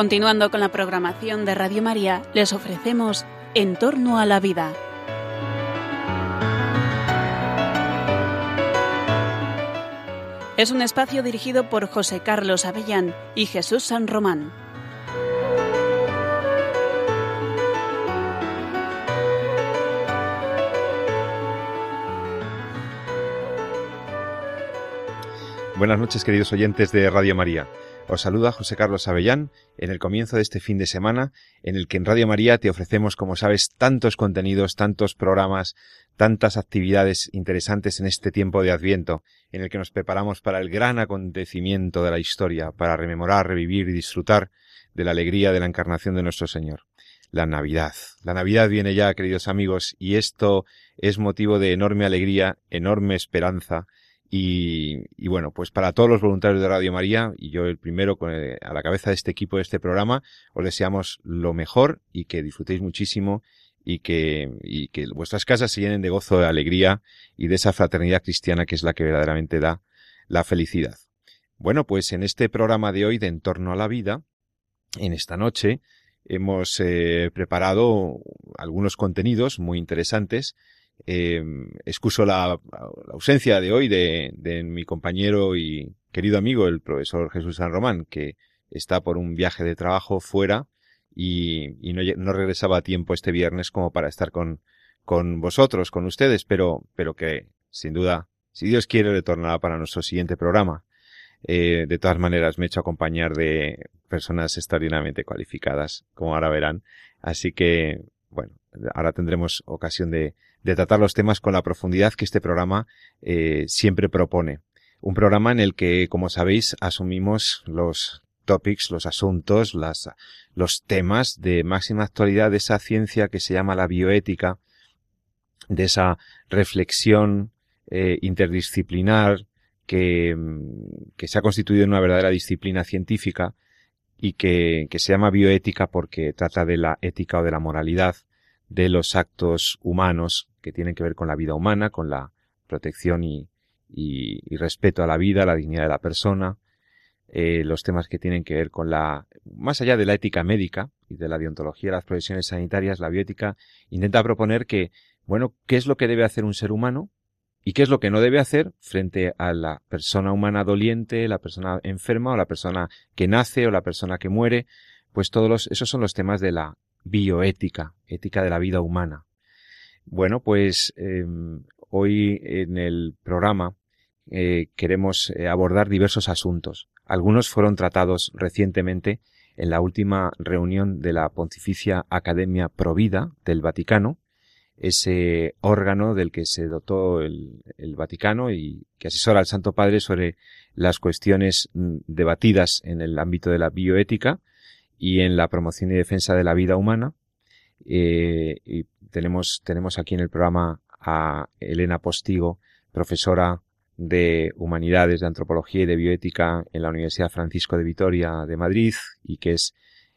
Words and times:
Continuando 0.00 0.50
con 0.50 0.60
la 0.60 0.70
programación 0.70 1.44
de 1.44 1.54
Radio 1.54 1.82
María, 1.82 2.22
les 2.32 2.54
ofrecemos 2.54 3.26
En 3.52 3.76
torno 3.76 4.18
a 4.18 4.24
la 4.24 4.40
vida. 4.40 4.72
Es 10.56 10.70
un 10.70 10.80
espacio 10.80 11.22
dirigido 11.22 11.68
por 11.68 11.86
José 11.86 12.20
Carlos 12.20 12.64
Avellán 12.64 13.14
y 13.34 13.44
Jesús 13.44 13.82
San 13.82 14.08
Román. 14.08 14.50
Buenas 25.76 25.98
noches, 25.98 26.24
queridos 26.24 26.50
oyentes 26.54 26.90
de 26.90 27.10
Radio 27.10 27.34
María. 27.34 27.68
Os 28.12 28.22
saluda 28.22 28.50
José 28.50 28.74
Carlos 28.74 29.06
Avellán 29.06 29.52
en 29.78 29.92
el 29.92 30.00
comienzo 30.00 30.34
de 30.34 30.42
este 30.42 30.58
fin 30.58 30.78
de 30.78 30.86
semana 30.86 31.32
en 31.62 31.76
el 31.76 31.86
que 31.86 31.96
en 31.96 32.04
Radio 32.04 32.26
María 32.26 32.58
te 32.58 32.68
ofrecemos, 32.68 33.14
como 33.14 33.36
sabes, 33.36 33.70
tantos 33.78 34.16
contenidos, 34.16 34.74
tantos 34.74 35.14
programas, 35.14 35.76
tantas 36.16 36.56
actividades 36.56 37.30
interesantes 37.32 38.00
en 38.00 38.06
este 38.08 38.32
tiempo 38.32 38.64
de 38.64 38.72
Adviento, 38.72 39.22
en 39.52 39.62
el 39.62 39.70
que 39.70 39.78
nos 39.78 39.92
preparamos 39.92 40.40
para 40.40 40.58
el 40.58 40.70
gran 40.70 40.98
acontecimiento 40.98 42.02
de 42.02 42.10
la 42.10 42.18
historia, 42.18 42.72
para 42.72 42.96
rememorar, 42.96 43.46
revivir 43.46 43.88
y 43.88 43.92
disfrutar 43.92 44.50
de 44.92 45.04
la 45.04 45.12
alegría 45.12 45.52
de 45.52 45.60
la 45.60 45.66
encarnación 45.66 46.16
de 46.16 46.24
nuestro 46.24 46.48
Señor. 46.48 46.80
La 47.30 47.46
Navidad. 47.46 47.92
La 48.24 48.34
Navidad 48.34 48.68
viene 48.68 48.92
ya, 48.92 49.14
queridos 49.14 49.46
amigos, 49.46 49.94
y 50.00 50.16
esto 50.16 50.64
es 50.96 51.20
motivo 51.20 51.60
de 51.60 51.72
enorme 51.72 52.06
alegría, 52.06 52.58
enorme 52.70 53.14
esperanza, 53.14 53.86
y, 54.32 55.26
bueno, 55.26 55.50
pues 55.50 55.72
para 55.72 55.92
todos 55.92 56.08
los 56.08 56.20
voluntarios 56.20 56.62
de 56.62 56.68
Radio 56.68 56.92
María, 56.92 57.32
y 57.36 57.50
yo 57.50 57.64
el 57.66 57.78
primero 57.78 58.16
con 58.16 58.30
a 58.30 58.72
la 58.72 58.82
cabeza 58.82 59.10
de 59.10 59.14
este 59.14 59.32
equipo 59.32 59.56
de 59.56 59.62
este 59.62 59.80
programa, 59.80 60.22
os 60.54 60.64
deseamos 60.64 61.18
lo 61.24 61.52
mejor 61.52 62.00
y 62.12 62.26
que 62.26 62.42
disfrutéis 62.42 62.80
muchísimo 62.80 63.42
y 63.84 63.98
que, 63.98 64.52
y 64.62 64.88
que 64.88 65.06
vuestras 65.12 65.44
casas 65.44 65.72
se 65.72 65.80
llenen 65.80 66.00
de 66.00 66.10
gozo, 66.10 66.38
de 66.38 66.46
alegría 66.46 67.02
y 67.36 67.48
de 67.48 67.56
esa 67.56 67.72
fraternidad 67.72 68.22
cristiana 68.22 68.66
que 68.66 68.76
es 68.76 68.84
la 68.84 68.92
que 68.92 69.02
verdaderamente 69.02 69.58
da 69.58 69.82
la 70.28 70.44
felicidad. 70.44 70.96
Bueno, 71.56 71.84
pues 71.84 72.12
en 72.12 72.22
este 72.22 72.48
programa 72.48 72.92
de 72.92 73.06
hoy 73.06 73.18
de 73.18 73.26
Entorno 73.26 73.72
a 73.72 73.76
la 73.76 73.88
Vida, 73.88 74.22
en 74.96 75.12
esta 75.12 75.36
noche, 75.36 75.80
hemos 76.24 76.78
eh, 76.78 77.32
preparado 77.34 78.20
algunos 78.56 78.96
contenidos 78.96 79.58
muy 79.58 79.78
interesantes 79.78 80.54
eh, 81.06 81.42
excuso 81.84 82.24
la, 82.24 82.58
ausencia 83.12 83.60
de 83.60 83.72
hoy 83.72 83.88
de, 83.88 84.62
mi 84.64 84.84
compañero 84.84 85.56
y 85.56 85.94
querido 86.12 86.38
amigo, 86.38 86.66
el 86.66 86.80
profesor 86.80 87.30
Jesús 87.30 87.56
San 87.56 87.72
Román, 87.72 88.06
que 88.08 88.36
está 88.70 89.00
por 89.00 89.18
un 89.18 89.34
viaje 89.34 89.64
de 89.64 89.76
trabajo 89.76 90.20
fuera 90.20 90.66
y, 91.14 91.68
no, 91.92 92.32
regresaba 92.32 92.78
a 92.78 92.82
tiempo 92.82 93.14
este 93.14 93.32
viernes 93.32 93.70
como 93.70 93.90
para 93.92 94.08
estar 94.08 94.30
con, 94.30 94.60
con 95.04 95.40
vosotros, 95.40 95.90
con 95.90 96.06
ustedes, 96.06 96.44
pero, 96.44 96.84
pero 96.94 97.14
que 97.14 97.46
sin 97.70 97.92
duda, 97.92 98.28
si 98.52 98.66
Dios 98.66 98.86
quiere, 98.86 99.12
retornará 99.12 99.58
para 99.58 99.78
nuestro 99.78 100.02
siguiente 100.02 100.36
programa. 100.36 100.84
Eh, 101.46 101.86
de 101.88 101.98
todas 101.98 102.18
maneras, 102.18 102.58
me 102.58 102.66
he 102.66 102.68
hecho 102.68 102.80
acompañar 102.80 103.32
de 103.32 103.90
personas 104.08 104.56
extraordinariamente 104.58 105.24
cualificadas, 105.24 106.04
como 106.14 106.34
ahora 106.34 106.50
verán. 106.50 106.82
Así 107.20 107.52
que, 107.52 108.02
bueno, 108.28 108.52
ahora 108.94 109.12
tendremos 109.12 109.62
ocasión 109.66 110.10
de, 110.10 110.34
de 110.62 110.74
tratar 110.74 111.00
los 111.00 111.14
temas 111.14 111.40
con 111.40 111.52
la 111.52 111.62
profundidad 111.62 112.12
que 112.12 112.24
este 112.24 112.40
programa 112.40 112.86
eh, 113.22 113.64
siempre 113.68 114.08
propone. 114.08 114.60
Un 115.00 115.14
programa 115.14 115.52
en 115.52 115.60
el 115.60 115.74
que, 115.74 116.08
como 116.08 116.28
sabéis, 116.28 116.76
asumimos 116.80 117.62
los 117.66 118.22
topics, 118.44 118.90
los 118.90 119.06
asuntos, 119.06 119.74
las, 119.74 120.10
los 120.54 120.82
temas 120.84 121.40
de 121.40 121.64
máxima 121.64 122.04
actualidad 122.04 122.50
de 122.50 122.58
esa 122.58 122.78
ciencia 122.78 123.28
que 123.28 123.40
se 123.40 123.54
llama 123.54 123.74
la 123.74 123.86
bioética, 123.86 124.58
de 125.68 125.84
esa 125.84 126.18
reflexión 126.48 127.52
eh, 127.90 128.18
interdisciplinar 128.22 129.46
que, 129.86 130.36
que, 131.16 131.28
se 131.28 131.38
ha 131.38 131.42
constituido 131.42 131.84
en 131.84 131.90
una 131.90 132.00
verdadera 132.00 132.30
disciplina 132.30 132.84
científica 132.84 133.54
y 134.18 134.34
que, 134.34 134.86
que 134.90 134.98
se 134.98 135.12
llama 135.12 135.30
bioética 135.30 135.86
porque 135.86 136.32
trata 136.32 136.64
de 136.64 136.76
la 136.76 136.98
ética 137.00 137.40
o 137.40 137.42
de 137.42 137.50
la 137.50 137.58
moralidad 137.58 138.16
de 138.70 138.88
los 138.88 139.16
actos 139.16 139.78
humanos 139.82 140.48
que 140.62 140.72
tienen 140.72 140.94
que 140.94 141.02
ver 141.02 141.14
con 141.14 141.28
la 141.28 141.34
vida 141.34 141.54
humana, 141.54 141.90
con 141.90 142.08
la 142.08 142.32
protección 142.66 143.24
y, 143.24 143.48
respeto 144.56 145.02
a 145.02 145.06
la 145.06 145.18
vida, 145.18 145.44
la 145.44 145.56
dignidad 145.56 145.82
de 145.82 145.88
la 145.88 145.98
persona, 145.98 146.56
eh, 147.28 147.64
los 147.64 147.82
temas 147.82 148.08
que 148.08 148.18
tienen 148.18 148.44
que 148.44 148.54
ver 148.54 148.70
con 148.70 148.88
la, 148.88 149.26
más 149.44 149.80
allá 149.80 149.96
de 149.96 150.06
la 150.06 150.14
ética 150.14 150.44
médica 150.44 150.90
y 151.08 151.16
de 151.16 151.28
la 151.28 151.38
deontología 151.38 151.90
de 151.90 151.96
las 151.96 152.04
profesiones 152.04 152.46
sanitarias, 152.46 153.00
la 153.00 153.08
bioética 153.08 153.56
intenta 153.88 154.22
proponer 154.22 154.66
que, 154.66 154.92
bueno, 155.26 155.54
¿qué 155.66 155.76
es 155.76 155.86
lo 155.86 155.96
que 155.96 156.06
debe 156.06 156.24
hacer 156.24 156.44
un 156.44 156.54
ser 156.54 156.70
humano? 156.70 157.10
¿Y 157.64 157.72
qué 157.72 157.82
es 157.82 157.88
lo 157.88 158.00
que 158.00 158.10
no 158.10 158.20
debe 158.20 158.38
hacer 158.38 158.72
frente 158.78 159.34
a 159.36 159.52
la 159.52 159.82
persona 159.88 160.32
humana 160.32 160.64
doliente, 160.64 161.28
la 161.28 161.38
persona 161.38 161.80
enferma 161.82 162.32
o 162.32 162.36
la 162.36 162.46
persona 162.46 162.88
que 163.14 163.28
nace 163.28 163.66
o 163.66 163.70
la 163.70 163.82
persona 163.82 164.18
que 164.18 164.28
muere? 164.28 164.66
Pues 165.12 165.30
todos 165.30 165.48
los, 165.48 165.66
esos 165.66 165.90
son 165.90 166.00
los 166.00 166.14
temas 166.14 166.40
de 166.40 166.52
la 166.52 166.76
bioética, 167.04 167.94
ética 168.06 168.42
de 168.42 168.50
la 168.50 168.58
vida 168.58 168.80
humana. 168.80 169.24
Bueno, 170.04 170.40
pues 170.40 170.92
em, 170.96 171.62
hoy 171.90 172.40
en 172.42 172.78
el 172.78 173.14
programa 173.22 173.74
eh, 174.30 174.68
queremos 174.76 175.32
eh, 175.36 175.48
abordar 175.48 175.88
diversos 175.88 176.28
asuntos. 176.28 176.88
Algunos 177.04 177.48
fueron 177.48 177.76
tratados 177.76 178.32
recientemente 178.34 179.20
en 179.56 179.70
la 179.70 179.80
última 179.80 180.30
reunión 180.38 181.00
de 181.00 181.12
la 181.12 181.28
Pontificia 181.28 182.06
Academia 182.08 182.68
Provida 182.68 183.32
del 183.44 183.60
Vaticano, 183.60 184.18
ese 184.76 185.54
órgano 185.60 186.14
del 186.14 186.32
que 186.32 186.46
se 186.46 186.66
dotó 186.66 187.20
el, 187.20 187.62
Vaticano 187.96 188.50
y 188.50 188.86
que 188.98 189.08
asesora 189.08 189.40
al 189.40 189.46
Santo 189.46 189.72
Padre 189.72 190.00
sobre 190.00 190.36
las 190.74 190.98
cuestiones 190.98 191.68
mm, 191.74 191.96
debatidas 192.06 192.80
en 192.84 193.02
el 193.02 193.18
ámbito 193.18 193.50
de 193.50 193.58
la 193.58 193.68
bioética 193.68 194.40
y 195.00 195.20
en 195.20 195.34
la 195.34 195.48
promoción 195.48 195.90
y 195.90 195.94
defensa 195.94 196.34
de 196.34 196.44
la 196.44 196.52
vida 196.52 196.76
humana. 196.76 197.14
Eh, 197.86 198.56
y 198.66 198.84
tenemos, 199.10 199.62
tenemos 199.64 199.98
aquí 199.98 200.14
en 200.14 200.20
el 200.20 200.28
programa 200.28 200.82
a 201.00 201.48
Elena 201.58 201.98
Postigo, 201.98 202.58
profesora 202.92 203.62
de 203.96 204.52
Humanidades, 204.56 205.20
de 205.20 205.26
Antropología 205.26 205.82
y 205.82 205.86
de 205.86 205.96
Bioética 205.96 206.64
en 206.74 206.82
la 206.82 206.90
Universidad 206.90 207.30
Francisco 207.30 207.78
de 207.78 207.84
Vitoria 207.84 208.44
de 208.46 208.58
Madrid 208.58 208.92
y 209.24 209.38
que 209.38 209.52
es 209.52 209.74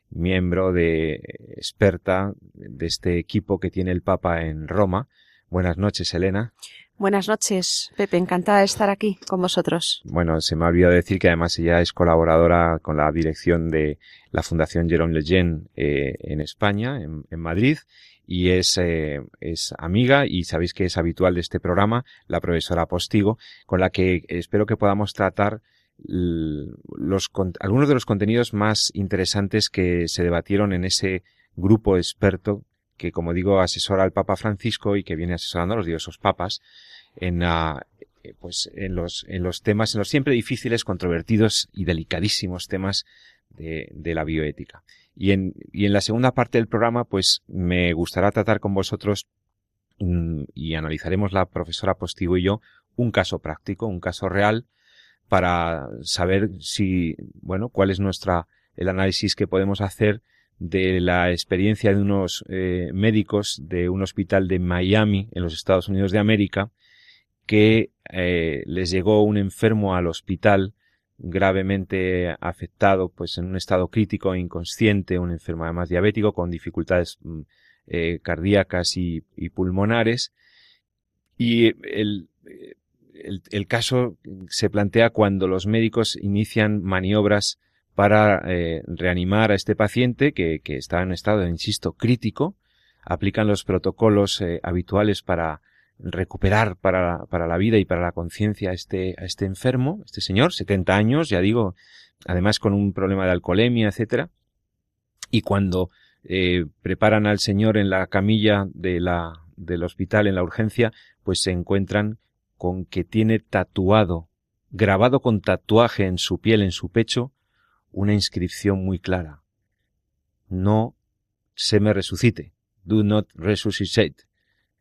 miembro 0.10 0.74
de 0.74 1.22
experta 1.56 2.34
de 2.54 2.86
este 2.86 3.18
equipo 3.18 3.60
que 3.60 3.72
tiene 3.72 3.92
el 3.92 4.02
Papa 4.02 4.44
en 4.44 4.68
Roma. 4.68 5.08
Buenas 5.54 5.78
noches, 5.78 6.12
Elena. 6.16 6.52
Buenas 6.98 7.28
noches, 7.28 7.92
Pepe. 7.96 8.18
Encantada 8.18 8.58
de 8.58 8.66
estar 8.66 8.90
aquí 8.90 9.20
con 9.28 9.40
vosotros. 9.40 10.02
Bueno, 10.04 10.42
se 10.42 10.56
me 10.56 10.66
ha 10.66 10.70
olvidado 10.70 10.96
decir 10.96 11.20
que 11.20 11.28
además 11.28 11.60
ella 11.60 11.80
es 11.80 11.94
colaboradora 11.94 12.80
con 12.82 12.98
la 12.98 13.12
dirección 13.12 13.70
de 13.70 14.00
la 14.32 14.42
Fundación 14.42 14.90
Jerome 14.90 15.14
Lejeune 15.14 15.68
eh, 15.76 16.16
en 16.22 16.42
España, 16.42 17.00
en, 17.00 17.40
Madrid, 17.40 17.78
y 18.26 18.50
es, 18.50 18.80
eh, 18.80 19.22
es 19.42 19.76
amiga 19.78 20.26
y 20.26 20.46
sabéis 20.46 20.74
que 20.74 20.86
es 20.86 20.98
habitual 20.98 21.36
de 21.36 21.42
este 21.42 21.60
programa, 21.60 22.04
la 22.26 22.42
profesora 22.42 22.88
Postigo, 22.88 23.38
con 23.68 23.80
la 23.80 23.92
que 23.92 24.24
espero 24.30 24.66
que 24.66 24.76
podamos 24.76 25.14
tratar 25.14 25.62
los, 26.00 27.30
algunos 27.60 27.88
de 27.88 27.94
los 27.94 28.06
contenidos 28.08 28.56
más 28.56 28.90
interesantes 28.96 29.70
que 29.70 30.08
se 30.08 30.24
debatieron 30.24 30.74
en 30.74 30.84
ese 30.84 31.22
grupo 31.56 31.98
experto 31.98 32.64
que, 32.98 33.12
como 33.12 33.34
digo, 33.34 33.60
asesora 33.60 34.04
al 34.04 34.12
Papa 34.12 34.36
Francisco 34.36 34.96
y 34.96 35.04
que 35.04 35.16
viene 35.16 35.34
asesorando 35.34 35.74
a 35.74 35.78
los 35.78 35.86
diversos 35.86 36.18
papas 36.18 36.62
en, 37.16 37.44
eh, 37.44 38.34
pues, 38.40 38.70
en 38.76 38.96
los, 38.96 39.26
en 39.28 39.44
los 39.44 39.62
temas, 39.62 39.94
en 39.96 40.00
los 40.00 40.10
siempre 40.10 40.34
difíciles, 40.34 40.84
controvertidos 40.84 41.70
y 41.74 41.86
delicadísimos 41.86 42.68
temas 42.68 43.06
de, 43.50 43.90
de 43.94 44.16
la 44.16 44.24
bioética. 44.24 44.84
Y 45.16 45.32
en, 45.32 45.54
y 45.72 45.86
en 45.86 45.94
la 45.94 46.02
segunda 46.02 46.32
parte 46.32 46.58
del 46.58 46.68
programa, 46.68 47.04
pues, 47.04 47.44
me 47.48 47.94
gustará 47.94 48.32
tratar 48.32 48.60
con 48.60 48.74
vosotros 48.74 49.28
mm, 50.00 50.44
y 50.54 50.76
analizaremos 50.76 51.34
la 51.34 51.46
profesora 51.46 51.96
Postigo 51.96 52.38
y 52.38 52.44
yo 52.44 52.62
un 52.96 53.12
caso 53.12 53.40
práctico, 53.40 53.88
un 53.88 54.00
caso 54.00 54.30
real, 54.30 54.66
para 55.30 55.88
saber 56.02 56.50
si, 56.60 57.16
bueno, 57.42 57.70
cuál 57.70 57.90
es 57.90 58.00
nuestra, 58.00 58.48
el 58.76 58.90
análisis 58.90 59.36
que 59.36 59.48
podemos 59.48 59.82
hacer 59.82 60.22
de 60.64 61.02
la 61.02 61.30
experiencia 61.32 61.94
de 61.94 62.02
unos 62.02 62.46
eh, 62.48 62.90
médicos 62.94 63.62
de 63.66 63.90
un 63.90 64.02
hospital 64.02 64.48
de 64.48 64.60
Miami 64.60 65.28
en 65.34 65.44
los 65.44 65.54
Estados 65.54 65.90
Unidos 65.90 66.14
de 66.14 66.20
América 66.20 66.72
que 67.46 67.92
eh, 68.10 68.64
les 68.66 68.90
llegó 68.90 69.24
un 69.24 69.36
enfermo 69.36 69.94
al 69.94 70.08
hospital 70.08 70.74
gravemente 71.18 72.34
afectado, 72.40 73.10
pues 73.10 73.38
en 73.38 73.46
un 73.46 73.58
estado 73.58 73.90
crítico 73.90 74.34
e 74.34 74.40
inconsciente, 74.40 75.20
un 75.20 75.32
enfermo 75.32 75.66
además 75.66 75.90
diabético 75.90 76.32
con 76.32 76.50
dificultades 76.50 77.18
mm, 77.22 77.42
eh, 77.88 78.20
cardíacas 78.24 78.96
y, 78.96 79.20
pulmonares. 79.54 80.32
Y 81.38 81.66
el, 81.92 82.30
el, 83.14 83.42
el, 83.52 83.68
caso 83.68 84.18
se 84.48 84.70
plantea 84.70 85.10
cuando 85.10 85.50
los 85.50 85.68
médicos 85.68 86.16
inician 86.16 86.82
maniobras 86.82 87.60
para 87.96 88.42
eh, 88.46 88.82
reanimar 88.88 89.52
a 89.52 89.56
este 89.56 89.76
paciente 89.76 90.34
que, 90.34 90.60
que, 90.64 90.78
está 90.78 91.02
en 91.02 91.12
estado, 91.12 91.48
insisto, 91.48 91.94
crítico. 91.94 92.56
Aplican 93.04 93.48
los 93.48 93.64
protocolos 93.64 94.42
eh, 94.42 94.60
habituales 94.64 95.22
para 95.22 95.62
recuperar 96.00 96.76
para, 96.76 97.26
para, 97.30 97.48
la 97.48 97.58
vida 97.58 97.78
y 97.78 97.86
para 97.86 98.02
la 98.02 98.12
conciencia 98.12 98.72
a 98.72 98.74
este, 98.74 99.16
a 99.18 99.26
este 99.26 99.46
enfermo, 99.46 100.02
este 100.06 100.22
señor, 100.22 100.54
70 100.54 100.96
años, 100.96 101.30
ya 101.30 101.40
digo, 101.40 101.76
además 102.26 102.60
con 102.60 102.74
un 102.74 102.94
problema 102.94 103.26
de 103.26 103.32
alcoholemia, 103.32 103.88
etcétera. 103.88 104.30
Y 105.30 105.42
cuando 105.42 105.90
eh, 106.24 106.66
preparan 106.82 107.26
al 107.26 107.40
señor 107.40 107.78
en 107.78 107.90
la 107.90 108.08
camilla 108.08 108.68
de 108.74 109.00
la, 109.00 109.44
del 109.56 109.84
hospital, 109.84 110.28
en 110.28 110.36
la 110.36 110.44
urgencia, 110.44 110.92
pues 111.24 111.42
se 111.42 111.52
encuentran 111.52 112.18
con 112.58 112.86
que 112.86 113.04
tiene 113.04 113.40
tatuado, 113.40 114.30
grabado 114.72 115.20
con 115.20 115.42
tatuaje 115.42 116.06
en 116.06 116.18
su 116.18 116.40
piel, 116.40 116.62
en 116.62 116.72
su 116.72 116.90
pecho, 116.90 117.32
una 117.94 118.14
inscripción 118.14 118.84
muy 118.84 119.00
clara. 119.00 119.42
No 120.50 120.96
se 121.56 121.80
me 121.80 121.94
resucite. 121.94 122.52
Do 122.84 123.04
not 123.04 123.30
resuscitate. 123.34 124.26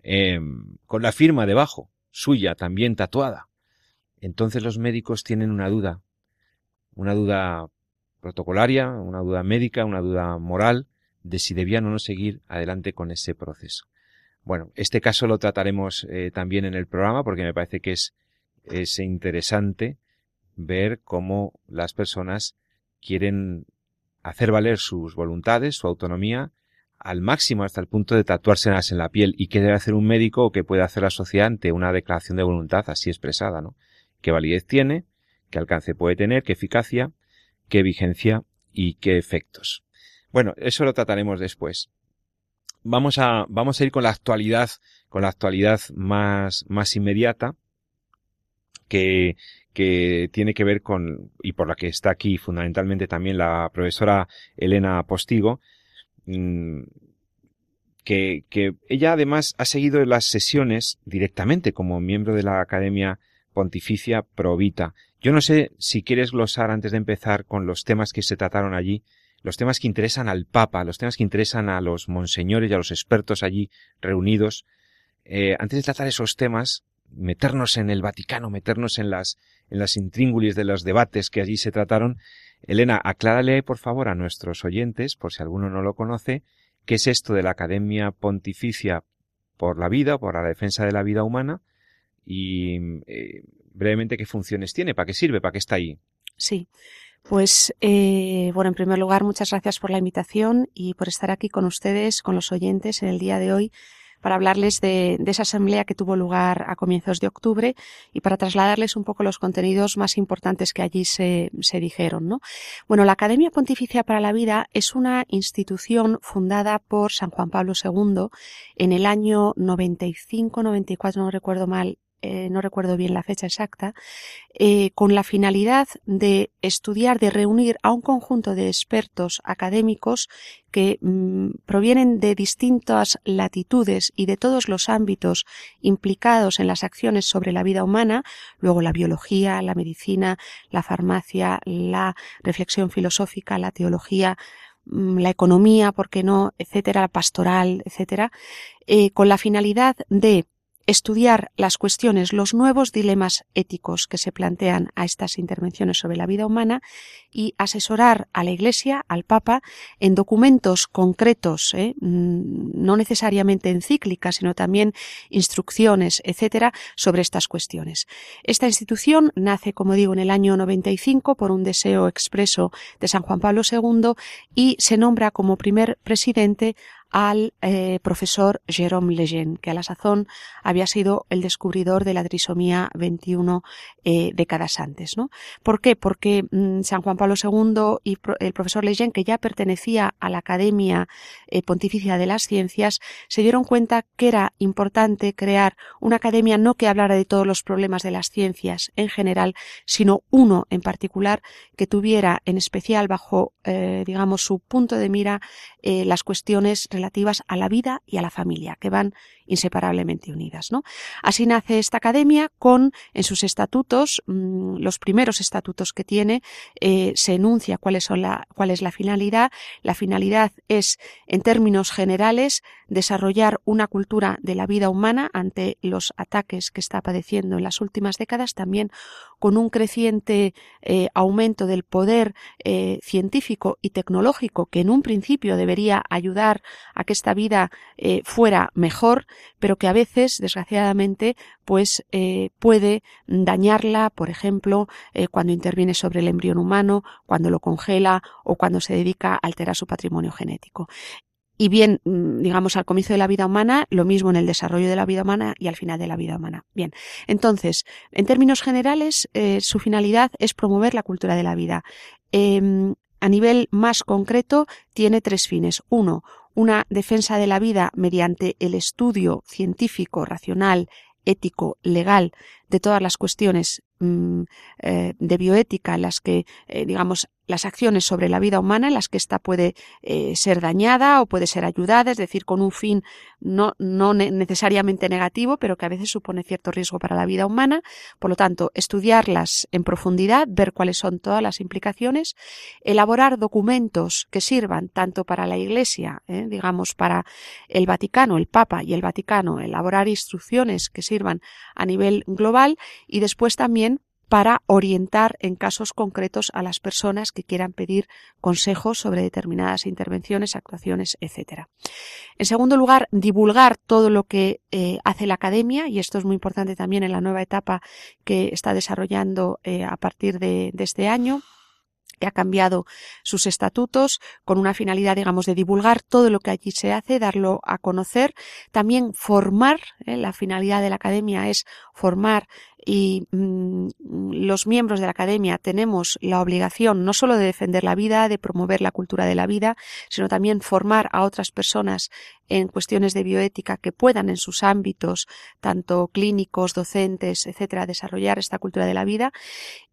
Em, 0.03 0.77
con 0.87 1.03
la 1.03 1.13
firma 1.13 1.47
debajo, 1.47 1.91
suya, 2.11 2.57
también 2.57 2.97
tatuada. 2.97 3.49
Entonces 4.21 4.65
los 4.65 4.79
médicos 4.79 5.23
tienen 5.23 5.51
una 5.51 5.69
duda, 5.69 6.01
una 6.95 7.15
duda 7.15 7.69
protocolaria, 8.21 8.89
una 8.89 9.21
duda 9.21 9.43
médica, 9.43 9.85
una 9.85 10.01
duda 10.01 10.39
moral, 10.39 10.87
de 11.23 11.39
si 11.39 11.55
debían 11.55 11.87
o 11.87 11.91
no 11.91 11.99
seguir 11.99 12.41
adelante 12.49 12.93
con 12.93 13.11
ese 13.13 13.35
proceso. 13.35 13.87
Bueno, 14.43 14.73
este 14.75 15.01
caso 15.01 15.27
lo 15.27 15.39
trataremos 15.39 16.07
eh, 16.11 16.33
también 16.33 16.65
en 16.65 16.75
el 16.75 16.87
programa 16.87 17.23
porque 17.23 17.43
me 17.43 17.55
parece 17.55 17.81
que 17.81 17.93
es, 17.93 18.15
es 18.65 18.99
interesante 18.99 19.99
ver 20.57 21.01
cómo 21.05 21.61
las 21.69 21.95
personas 21.95 22.57
quieren 23.05 23.67
hacer 24.23 24.53
valer 24.53 24.79
sus 24.79 25.15
voluntades, 25.15 25.77
su 25.77 25.87
autonomía, 25.87 26.53
al 26.99 27.21
máximo 27.21 27.65
hasta 27.65 27.81
el 27.81 27.89
punto 27.89 28.15
de 28.15 28.23
tatuárselas 28.23 28.93
en 28.93 28.99
la 28.99 29.09
piel 29.09 29.35
y 29.37 29.49
qué 29.49 29.61
debe 29.61 29.73
hacer 29.73 29.95
un 29.95 30.07
médico 30.07 30.45
o 30.45 30.53
qué 30.53 30.63
puede 30.63 30.83
hacer 30.83 31.03
la 31.03 31.11
sociedad 31.11 31.49
ante 31.49 31.73
una 31.73 31.93
declaración 31.93 32.37
de 32.37 32.45
voluntad 32.45 32.85
así 32.89 33.11
expresada, 33.11 33.61
¿no? 33.61 33.75
¿Qué 34.21 34.31
validez 34.31 34.65
tiene? 34.67 35.05
¿Qué 35.51 35.59
alcance 35.59 35.97
puede 35.97 36.15
tener? 36.15 36.45
¿Qué 36.45 36.53
eficacia? 36.53 37.11
¿Qué 37.69 37.83
vigencia? 37.83 38.45
¿Y 38.73 38.95
qué 38.95 39.19
efectos? 39.19 39.85
Bueno, 40.31 40.55
eso 40.57 40.85
lo 40.85 40.95
trataremos 40.95 41.41
después. 41.41 41.91
Vamos 42.85 43.19
a, 43.19 43.47
vamos 43.49 43.81
a 43.81 43.85
ir 43.85 43.91
con 43.91 44.05
la 44.05 44.11
actualidad, 44.11 44.71
con 45.09 45.23
la 45.23 45.29
actualidad 45.29 45.81
más, 45.95 46.65
más 46.69 46.95
inmediata, 46.95 47.57
que, 48.89 49.37
que 49.73 50.29
tiene 50.33 50.55
que 50.55 50.65
ver 50.65 50.83
con, 50.83 51.31
y 51.43 51.53
por 51.53 51.69
la 51.69 51.75
que 51.75 51.89
está 51.89 52.11
aquí 52.11 52.39
fundamentalmente 52.39 53.07
también 53.07 53.39
la 53.39 53.71
profesora 53.73 54.29
Elena 54.57 55.03
Postigo, 55.05 55.61
mm, 56.27 56.83
que, 58.05 58.45
que 58.51 58.75
ella 58.89 59.13
además 59.13 59.55
ha 59.59 59.65
seguido 59.65 60.05
las 60.05 60.25
sesiones 60.25 60.99
directamente 61.05 61.73
como 61.73 62.01
miembro 62.01 62.35
de 62.35 62.43
la 62.43 62.61
Academia 62.61 63.19
Pontificia 63.53 64.23
Provita. 64.23 64.95
Yo 65.21 65.33
no 65.33 65.41
sé 65.41 65.71
si 65.79 66.03
quieres 66.03 66.33
glosar 66.33 66.71
antes 66.71 66.91
de 66.91 66.99
empezar 66.99 67.45
con 67.45 67.67
los 67.67 67.85
temas 67.85 68.13
que 68.13 68.23
se 68.23 68.37
trataron 68.37 68.75
allí, 68.75 69.05
los 69.43 69.57
temas 69.57 69.79
que 69.79 69.87
interesan 69.87 70.29
al 70.29 70.47
Papa, 70.47 70.85
los 70.85 70.99
temas 70.99 71.17
que 71.17 71.23
interesan 71.23 71.69
a 71.69 71.81
los 71.81 72.09
monseñores 72.09 72.71
y 72.71 72.75
a 72.75 72.79
los 72.79 72.91
expertos 72.91 73.43
allí 73.43 73.71
reunidos. 74.01 74.65
Eh, 75.25 75.57
antes 75.59 75.79
de 75.79 75.83
tratar 75.83 76.07
esos 76.07 76.37
temas, 76.37 76.85
meternos 77.15 77.77
en 77.77 77.91
el 77.91 78.03
Vaticano, 78.03 78.51
meternos 78.51 78.99
en 78.99 79.11
las, 79.11 79.39
en 79.71 79.79
las 79.79 79.97
intríngulis 79.97 80.55
de 80.55 80.65
los 80.65 80.83
debates 80.83 81.31
que 81.31 81.41
allí 81.41 81.57
se 81.57 81.73
trataron. 81.73 82.19
Elena, 82.63 83.01
aclárale 83.03 83.63
por 83.63 83.79
favor 83.79 84.09
a 84.09 84.15
nuestros 84.15 84.65
oyentes, 84.65 85.17
por 85.17 85.33
si 85.33 85.43
alguno 85.43 85.69
no 85.69 85.83
lo 85.83 85.95
conoce, 85.95 86.43
qué 86.85 86.97
es 86.97 87.07
esto 87.07 87.35
de 87.35 87.43
la 87.43 87.51
Academia 87.51 88.11
Pontificia 88.11 89.05
por 89.57 89.79
la 89.79 89.89
vida, 89.89 90.19
por 90.19 90.35
la 90.35 90.43
defensa 90.43 90.85
de 90.85 90.93
la 90.93 91.03
vida 91.03 91.23
humana, 91.23 91.61
y 92.25 93.01
eh, 93.07 93.43
brevemente 93.73 94.17
qué 94.17 94.27
funciones 94.27 94.73
tiene, 94.73 94.95
para 94.95 95.07
qué 95.07 95.15
sirve, 95.15 95.41
para 95.41 95.53
qué 95.53 95.59
está 95.59 95.77
ahí. 95.77 95.99
Sí. 96.37 96.69
Pues, 97.23 97.73
eh, 97.81 98.51
bueno, 98.53 98.69
en 98.69 98.75
primer 98.75 98.99
lugar, 98.99 99.23
muchas 99.23 99.51
gracias 99.51 99.79
por 99.79 99.91
la 99.91 99.99
invitación 99.99 100.69
y 100.75 100.95
por 100.95 101.09
estar 101.09 101.31
aquí 101.31 101.49
con 101.49 101.65
ustedes, 101.65 102.21
con 102.21 102.35
los 102.35 102.51
oyentes 102.51 103.03
en 103.03 103.09
el 103.09 103.19
día 103.19 103.39
de 103.39 103.53
hoy 103.53 103.73
para 104.23 104.37
hablarles 104.37 104.81
de, 104.81 105.19
esa 105.27 105.43
asamblea 105.43 105.85
que 105.85 105.95
tuvo 105.95 106.17
lugar 106.17 106.65
a 106.69 106.77
comienzos 106.77 107.21
de 107.21 107.27
octubre 107.27 107.75
y 108.13 108.21
para 108.21 108.39
trasladarles 108.39 108.97
un 108.97 109.05
poco 109.05 109.23
los 109.23 109.39
contenidos 109.39 109.99
más 109.99 110.17
importantes 110.17 110.73
que 110.73 110.83
allí 110.83 111.05
se, 111.05 111.51
se 111.61 111.81
dijeron. 111.81 112.29
¿no? 112.29 112.41
Bueno, 112.89 113.05
la 113.05 113.13
Academia 113.13 113.51
Pontificia 113.51 114.05
para 114.05 114.21
la 114.21 114.33
Vida 114.33 114.67
es 114.73 114.95
una 114.95 115.25
institución 115.29 116.19
fundada 116.23 116.79
por 116.79 117.13
San 117.13 117.31
Juan 117.31 117.51
Pablo 117.51 117.75
II 117.83 118.29
en 118.77 118.93
el 118.93 119.05
año 119.05 119.53
95-94, 119.55 121.17
no 121.17 121.31
recuerdo 121.31 121.67
mal, 121.67 121.99
eh, 122.23 122.49
no 122.51 122.61
recuerdo 122.61 122.97
bien 122.97 123.15
la 123.15 123.25
fecha 123.25 123.47
exacta, 123.47 123.95
eh, 124.55 124.93
con 124.95 125.13
la 125.15 125.25
finalidad 125.25 125.89
de 126.07 126.53
estudiar, 126.63 127.19
de 127.19 127.31
reunir 127.31 127.79
a 127.83 127.91
un 127.93 128.01
conjunto 128.01 128.55
de 128.55 128.69
expertos 128.69 129.41
académicos 129.45 130.29
que 130.71 130.99
mm, 131.01 131.51
provienen 131.67 132.21
de 132.21 132.37
distintas 132.37 133.19
latitudes 133.25 134.13
y 134.15 134.27
de 134.27 134.37
todos 134.37 134.69
los 134.69 134.89
ámbitos 134.89 135.45
implicados 135.81 136.61
en 136.61 136.69
las 136.69 136.85
acciones 136.85 137.27
sobre 137.27 137.51
la 137.51 137.65
vida 137.65 137.83
humana, 137.83 138.23
luego 138.59 138.83
la 138.83 138.93
biología, 138.93 139.61
la 139.61 139.75
medicina, 139.75 140.39
la 140.71 140.85
farmacia, 140.85 141.61
la 141.65 142.15
reflexión 142.45 142.91
filosófica, 142.91 143.59
la 143.59 143.73
teología, 143.73 144.39
mm, 144.85 145.19
la 145.19 145.31
economía, 145.31 145.91
¿por 145.91 146.09
qué 146.09 146.23
no?, 146.23 146.53
etcétera, 146.57 147.01
la 147.01 147.09
pastoral, 147.09 147.83
etcétera, 147.85 148.31
eh, 148.87 149.11
con 149.11 149.29
la 149.29 149.39
finalidad 149.39 149.97
de 150.09 150.47
estudiar 150.87 151.51
las 151.57 151.79
cuestiones, 151.79 152.33
los 152.33 152.55
nuevos 152.55 152.93
dilemas 152.93 153.45
éticos 153.55 154.07
que 154.07 154.19
se 154.19 154.33
plantean 154.33 154.91
a 154.95 155.05
estas 155.05 155.39
intervenciones 155.39 155.99
sobre 155.99 156.17
la 156.17 156.27
vida 156.27 156.47
humana 156.47 156.83
y 157.31 157.55
asesorar 157.59 158.29
a 158.33 158.45
la 158.45 158.51
Iglesia, 158.51 159.05
al 159.09 159.25
Papa, 159.25 159.63
en 160.01 160.15
documentos 160.15 160.87
concretos, 160.87 161.73
¿eh? 161.75 161.95
mm, 162.01 162.71
no 162.75 162.97
necesariamente 162.97 163.71
encíclicas, 163.71 164.37
sino 164.37 164.55
también 164.55 164.93
instrucciones, 165.31 166.21
etcétera, 166.25 166.73
sobre 166.97 167.23
estas 167.23 167.49
cuestiones. 167.49 168.07
Esta 168.43 168.67
institución 168.67 169.33
nace, 169.35 169.73
como 169.73 169.95
digo, 169.95 170.13
en 170.13 170.19
el 170.19 170.31
año 170.31 170.57
95 170.57 171.37
por 171.37 171.51
un 171.51 171.65
deseo 171.65 172.09
expreso 172.09 172.73
de 173.01 173.09
San 173.09 173.23
Juan 173.23 173.41
Pablo 173.41 173.63
II 173.71 174.13
y 174.55 174.77
se 174.79 174.97
nombra 174.97 175.31
como 175.31 175.57
primer 175.57 175.99
presidente 176.03 176.77
al 177.13 177.53
eh, 177.61 178.01
profesor 178.03 178.63
Jérôme 178.67 179.15
Lejeune, 179.15 179.59
que 179.61 179.71
a 179.71 179.75
la 179.75 179.83
sazón 179.83 180.27
había 180.63 180.87
sido 180.87 181.27
el 181.29 181.43
descubridor 181.43 182.05
de 182.05 182.15
la 182.15 182.25
trisomía 182.25 182.91
21 182.95 183.63
eh, 184.05 184.31
décadas 184.35 184.81
antes. 184.81 185.17
¿no? 185.17 185.29
¿Por 185.63 185.81
qué? 185.81 185.95
Porque 185.95 186.45
mm, 186.51 186.83
San 186.83 187.03
Juan 187.03 187.19
Pablo 187.19 187.35
II 187.41 187.99
y 188.03 188.17
el 188.41 188.53
profesor 188.55 188.85
Lejeune, 188.85 189.13
que 189.13 189.25
ya 189.25 189.37
pertenecía 189.39 190.15
a 190.19 190.31
la 190.31 190.39
Academia 190.39 191.07
eh, 191.49 191.63
Pontificia 191.63 192.17
de 192.17 192.27
las 192.27 192.45
Ciencias, 192.45 193.01
se 193.29 193.43
dieron 193.43 193.65
cuenta 193.65 194.07
que 194.17 194.29
era 194.29 194.55
importante 194.59 195.35
crear 195.35 195.77
una 196.01 196.17
academia 196.17 196.57
no 196.57 196.75
que 196.75 196.89
hablara 196.89 197.15
de 197.15 197.27
todos 197.27 197.47
los 197.47 197.63
problemas 197.63 198.03
de 198.03 198.11
las 198.11 198.31
ciencias 198.31 198.91
en 198.97 199.11
general, 199.11 199.55
sino 199.85 200.23
uno 200.31 200.67
en 200.71 200.81
particular 200.81 201.43
que 201.77 201.87
tuviera 201.87 202.41
en 202.47 202.57
especial 202.57 203.07
bajo, 203.07 203.53
eh, 203.65 204.05
digamos, 204.07 204.43
su 204.43 204.61
punto 204.61 204.97
de 204.97 205.11
mira 205.11 205.41
eh, 205.83 206.05
las 206.05 206.23
cuestiones 206.23 206.89
relativas 207.03 207.43
a 207.49 207.57
la 207.57 207.69
vida 207.69 208.01
y 208.07 208.19
a 208.19 208.23
la 208.23 208.31
familia, 208.31 208.77
que 208.79 208.89
van 208.89 209.13
inseparablemente 209.47 210.33
unidas. 210.33 210.71
Así 211.21 211.47
nace 211.47 211.81
esta 211.81 211.97
academia 211.97 212.51
con, 212.61 212.93
en 213.13 213.25
sus 213.25 213.43
estatutos, 213.43 214.23
mm, 214.27 214.77
los 214.77 215.01
primeros 215.01 215.41
estatutos 215.41 215.93
que 215.93 216.05
tiene, 216.05 216.43
eh, 216.81 217.13
se 217.17 217.35
enuncia 217.35 217.77
cuál 217.77 217.97
es 217.97 218.09
la 218.09 218.93
finalidad. 218.93 219.51
La 219.83 219.95
finalidad 219.95 220.53
es, 220.69 220.99
en 221.27 221.43
términos 221.43 221.91
generales, 221.91 222.63
desarrollar 222.87 223.61
una 223.65 223.89
cultura 223.89 224.39
de 224.43 224.55
la 224.55 224.67
vida 224.67 224.89
humana 224.89 225.29
ante 225.33 225.79
los 225.83 226.13
ataques 226.17 226.71
que 226.71 226.81
está 226.81 227.01
padeciendo 227.01 227.57
en 227.57 227.65
las 227.65 227.81
últimas 227.81 228.17
décadas, 228.17 228.55
también 228.55 228.91
con 229.43 229.57
un 229.57 229.71
creciente 229.71 230.55
eh, 230.83 231.09
aumento 231.15 231.67
del 231.67 231.83
poder 231.83 232.33
eh, 232.63 233.01
científico 233.03 233.77
y 233.83 233.91
tecnológico 233.91 234.67
que 234.67 234.83
en 234.83 234.89
un 234.89 235.03
principio 235.03 235.57
debería 235.57 236.05
ayudar 236.09 236.63
a 236.95 237.03
que 237.03 237.13
esta 237.13 237.35
vida 237.35 237.73
fuera 238.25 238.71
mejor, 238.75 239.27
pero 239.59 239.77
que 239.77 239.89
a 239.89 239.93
veces, 239.93 240.39
desgraciadamente, 240.39 241.37
pues 241.65 242.05
eh, 242.13 242.51
puede 242.59 243.03
dañarla, 243.27 244.11
por 244.11 244.31
ejemplo, 244.31 244.89
eh, 245.13 245.29
cuando 245.29 245.53
interviene 245.53 245.95
sobre 245.95 246.21
el 246.21 246.29
embrión 246.29 246.59
humano, 246.59 247.03
cuando 247.27 247.51
lo 247.51 247.59
congela 247.59 248.23
o 248.45 248.57
cuando 248.57 248.81
se 248.81 248.95
dedica 248.95 249.35
a 249.35 249.41
alterar 249.43 249.75
su 249.77 249.87
patrimonio 249.87 250.31
genético. 250.31 250.89
Y 251.63 251.69
bien, 251.69 252.01
mm, 252.03 252.41
digamos, 252.41 252.75
al 252.75 252.85
comienzo 252.85 253.15
de 253.15 253.19
la 253.19 253.29
vida 253.29 253.47
humana, 253.47 253.87
lo 253.89 254.05
mismo 254.05 254.31
en 254.31 254.35
el 254.35 254.47
desarrollo 254.47 254.89
de 254.89 254.97
la 254.97 255.07
vida 255.07 255.23
humana 255.23 255.55
y 255.61 255.69
al 255.69 255.77
final 255.77 255.97
de 255.97 256.09
la 256.09 256.17
vida 256.17 256.35
humana. 256.35 256.65
Bien, 256.75 256.91
entonces, 257.29 257.85
en 258.11 258.27
términos 258.27 258.63
generales, 258.63 259.29
eh, 259.33 259.61
su 259.61 259.79
finalidad 259.79 260.33
es 260.41 260.55
promover 260.55 260.93
la 260.93 261.05
cultura 261.05 261.37
de 261.37 261.45
la 261.45 261.55
vida. 261.55 261.85
Em, 262.33 262.97
a 263.21 263.29
nivel 263.29 263.69
más 263.71 264.03
concreto 264.03 264.67
tiene 264.93 265.21
tres 265.21 265.47
fines. 265.47 265.85
Uno, 265.89 266.25
una 266.55 266.85
defensa 266.91 267.39
de 267.39 267.47
la 267.47 267.61
vida 267.61 267.93
mediante 267.95 268.57
el 268.59 268.75
estudio 268.75 269.45
científico, 269.47 270.25
racional, 270.25 270.89
ético, 271.25 271.79
legal 271.85 272.33
de 272.69 272.81
todas 272.81 273.01
las 273.01 273.17
cuestiones 273.17 273.85
mm, 274.01 274.43
eh, 274.79 275.15
de 275.17 275.37
bioética, 275.37 275.97
las 275.97 276.21
que, 276.21 276.45
eh, 276.67 276.87
digamos, 276.87 277.29
las 277.53 277.65
acciones 277.65 278.05
sobre 278.05 278.29
la 278.29 278.41
vida 278.41 278.59
humana 278.59 278.89
en 278.89 278.95
las 278.95 279.09
que 279.09 279.19
ésta 279.19 279.39
puede 279.39 279.75
eh, 280.03 280.35
ser 280.35 280.61
dañada 280.61 281.23
o 281.23 281.27
puede 281.27 281.47
ser 281.47 281.65
ayudada, 281.65 282.11
es 282.11 282.17
decir, 282.17 282.45
con 282.45 282.61
un 282.61 282.73
fin 282.73 283.05
no, 283.39 283.75
no 283.79 284.15
necesariamente 284.15 285.09
negativo, 285.09 285.59
pero 285.59 285.77
que 285.77 285.87
a 285.87 285.89
veces 285.89 286.11
supone 286.11 286.43
cierto 286.43 286.73
riesgo 286.73 286.99
para 286.99 287.15
la 287.15 287.27
vida 287.27 287.47
humana. 287.47 287.83
Por 288.19 288.31
lo 288.31 288.37
tanto, 288.37 288.73
estudiarlas 288.75 289.69
en 289.71 289.85
profundidad, 289.85 290.49
ver 290.49 290.73
cuáles 290.73 290.99
son 290.99 291.21
todas 291.21 291.43
las 291.43 291.61
implicaciones, 291.61 292.35
elaborar 292.81 293.39
documentos 293.39 294.27
que 294.31 294.41
sirvan 294.41 294.89
tanto 294.89 295.25
para 295.25 295.47
la 295.47 295.59
Iglesia, 295.59 296.23
eh, 296.27 296.47
digamos, 296.49 296.95
para 296.95 297.25
el 297.69 297.87
Vaticano, 297.87 298.39
el 298.39 298.47
Papa 298.47 298.83
y 298.83 298.95
el 298.95 299.03
Vaticano, 299.03 299.61
elaborar 299.61 300.09
instrucciones 300.09 300.91
que 300.91 301.03
sirvan 301.03 301.41
a 301.75 301.87
nivel 301.87 302.25
global 302.27 302.79
y 303.07 303.21
después 303.21 303.57
también 303.57 304.01
para 304.33 304.63
orientar 304.65 305.37
en 305.41 305.57
casos 305.57 305.93
concretos 305.93 306.51
a 306.55 306.63
las 306.63 306.81
personas 306.81 307.33
que 307.33 307.45
quieran 307.45 307.75
pedir 307.75 308.09
consejos 308.41 308.99
sobre 308.99 309.21
determinadas 309.21 309.85
intervenciones, 309.85 310.57
actuaciones, 310.57 311.19
etc. 311.21 311.65
En 312.39 312.47
segundo 312.47 312.79
lugar, 312.79 313.09
divulgar 313.11 313.77
todo 313.77 314.09
lo 314.09 314.25
que 314.25 314.63
eh, 314.71 315.01
hace 315.05 315.27
la 315.27 315.35
academia, 315.35 315.87
y 315.87 315.99
esto 315.99 316.17
es 316.17 316.25
muy 316.25 316.33
importante 316.33 316.75
también 316.77 317.03
en 317.03 317.13
la 317.13 317.21
nueva 317.21 317.43
etapa 317.43 317.83
que 318.25 318.49
está 318.55 318.73
desarrollando 318.73 319.61
eh, 319.65 319.85
a 319.85 319.99
partir 319.99 320.39
de 320.39 320.73
este 320.79 321.09
año 321.09 321.43
que 322.23 322.29
ha 322.29 322.31
cambiado 322.31 322.87
sus 323.25 323.49
estatutos 323.49 324.21
con 324.45 324.57
una 324.57 324.75
finalidad, 324.75 325.17
digamos, 325.17 325.45
de 325.45 325.57
divulgar 325.57 326.03
todo 326.03 326.31
lo 326.31 326.39
que 326.39 326.53
allí 326.53 326.71
se 326.71 326.93
hace, 326.93 327.19
darlo 327.19 327.59
a 327.65 327.79
conocer, 327.79 328.33
también 328.71 329.13
formar, 329.13 329.81
¿eh? 330.07 330.17
la 330.17 330.33
finalidad 330.33 330.81
de 330.83 330.91
la 330.91 330.97
academia 330.97 331.49
es 331.49 331.65
formar 331.95 332.47
y 332.85 333.27
mm, 333.31 333.89
los 334.33 334.67
miembros 334.67 335.01
de 335.01 335.07
la 335.07 335.13
academia 335.13 335.59
tenemos 335.59 336.19
la 336.21 336.41
obligación 336.41 337.05
no 337.05 337.13
solo 337.13 337.37
de 337.37 337.47
defender 337.47 337.85
la 337.85 337.95
vida, 337.95 338.29
de 338.29 338.39
promover 338.39 338.81
la 338.81 338.91
cultura 338.91 339.25
de 339.25 339.35
la 339.35 339.47
vida, 339.47 339.77
sino 340.09 340.29
también 340.29 340.61
formar 340.61 341.09
a 341.13 341.23
otras 341.23 341.51
personas 341.51 342.11
en 342.49 342.69
cuestiones 342.69 343.15
de 343.15 343.23
bioética 343.23 343.77
que 343.79 343.93
puedan 343.93 344.29
en 344.29 344.37
sus 344.37 344.63
ámbitos, 344.63 345.27
tanto 345.61 346.09
clínicos, 346.09 346.75
docentes, 346.75 347.47
etcétera, 347.47 347.87
desarrollar 347.87 348.39
esta 348.39 348.59
cultura 348.59 348.85
de 348.85 348.95
la 348.95 349.05
vida 349.05 349.33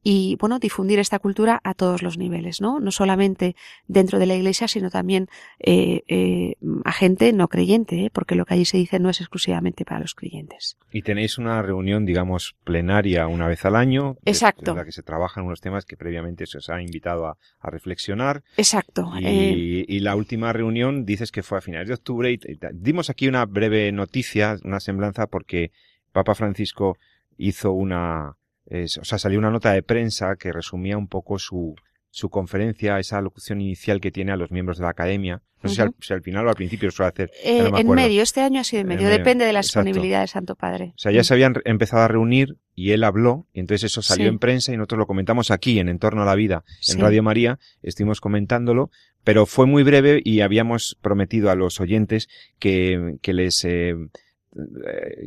y, 0.03 0.37
bueno, 0.39 0.59
difundir 0.59 0.99
esta 0.99 1.19
cultura 1.19 1.59
a 1.63 1.73
todos 1.73 2.01
los 2.01 2.17
niveles, 2.17 2.61
¿no? 2.61 2.79
No 2.79 2.91
solamente 2.91 3.55
dentro 3.87 4.19
de 4.19 4.25
la 4.25 4.35
iglesia, 4.35 4.67
sino 4.67 4.89
también 4.89 5.27
eh, 5.59 6.03
eh, 6.07 6.55
a 6.85 6.91
gente 6.91 7.31
no 7.33 7.47
creyente, 7.47 8.05
¿eh? 8.05 8.09
porque 8.11 8.35
lo 8.35 8.45
que 8.45 8.53
allí 8.53 8.65
se 8.65 8.77
dice 8.77 8.99
no 8.99 9.09
es 9.09 9.19
exclusivamente 9.19 9.85
para 9.85 9.99
los 9.99 10.15
creyentes. 10.15 10.77
Y 10.91 11.01
tenéis 11.01 11.37
una 11.37 11.61
reunión, 11.61 12.05
digamos, 12.05 12.55
plenaria 12.79 13.27
una 13.27 13.47
vez 13.47 13.65
al 13.65 13.75
año. 13.75 14.15
Exacto. 14.25 14.71
En 14.71 14.77
la 14.77 14.85
que 14.85 14.91
se 14.91 15.03
trabajan 15.03 15.45
unos 15.45 15.61
temas 15.61 15.85
que 15.85 15.97
previamente 15.97 16.45
se 16.45 16.59
os 16.59 16.69
ha 16.69 16.81
invitado 16.81 17.27
a, 17.27 17.37
reflexionar. 17.61 18.43
Exacto. 18.57 19.11
Y, 19.19 19.85
y, 19.87 19.99
la 19.99 20.15
última 20.15 20.53
reunión 20.53 21.05
dices 21.05 21.31
que 21.31 21.43
fue 21.43 21.57
a 21.57 21.61
finales 21.61 21.87
de 21.89 21.93
octubre 21.93 22.31
y 22.31 22.39
dimos 22.73 23.09
aquí 23.09 23.27
una 23.27 23.45
breve 23.45 23.91
noticia, 23.91 24.57
una 24.63 24.79
semblanza, 24.79 25.27
porque 25.27 25.71
Papa 26.11 26.35
Francisco 26.35 26.97
hizo 27.37 27.71
una, 27.71 28.37
o 28.69 29.05
sea, 29.05 29.17
salió 29.17 29.39
una 29.39 29.51
nota 29.51 29.73
de 29.73 29.83
prensa 29.83 30.35
que 30.37 30.51
resumía 30.51 30.97
un 30.97 31.07
poco 31.07 31.37
su, 31.37 31.75
su 32.11 32.29
conferencia, 32.29 32.99
esa 32.99 33.21
locución 33.21 33.61
inicial 33.61 34.01
que 34.01 34.11
tiene 34.11 34.31
a 34.31 34.35
los 34.35 34.51
miembros 34.51 34.77
de 34.77 34.83
la 34.83 34.89
academia. 34.89 35.41
No 35.61 35.69
sé 35.69 35.89
si, 35.99 36.13
al, 36.13 36.21
final 36.21 36.47
o 36.47 36.49
al 36.49 36.55
principio 36.55 36.89
suele 36.89 37.09
hacer. 37.09 37.31
Eh, 37.43 37.69
en 37.75 37.89
medio, 37.89 38.23
este 38.23 38.39
año 38.39 38.61
ha 38.61 38.63
sido 38.63 38.81
en 38.81 38.87
medio, 38.87 39.09
depende 39.09 39.43
de 39.43 39.51
la 39.51 39.59
disponibilidad 39.59 40.19
del 40.19 40.29
Santo 40.29 40.55
Padre. 40.55 40.93
O 40.95 40.99
sea, 40.99 41.11
ya 41.11 41.23
se 41.23 41.33
habían 41.33 41.55
empezado 41.65 42.03
a 42.03 42.07
reunir 42.07 42.55
y 42.75 42.91
él 42.91 43.03
habló, 43.03 43.45
y 43.53 43.59
entonces 43.59 43.91
eso 43.91 44.01
salió 44.01 44.29
en 44.29 44.39
prensa 44.39 44.73
y 44.73 44.77
nosotros 44.77 44.99
lo 44.99 45.07
comentamos 45.07 45.51
aquí 45.51 45.79
en 45.79 45.89
Entorno 45.89 46.21
a 46.21 46.25
la 46.25 46.35
Vida, 46.35 46.63
en 46.87 47.01
Radio 47.01 47.23
María, 47.23 47.59
estuvimos 47.83 48.21
comentándolo, 48.21 48.89
pero 49.25 49.45
fue 49.45 49.65
muy 49.65 49.83
breve 49.83 50.21
y 50.23 50.39
habíamos 50.39 50.97
prometido 51.01 51.51
a 51.51 51.55
los 51.55 51.81
oyentes 51.81 52.29
que, 52.57 53.17
que 53.21 53.33
les 53.33 53.65
eh, 53.65 53.95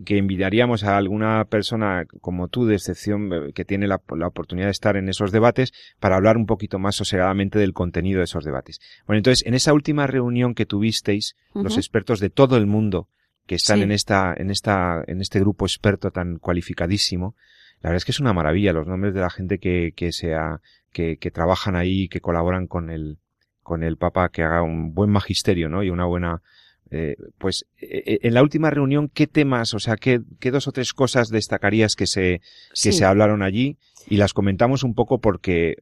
que 0.04 0.18
envidiaríamos 0.18 0.82
a 0.82 0.96
alguna 0.96 1.44
persona 1.44 2.06
como 2.20 2.48
tú 2.48 2.66
de 2.66 2.74
excepción 2.74 3.32
eh, 3.32 3.52
que 3.54 3.64
tiene 3.64 3.86
la, 3.86 4.00
oportunidad 4.26 4.66
de 4.66 4.72
estar 4.72 4.96
en 4.96 5.08
esos 5.08 5.30
debates 5.30 5.72
para 6.00 6.16
hablar 6.16 6.36
un 6.36 6.46
poquito 6.46 6.78
más 6.78 6.96
sosegadamente 6.96 7.58
del 7.58 7.72
contenido 7.72 8.18
de 8.18 8.24
esos 8.24 8.44
debates. 8.44 8.80
Bueno, 9.06 9.18
entonces, 9.18 9.46
en 9.46 9.54
esa 9.54 9.72
última 9.72 10.06
reunión 10.06 10.54
que 10.54 10.66
tuvisteis, 10.66 11.36
los 11.54 11.76
expertos 11.76 12.18
de 12.18 12.30
todo 12.30 12.56
el 12.56 12.66
mundo 12.66 13.08
que 13.46 13.54
están 13.54 13.80
en 13.80 13.92
esta, 13.92 14.34
en 14.36 14.50
esta, 14.50 15.04
en 15.06 15.20
este 15.20 15.38
grupo 15.40 15.66
experto 15.66 16.10
tan 16.10 16.38
cualificadísimo, 16.38 17.36
la 17.80 17.90
verdad 17.90 17.98
es 17.98 18.04
que 18.04 18.12
es 18.12 18.20
una 18.20 18.32
maravilla 18.32 18.72
los 18.72 18.86
nombres 18.86 19.14
de 19.14 19.20
la 19.20 19.30
gente 19.30 19.58
que, 19.58 19.92
que 19.94 20.12
sea, 20.12 20.60
que, 20.92 21.16
que 21.16 21.30
trabajan 21.30 21.76
ahí, 21.76 22.08
que 22.08 22.20
colaboran 22.20 22.66
con 22.66 22.90
el, 22.90 23.18
con 23.62 23.82
el 23.82 23.96
Papa, 23.96 24.28
que 24.30 24.42
haga 24.42 24.62
un 24.62 24.94
buen 24.94 25.10
magisterio, 25.10 25.68
¿no? 25.68 25.82
Y 25.82 25.90
una 25.90 26.04
buena, 26.04 26.42
eh, 26.94 27.16
pues 27.38 27.64
eh, 27.80 28.18
en 28.20 28.34
la 28.34 28.42
última 28.42 28.68
reunión, 28.68 29.08
¿qué 29.08 29.26
temas, 29.26 29.72
o 29.72 29.78
sea, 29.78 29.96
qué, 29.96 30.20
qué 30.40 30.50
dos 30.50 30.68
o 30.68 30.72
tres 30.72 30.92
cosas 30.92 31.30
destacarías 31.30 31.96
que 31.96 32.06
se, 32.06 32.42
que 32.70 32.92
se 32.92 33.04
hablaron 33.06 33.42
allí? 33.42 33.78
Y 34.08 34.18
las 34.18 34.34
comentamos 34.34 34.84
un 34.84 34.92
poco 34.92 35.18
porque, 35.18 35.76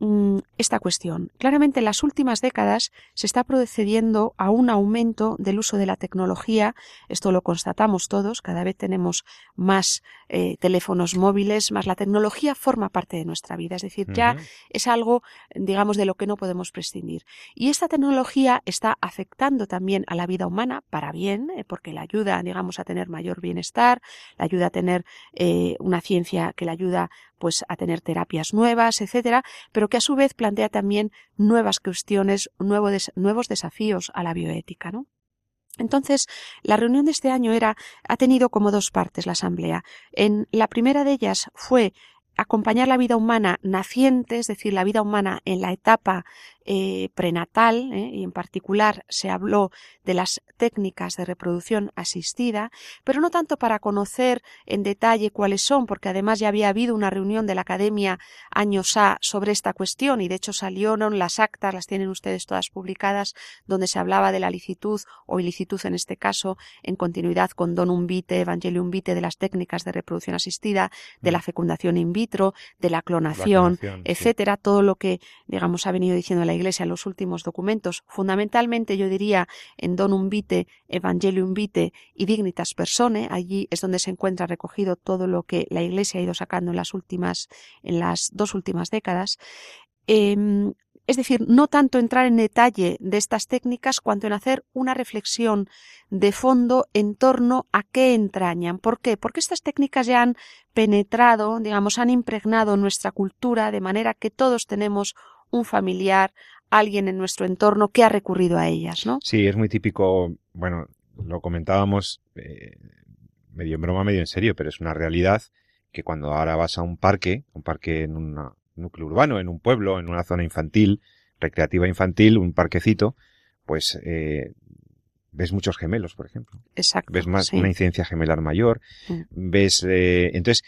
mm, 0.04 0.38
esta 0.58 0.78
cuestión. 0.78 1.30
Claramente 1.38 1.80
en 1.80 1.84
las 1.84 2.02
últimas 2.02 2.40
décadas 2.40 2.92
se 3.14 3.26
está 3.26 3.44
procediendo 3.44 4.34
a 4.36 4.50
un 4.50 4.70
aumento 4.70 5.36
del 5.38 5.58
uso 5.58 5.76
de 5.76 5.86
la 5.86 5.96
tecnología. 5.96 6.74
Esto 7.08 7.32
lo 7.32 7.42
constatamos 7.42 8.08
todos. 8.08 8.42
Cada 8.42 8.64
vez 8.64 8.76
tenemos 8.76 9.24
más 9.56 10.02
eh, 10.28 10.56
teléfonos 10.58 11.16
móviles, 11.16 11.72
más 11.72 11.86
la 11.86 11.94
tecnología 11.94 12.54
forma 12.54 12.88
parte 12.88 13.16
de 13.16 13.24
nuestra 13.24 13.56
vida. 13.56 13.76
Es 13.76 13.82
decir, 13.82 14.12
ya 14.12 14.36
es 14.70 14.86
algo, 14.86 15.22
digamos, 15.54 15.96
de 15.96 16.04
lo 16.04 16.14
que 16.14 16.26
no 16.26 16.36
podemos 16.36 16.70
prescindir. 16.70 17.24
Y 17.54 17.70
esta 17.70 17.88
tecnología 17.88 18.62
está 18.64 18.96
afectando 19.00 19.66
también 19.66 20.04
a 20.06 20.14
la 20.14 20.26
vida 20.26 20.46
humana 20.46 20.82
para 20.90 21.12
bien, 21.12 21.50
eh, 21.56 21.64
porque 21.64 21.92
la 21.92 22.02
ayuda, 22.02 22.42
digamos, 22.42 22.78
a 22.78 22.84
tener 22.84 23.08
mayor 23.08 23.40
bienestar, 23.40 24.00
la 24.38 24.44
ayuda 24.44 24.66
a 24.66 24.70
tener 24.70 25.04
eh, 25.32 25.76
una 25.80 26.00
ciencia 26.00 26.52
que 26.54 26.64
la 26.64 26.72
ayuda 26.72 27.10
pues 27.38 27.64
a 27.68 27.76
tener 27.76 28.00
terapias 28.00 28.54
nuevas, 28.54 29.00
etcétera, 29.00 29.42
pero 29.72 29.88
que 29.88 29.96
a 29.96 30.00
su 30.00 30.14
vez 30.14 30.34
plantea 30.34 30.68
también 30.68 31.10
nuevas 31.36 31.80
cuestiones, 31.80 32.50
nuevos 32.58 33.48
desafíos 33.48 34.10
a 34.14 34.22
la 34.22 34.34
bioética, 34.34 34.90
¿no? 34.90 35.06
Entonces, 35.76 36.28
la 36.62 36.76
reunión 36.76 37.04
de 37.04 37.10
este 37.10 37.30
año 37.30 37.52
era, 37.52 37.76
ha 38.08 38.16
tenido 38.16 38.48
como 38.48 38.70
dos 38.70 38.90
partes 38.90 39.26
la 39.26 39.32
asamblea. 39.32 39.82
En 40.12 40.46
la 40.52 40.68
primera 40.68 41.02
de 41.02 41.12
ellas 41.12 41.50
fue 41.54 41.92
acompañar 42.36 42.88
la 42.88 42.96
vida 42.96 43.16
humana 43.16 43.58
naciente, 43.62 44.38
es 44.38 44.46
decir, 44.46 44.72
la 44.72 44.84
vida 44.84 45.02
humana 45.02 45.40
en 45.44 45.60
la 45.60 45.72
etapa 45.72 46.24
eh, 46.64 47.10
prenatal, 47.14 47.92
eh, 47.92 48.10
y 48.12 48.22
en 48.22 48.32
particular 48.32 49.04
se 49.08 49.30
habló 49.30 49.70
de 50.04 50.14
las 50.14 50.40
técnicas 50.56 51.16
de 51.16 51.24
reproducción 51.24 51.90
asistida, 51.94 52.70
pero 53.04 53.20
no 53.20 53.30
tanto 53.30 53.56
para 53.56 53.78
conocer 53.78 54.42
en 54.66 54.82
detalle 54.82 55.30
cuáles 55.30 55.62
son, 55.62 55.86
porque 55.86 56.08
además 56.08 56.38
ya 56.38 56.48
había 56.48 56.68
habido 56.68 56.94
una 56.94 57.10
reunión 57.10 57.46
de 57.46 57.54
la 57.54 57.62
Academia 57.62 58.18
años 58.50 58.96
A 58.96 59.18
sobre 59.20 59.52
esta 59.52 59.72
cuestión, 59.72 60.20
y 60.20 60.28
de 60.28 60.36
hecho 60.36 60.52
salieron 60.52 61.18
las 61.18 61.38
actas, 61.38 61.74
las 61.74 61.86
tienen 61.86 62.08
ustedes 62.08 62.46
todas 62.46 62.70
publicadas, 62.70 63.34
donde 63.66 63.86
se 63.86 63.98
hablaba 63.98 64.32
de 64.32 64.40
la 64.40 64.50
licitud 64.50 65.00
o 65.26 65.40
ilicitud 65.40 65.80
en 65.84 65.94
este 65.94 66.16
caso, 66.16 66.56
en 66.82 66.96
continuidad 66.96 67.50
con 67.50 67.74
Don 67.74 68.06
Vitae, 68.06 68.40
Evangelium 68.40 68.90
Vitae, 68.90 69.14
de 69.14 69.20
las 69.20 69.36
técnicas 69.36 69.84
de 69.84 69.92
reproducción 69.92 70.34
asistida, 70.34 70.90
de 71.20 71.32
la 71.32 71.38
mm. 71.38 71.42
fecundación 71.42 71.96
in 71.96 72.12
vitro, 72.12 72.54
de 72.78 72.90
la 72.90 73.02
clonación, 73.02 73.78
etcétera, 74.04 74.56
todo 74.56 74.82
lo 74.82 74.96
que, 74.96 75.20
digamos, 75.46 75.86
ha 75.86 75.92
venido 75.92 76.16
diciendo 76.16 76.44
la 76.44 76.53
Iglesia 76.54 76.84
en 76.84 76.90
los 76.90 77.06
últimos 77.06 77.42
documentos, 77.42 78.02
fundamentalmente 78.06 78.96
yo 78.96 79.08
diría 79.08 79.48
en 79.76 79.96
Donum 79.96 80.28
Vitae, 80.28 80.66
Evangelium 80.88 81.54
Vitae 81.54 81.92
y 82.14 82.26
Dignitas 82.26 82.74
Persone, 82.74 83.28
allí 83.30 83.68
es 83.70 83.80
donde 83.80 83.98
se 83.98 84.10
encuentra 84.10 84.46
recogido 84.46 84.96
todo 84.96 85.26
lo 85.26 85.42
que 85.42 85.66
la 85.70 85.82
Iglesia 85.82 86.20
ha 86.20 86.22
ido 86.22 86.34
sacando 86.34 86.70
en 86.70 86.76
las 86.76 86.94
últimas, 86.94 87.48
en 87.82 88.00
las 88.00 88.30
dos 88.32 88.54
últimas 88.54 88.90
décadas. 88.90 89.38
Em, 90.06 90.74
es 91.06 91.16
decir, 91.16 91.44
no 91.46 91.68
tanto 91.68 91.98
entrar 91.98 92.24
en 92.26 92.36
detalle 92.36 92.96
de 92.98 93.18
estas 93.18 93.46
técnicas 93.46 94.00
cuanto 94.00 94.26
en 94.26 94.32
hacer 94.32 94.64
una 94.72 94.94
reflexión 94.94 95.68
de 96.08 96.32
fondo 96.32 96.86
en 96.94 97.14
torno 97.14 97.66
a 97.72 97.82
qué 97.82 98.14
entrañan. 98.14 98.78
¿Por 98.78 99.00
qué? 99.00 99.18
Porque 99.18 99.40
estas 99.40 99.60
técnicas 99.60 100.06
ya 100.06 100.22
han 100.22 100.36
penetrado, 100.72 101.60
digamos, 101.60 101.98
han 101.98 102.08
impregnado 102.08 102.78
nuestra 102.78 103.12
cultura 103.12 103.70
de 103.70 103.82
manera 103.82 104.14
que 104.14 104.30
todos 104.30 104.66
tenemos 104.66 105.14
un 105.56 105.64
familiar, 105.64 106.32
alguien 106.70 107.08
en 107.08 107.18
nuestro 107.18 107.46
entorno 107.46 107.88
que 107.88 108.02
ha 108.02 108.08
recurrido 108.08 108.58
a 108.58 108.68
ellas, 108.68 109.06
¿no? 109.06 109.18
Sí, 109.22 109.46
es 109.46 109.56
muy 109.56 109.68
típico, 109.68 110.34
bueno, 110.52 110.86
lo 111.24 111.40
comentábamos 111.40 112.20
eh, 112.34 112.76
medio 113.52 113.76
en 113.76 113.80
broma, 113.80 114.04
medio 114.04 114.20
en 114.20 114.26
serio, 114.26 114.54
pero 114.54 114.68
es 114.68 114.80
una 114.80 114.94
realidad 114.94 115.42
que 115.92 116.02
cuando 116.02 116.32
ahora 116.32 116.56
vas 116.56 116.76
a 116.78 116.82
un 116.82 116.96
parque, 116.96 117.44
un 117.52 117.62
parque 117.62 118.02
en 118.02 118.16
un 118.16 118.50
núcleo 118.74 119.06
urbano, 119.06 119.38
en 119.38 119.48
un 119.48 119.60
pueblo, 119.60 120.00
en 120.00 120.08
una 120.08 120.24
zona 120.24 120.42
infantil, 120.42 121.00
recreativa 121.38 121.86
infantil, 121.86 122.38
un 122.38 122.52
parquecito, 122.52 123.14
pues 123.64 123.98
eh, 124.04 124.52
ves 125.30 125.52
muchos 125.52 125.76
gemelos, 125.76 126.14
por 126.14 126.26
ejemplo. 126.26 126.60
Exacto. 126.74 127.12
Ves 127.12 127.26
más 127.26 127.52
una 127.52 127.68
incidencia 127.68 128.04
gemelar 128.04 128.40
mayor. 128.40 128.80
Mm. 129.08 129.22
Ves, 129.30 129.84
eh, 129.88 130.30
entonces, 130.34 130.64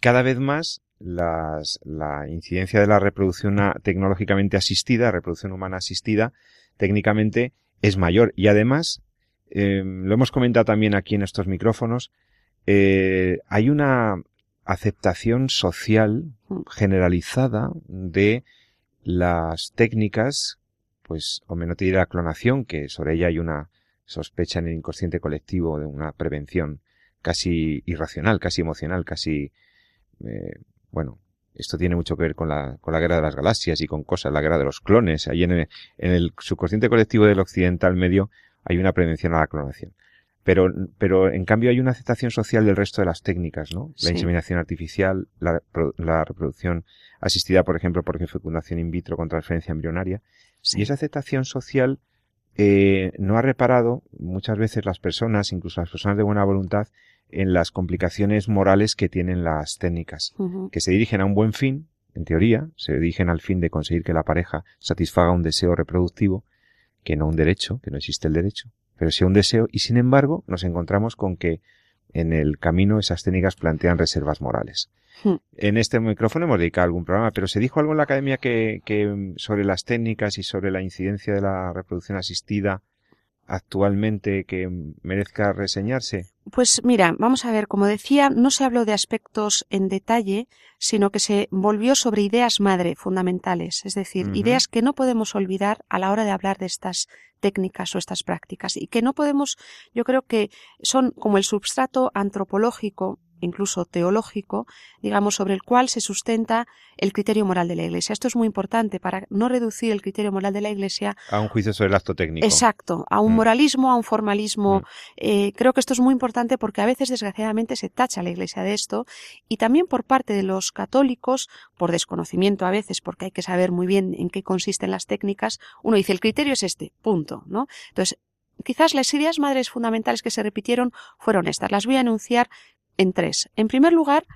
cada 0.00 0.22
vez 0.22 0.38
más 0.38 0.82
las, 0.98 1.78
la 1.84 2.28
incidencia 2.28 2.80
de 2.80 2.86
la 2.86 2.98
reproducción 2.98 3.58
tecnológicamente 3.82 4.56
asistida, 4.56 5.10
reproducción 5.10 5.52
humana 5.52 5.78
asistida, 5.78 6.32
técnicamente 6.76 7.52
es 7.82 7.96
mayor. 7.96 8.32
Y 8.36 8.48
además, 8.48 9.02
eh, 9.50 9.82
lo 9.84 10.14
hemos 10.14 10.30
comentado 10.30 10.64
también 10.64 10.94
aquí 10.94 11.14
en 11.14 11.22
estos 11.22 11.46
micrófonos, 11.46 12.10
eh, 12.66 13.38
hay 13.48 13.70
una 13.70 14.22
aceptación 14.64 15.48
social 15.48 16.32
generalizada 16.70 17.70
de 17.86 18.44
las 19.02 19.72
técnicas, 19.74 20.58
pues, 21.02 21.40
o 21.46 21.56
menos 21.56 21.78
te 21.78 21.86
diré 21.86 21.96
la 21.96 22.06
clonación, 22.06 22.66
que 22.66 22.88
sobre 22.90 23.14
ella 23.14 23.28
hay 23.28 23.38
una 23.38 23.70
sospecha 24.04 24.58
en 24.58 24.68
el 24.68 24.74
inconsciente 24.74 25.20
colectivo 25.20 25.78
de 25.78 25.86
una 25.86 26.12
prevención 26.12 26.80
casi 27.22 27.82
irracional, 27.86 28.40
casi 28.40 28.60
emocional, 28.60 29.04
casi 29.04 29.52
eh, 30.24 30.60
bueno, 30.90 31.18
esto 31.54 31.76
tiene 31.76 31.96
mucho 31.96 32.16
que 32.16 32.22
ver 32.22 32.34
con 32.34 32.48
la, 32.48 32.78
con 32.80 32.92
la 32.92 33.00
guerra 33.00 33.16
de 33.16 33.22
las 33.22 33.34
galaxias 33.34 33.80
y 33.80 33.86
con 33.86 34.04
cosas, 34.04 34.32
la 34.32 34.40
guerra 34.40 34.58
de 34.58 34.64
los 34.64 34.80
clones. 34.80 35.26
Ahí 35.28 35.42
en 35.42 35.52
el, 35.52 35.68
en 35.98 36.12
el 36.12 36.32
subconsciente 36.38 36.88
colectivo 36.88 37.26
del 37.26 37.40
occidental 37.40 37.96
medio 37.96 38.30
hay 38.64 38.78
una 38.78 38.92
prevención 38.92 39.34
a 39.34 39.40
la 39.40 39.46
clonación. 39.48 39.92
Pero, 40.44 40.72
pero 40.96 41.30
en 41.30 41.44
cambio 41.44 41.70
hay 41.70 41.80
una 41.80 41.90
aceptación 41.90 42.30
social 42.30 42.64
del 42.64 42.76
resto 42.76 43.02
de 43.02 43.06
las 43.06 43.22
técnicas, 43.22 43.74
¿no? 43.74 43.92
La 44.02 44.12
inseminación 44.12 44.58
artificial, 44.58 45.28
la, 45.40 45.60
la, 45.98 46.24
reproducción 46.24 46.84
asistida, 47.20 47.64
por 47.64 47.76
ejemplo, 47.76 48.02
porque 48.02 48.26
fecundación 48.26 48.78
in 48.78 48.90
vitro 48.90 49.16
con 49.16 49.28
transferencia 49.28 49.72
embrionaria. 49.72 50.22
Y 50.74 50.82
esa 50.82 50.94
aceptación 50.94 51.44
social 51.44 51.98
eh, 52.56 53.12
no 53.18 53.36
ha 53.36 53.42
reparado 53.42 54.02
muchas 54.18 54.56
veces 54.56 54.86
las 54.86 54.98
personas, 55.00 55.52
incluso 55.52 55.80
las 55.82 55.90
personas 55.90 56.16
de 56.16 56.22
buena 56.22 56.44
voluntad, 56.44 56.88
en 57.30 57.52
las 57.52 57.70
complicaciones 57.70 58.48
morales 58.48 58.96
que 58.96 59.08
tienen 59.08 59.44
las 59.44 59.78
técnicas, 59.78 60.34
que 60.70 60.80
se 60.80 60.90
dirigen 60.90 61.20
a 61.20 61.24
un 61.24 61.34
buen 61.34 61.52
fin, 61.52 61.88
en 62.14 62.24
teoría, 62.24 62.68
se 62.76 62.94
dirigen 62.94 63.28
al 63.28 63.40
fin 63.40 63.60
de 63.60 63.70
conseguir 63.70 64.02
que 64.02 64.12
la 64.12 64.24
pareja 64.24 64.64
satisfaga 64.78 65.30
un 65.30 65.42
deseo 65.42 65.74
reproductivo, 65.74 66.44
que 67.04 67.16
no 67.16 67.26
un 67.26 67.36
derecho, 67.36 67.80
que 67.82 67.90
no 67.90 67.98
existe 67.98 68.28
el 68.28 68.34
derecho, 68.34 68.70
pero 68.96 69.10
sí 69.10 69.24
un 69.24 69.32
deseo, 69.32 69.68
y 69.70 69.80
sin 69.80 69.96
embargo 69.96 70.44
nos 70.46 70.64
encontramos 70.64 71.16
con 71.16 71.36
que 71.36 71.60
en 72.12 72.32
el 72.32 72.58
camino 72.58 72.98
esas 72.98 73.22
técnicas 73.22 73.56
plantean 73.56 73.98
reservas 73.98 74.40
morales. 74.40 74.90
En 75.56 75.76
este 75.76 75.98
micrófono 75.98 76.46
hemos 76.46 76.58
dedicado 76.58 76.84
algún 76.84 77.04
programa, 77.04 77.32
pero 77.32 77.48
se 77.48 77.58
dijo 77.58 77.80
algo 77.80 77.92
en 77.92 77.98
la 77.98 78.04
academia 78.04 78.36
que, 78.36 78.82
que 78.84 79.34
sobre 79.36 79.64
las 79.64 79.84
técnicas 79.84 80.38
y 80.38 80.44
sobre 80.44 80.70
la 80.70 80.80
incidencia 80.80 81.34
de 81.34 81.40
la 81.40 81.72
reproducción 81.72 82.16
asistida 82.16 82.82
actualmente 83.48 84.44
que 84.44 84.68
merezca 85.02 85.52
reseñarse? 85.52 86.26
Pues 86.52 86.80
mira, 86.84 87.14
vamos 87.18 87.44
a 87.44 87.52
ver, 87.52 87.66
como 87.66 87.86
decía, 87.86 88.30
no 88.30 88.50
se 88.50 88.64
habló 88.64 88.84
de 88.84 88.92
aspectos 88.92 89.66
en 89.70 89.88
detalle, 89.88 90.48
sino 90.78 91.10
que 91.10 91.18
se 91.18 91.48
volvió 91.50 91.94
sobre 91.94 92.22
ideas 92.22 92.60
madre 92.60 92.94
fundamentales, 92.94 93.84
es 93.84 93.94
decir, 93.94 94.30
ideas 94.34 94.68
que 94.68 94.82
no 94.82 94.94
podemos 94.94 95.34
olvidar 95.34 95.84
a 95.88 95.98
la 95.98 96.12
hora 96.12 96.24
de 96.24 96.30
hablar 96.30 96.58
de 96.58 96.66
estas 96.66 97.08
técnicas 97.40 97.94
o 97.94 97.98
estas 97.98 98.22
prácticas 98.22 98.76
y 98.76 98.86
que 98.86 99.02
no 99.02 99.14
podemos, 99.14 99.56
yo 99.94 100.04
creo 100.04 100.22
que 100.22 100.50
son 100.82 101.12
como 101.12 101.38
el 101.38 101.44
substrato 101.44 102.10
antropológico 102.14 103.18
incluso 103.40 103.84
teológico, 103.84 104.66
digamos, 105.02 105.36
sobre 105.36 105.54
el 105.54 105.62
cual 105.62 105.88
se 105.88 106.00
sustenta 106.00 106.66
el 106.96 107.12
criterio 107.12 107.44
moral 107.44 107.68
de 107.68 107.76
la 107.76 107.84
Iglesia. 107.84 108.12
Esto 108.12 108.28
es 108.28 108.36
muy 108.36 108.46
importante 108.46 109.00
para 109.00 109.26
no 109.30 109.48
reducir 109.48 109.92
el 109.92 110.02
criterio 110.02 110.32
moral 110.32 110.52
de 110.52 110.60
la 110.60 110.70
Iglesia 110.70 111.16
a 111.30 111.40
un 111.40 111.48
juicio 111.48 111.72
sobre 111.72 111.88
el 111.88 111.94
acto 111.94 112.14
técnico. 112.14 112.46
Exacto, 112.46 113.04
a 113.08 113.20
un 113.20 113.32
mm. 113.32 113.36
moralismo, 113.36 113.90
a 113.90 113.96
un 113.96 114.02
formalismo. 114.02 114.80
Mm. 114.80 114.84
Eh, 115.16 115.52
creo 115.54 115.72
que 115.72 115.80
esto 115.80 115.92
es 115.92 116.00
muy 116.00 116.12
importante 116.12 116.58
porque 116.58 116.82
a 116.82 116.86
veces, 116.86 117.08
desgraciadamente, 117.08 117.76
se 117.76 117.88
tacha 117.88 118.20
a 118.20 118.24
la 118.24 118.30
Iglesia 118.30 118.62
de 118.62 118.74
esto 118.74 119.06
y 119.48 119.56
también 119.56 119.86
por 119.86 120.04
parte 120.04 120.32
de 120.32 120.42
los 120.42 120.72
católicos, 120.72 121.48
por 121.76 121.92
desconocimiento 121.92 122.66
a 122.66 122.70
veces, 122.70 123.00
porque 123.00 123.26
hay 123.26 123.30
que 123.30 123.42
saber 123.42 123.70
muy 123.70 123.86
bien 123.86 124.14
en 124.18 124.30
qué 124.30 124.42
consisten 124.42 124.90
las 124.90 125.06
técnicas, 125.06 125.60
uno 125.82 125.96
dice 125.96 126.12
el 126.12 126.20
criterio 126.20 126.52
es 126.52 126.62
este, 126.62 126.92
punto, 127.02 127.44
¿no? 127.46 127.66
Entonces, 127.90 128.18
quizás 128.64 128.94
las 128.94 129.12
ideas 129.14 129.38
madres 129.38 129.70
fundamentales 129.70 130.22
que 130.22 130.30
se 130.30 130.42
repitieron 130.42 130.92
fueron 131.18 131.46
estas. 131.46 131.70
Las 131.70 131.86
voy 131.86 131.96
a 131.96 132.00
enunciar 132.00 132.50
en 132.98 133.14
tres. 133.14 133.48
En 133.56 133.68
primer 133.68 133.94
lugar, 133.94 134.26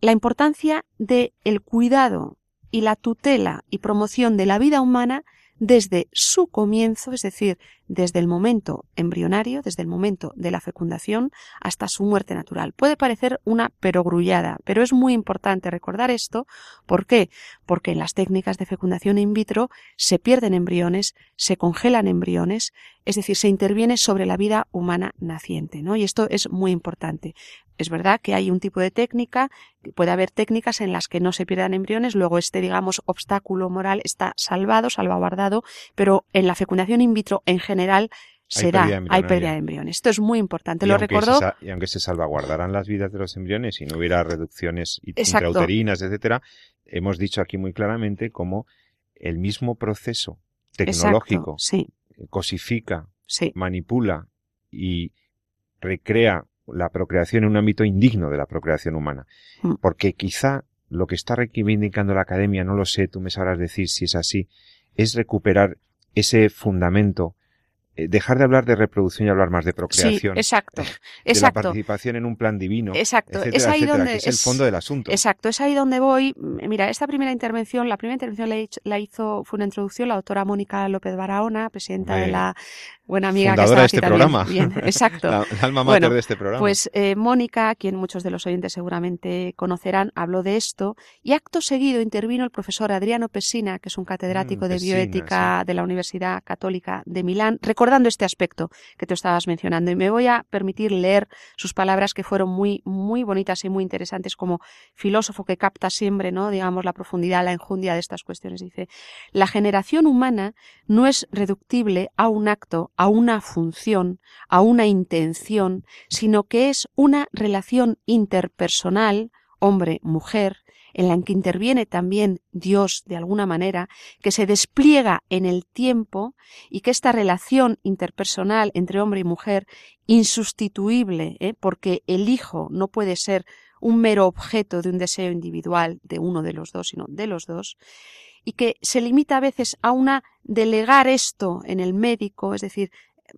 la 0.00 0.12
importancia 0.12 0.84
de 0.98 1.32
el 1.42 1.60
cuidado 1.60 2.38
y 2.70 2.82
la 2.82 2.94
tutela 2.94 3.64
y 3.70 3.78
promoción 3.78 4.36
de 4.36 4.46
la 4.46 4.58
vida 4.58 4.80
humana 4.80 5.24
desde 5.58 6.08
su 6.12 6.48
comienzo, 6.48 7.12
es 7.12 7.22
decir, 7.22 7.58
desde 7.88 8.18
el 8.18 8.26
momento 8.26 8.84
embrionario, 8.94 9.62
desde 9.62 9.82
el 9.82 9.88
momento 9.88 10.32
de 10.36 10.50
la 10.50 10.60
fecundación 10.60 11.30
hasta 11.60 11.88
su 11.88 12.04
muerte 12.04 12.34
natural. 12.34 12.72
Puede 12.72 12.96
parecer 12.96 13.40
una 13.44 13.70
perogrullada, 13.80 14.58
pero 14.64 14.82
es 14.82 14.92
muy 14.92 15.12
importante 15.12 15.70
recordar 15.70 16.10
esto. 16.10 16.46
¿Por 16.84 17.06
qué? 17.06 17.30
Porque 17.64 17.92
en 17.92 17.98
las 17.98 18.12
técnicas 18.12 18.58
de 18.58 18.66
fecundación 18.66 19.18
in 19.18 19.32
vitro 19.32 19.70
se 19.96 20.18
pierden 20.18 20.52
embriones, 20.52 21.14
se 21.36 21.56
congelan 21.56 22.08
embriones, 22.08 22.72
es 23.04 23.16
decir, 23.16 23.36
se 23.36 23.48
interviene 23.48 23.96
sobre 23.96 24.26
la 24.26 24.36
vida 24.36 24.66
humana 24.72 25.12
naciente, 25.18 25.80
¿no? 25.82 25.96
Y 25.96 26.02
esto 26.02 26.26
es 26.28 26.50
muy 26.50 26.72
importante. 26.72 27.34
Es 27.78 27.90
verdad 27.90 28.20
que 28.20 28.34
hay 28.34 28.50
un 28.50 28.60
tipo 28.60 28.80
de 28.80 28.90
técnica, 28.90 29.50
puede 29.94 30.10
haber 30.10 30.30
técnicas 30.30 30.80
en 30.80 30.92
las 30.92 31.08
que 31.08 31.20
no 31.20 31.32
se 31.32 31.46
pierdan 31.46 31.74
embriones, 31.74 32.14
luego 32.14 32.38
este, 32.38 32.60
digamos, 32.60 33.02
obstáculo 33.06 33.70
moral 33.70 34.00
está 34.04 34.32
salvado, 34.36 34.90
salvaguardado, 34.90 35.62
pero 35.94 36.24
en 36.32 36.46
la 36.46 36.54
fecundación 36.54 37.00
in 37.00 37.14
vitro 37.14 37.42
en 37.46 37.58
general 37.58 38.10
se 38.48 38.70
da, 38.70 39.02
hay 39.08 39.22
pérdida 39.24 39.52
de 39.52 39.58
embriones. 39.58 39.96
Esto 39.96 40.10
es 40.10 40.20
muy 40.20 40.38
importante. 40.38 40.86
Lo 40.86 40.98
recordó. 40.98 41.40
y 41.60 41.70
aunque 41.70 41.88
se 41.88 41.98
salvaguardaran 41.98 42.72
las 42.72 42.86
vidas 42.86 43.12
de 43.12 43.18
los 43.18 43.36
embriones 43.36 43.80
y 43.80 43.86
no 43.86 43.98
hubiera 43.98 44.22
reducciones 44.22 45.00
intrauterinas, 45.04 46.00
etcétera, 46.02 46.42
hemos 46.84 47.18
dicho 47.18 47.40
aquí 47.40 47.58
muy 47.58 47.72
claramente 47.72 48.30
cómo 48.30 48.66
el 49.14 49.38
mismo 49.38 49.74
proceso 49.74 50.38
tecnológico 50.76 51.56
cosifica, 52.30 53.08
manipula 53.54 54.28
y 54.70 55.12
recrea 55.80 56.44
la 56.66 56.88
procreación 56.90 57.44
en 57.44 57.50
un 57.50 57.56
ámbito 57.56 57.84
indigno 57.84 58.30
de 58.30 58.36
la 58.36 58.46
procreación 58.46 58.94
humana. 58.94 59.26
Mm. 59.62 59.74
Porque 59.80 60.14
quizá 60.14 60.64
lo 60.88 61.06
que 61.06 61.14
está 61.14 61.34
reivindicando 61.34 62.14
la 62.14 62.22
academia, 62.22 62.64
no 62.64 62.74
lo 62.74 62.84
sé, 62.84 63.08
tú 63.08 63.20
me 63.20 63.30
sabrás 63.30 63.58
decir 63.58 63.88
si 63.88 64.04
es 64.04 64.14
así, 64.14 64.48
es 64.94 65.14
recuperar 65.14 65.78
ese 66.14 66.48
fundamento 66.48 67.34
dejar 67.96 68.38
de 68.38 68.44
hablar 68.44 68.64
de 68.64 68.76
reproducción 68.76 69.28
y 69.28 69.30
hablar 69.30 69.50
más 69.50 69.64
de 69.64 69.72
procreación. 69.72 70.34
Sí, 70.34 70.40
exacto. 70.40 70.82
De 71.24 71.40
la 71.40 71.52
participación 71.52 72.16
en 72.16 72.24
un 72.24 72.36
plan 72.36 72.58
divino. 72.58 72.92
Exacto. 72.94 73.42
es 73.42 73.66
ahí 73.66 73.84
donde 73.84 74.16
es 74.16 74.26
el 74.26 74.34
fondo 74.34 74.64
del 74.64 74.74
asunto. 74.74 75.10
Exacto. 75.10 75.48
Es 75.48 75.60
ahí 75.60 75.74
donde 75.74 76.00
voy. 76.00 76.34
Mira, 76.36 76.88
esta 76.88 77.06
primera 77.06 77.32
intervención, 77.32 77.88
la 77.88 77.96
primera 77.96 78.14
intervención 78.14 78.68
la 78.84 78.98
hizo, 78.98 79.44
fue 79.44 79.58
una 79.58 79.64
introducción 79.64 80.08
la 80.08 80.16
doctora 80.16 80.44
Mónica 80.44 80.88
López 80.88 81.16
Barahona, 81.16 81.70
presidenta 81.70 82.16
de 82.16 82.28
la 82.28 82.54
buena 83.06 83.28
amiga 83.28 83.54
que 83.54 83.62
está 83.62 83.80
de 83.80 83.86
este 83.86 84.00
programa. 84.00 84.44
Bien, 84.44 84.72
exacto. 84.84 85.30
la, 85.30 85.46
alma 85.62 85.84
mater 85.84 86.10
de 86.10 86.18
este 86.18 86.36
programa. 86.36 86.58
Pues 86.58 86.90
eh, 86.92 87.14
Mónica, 87.16 87.74
quien 87.74 87.96
muchos 87.96 88.22
de 88.22 88.30
los 88.30 88.46
oyentes 88.46 88.72
seguramente 88.72 89.54
conocerán, 89.56 90.12
habló 90.14 90.42
de 90.42 90.56
esto 90.56 90.96
y 91.22 91.32
acto 91.32 91.60
seguido 91.60 92.00
intervino 92.00 92.44
el 92.44 92.50
profesor 92.50 92.92
Adriano 92.92 93.28
Pesina, 93.28 93.78
que 93.78 93.88
es 93.88 93.98
un 93.98 94.04
catedrático 94.04 94.66
mm, 94.66 94.68
de 94.68 94.78
bioética 94.78 95.64
de 95.64 95.74
la 95.74 95.82
Universidad 95.82 96.42
Católica 96.44 97.02
de 97.06 97.22
Milán, 97.22 97.58
recordando 97.86 98.08
este 98.08 98.24
aspecto 98.24 98.68
que 98.98 99.06
tú 99.06 99.14
estabas 99.14 99.46
mencionando. 99.46 99.92
Y 99.92 99.96
me 99.96 100.10
voy 100.10 100.26
a 100.26 100.44
permitir 100.50 100.90
leer 100.90 101.28
sus 101.56 101.72
palabras 101.72 102.14
que 102.14 102.24
fueron 102.24 102.48
muy, 102.48 102.82
muy 102.84 103.22
bonitas 103.22 103.64
y 103.64 103.68
muy 103.68 103.84
interesantes 103.84 104.34
como 104.34 104.58
filósofo 104.94 105.44
que 105.44 105.56
capta 105.56 105.88
siempre, 105.88 106.32
¿no? 106.32 106.50
digamos, 106.50 106.84
la 106.84 106.92
profundidad, 106.92 107.44
la 107.44 107.52
enjundia 107.52 107.94
de 107.94 108.00
estas 108.00 108.24
cuestiones. 108.24 108.60
Dice, 108.60 108.88
la 109.30 109.46
generación 109.46 110.08
humana 110.08 110.54
no 110.88 111.06
es 111.06 111.28
reductible 111.30 112.10
a 112.16 112.28
un 112.28 112.48
acto 112.48 112.90
a 112.96 113.06
una 113.06 113.40
función, 113.40 114.18
a 114.48 114.62
una 114.62 114.86
intención, 114.86 115.84
sino 116.08 116.42
que 116.42 116.70
es 116.70 116.88
una 116.96 117.28
relación 117.32 117.98
interpersonal, 118.04 119.30
hombre-mujer, 119.60 120.64
en 120.96 121.08
la 121.08 121.20
que 121.20 121.34
interviene 121.34 121.84
también 121.84 122.40
Dios 122.52 123.02
de 123.04 123.16
alguna 123.16 123.44
manera, 123.44 123.88
que 124.22 124.32
se 124.32 124.46
despliega 124.46 125.22
en 125.28 125.44
el 125.44 125.66
tiempo 125.66 126.34
y 126.70 126.80
que 126.80 126.90
esta 126.90 127.12
relación 127.12 127.78
interpersonal 127.82 128.70
entre 128.72 129.02
hombre 129.02 129.20
y 129.20 129.24
mujer, 129.24 129.66
insustituible, 130.06 131.36
¿eh? 131.38 131.52
porque 131.52 132.02
el 132.06 132.30
hijo 132.30 132.68
no 132.70 132.88
puede 132.88 133.16
ser 133.16 133.44
un 133.78 134.00
mero 134.00 134.26
objeto 134.26 134.80
de 134.80 134.88
un 134.88 134.96
deseo 134.96 135.30
individual 135.30 136.00
de 136.02 136.18
uno 136.18 136.42
de 136.42 136.54
los 136.54 136.72
dos, 136.72 136.88
sino 136.88 137.04
de 137.08 137.26
los 137.26 137.44
dos, 137.44 137.76
y 138.42 138.52
que 138.52 138.76
se 138.80 139.02
limita 139.02 139.36
a 139.36 139.40
veces 139.40 139.76
a 139.82 139.92
una 139.92 140.24
delegar 140.44 141.08
esto 141.08 141.60
en 141.66 141.78
el 141.78 141.92
médico, 141.92 142.54
es 142.54 142.62
decir, 142.62 142.90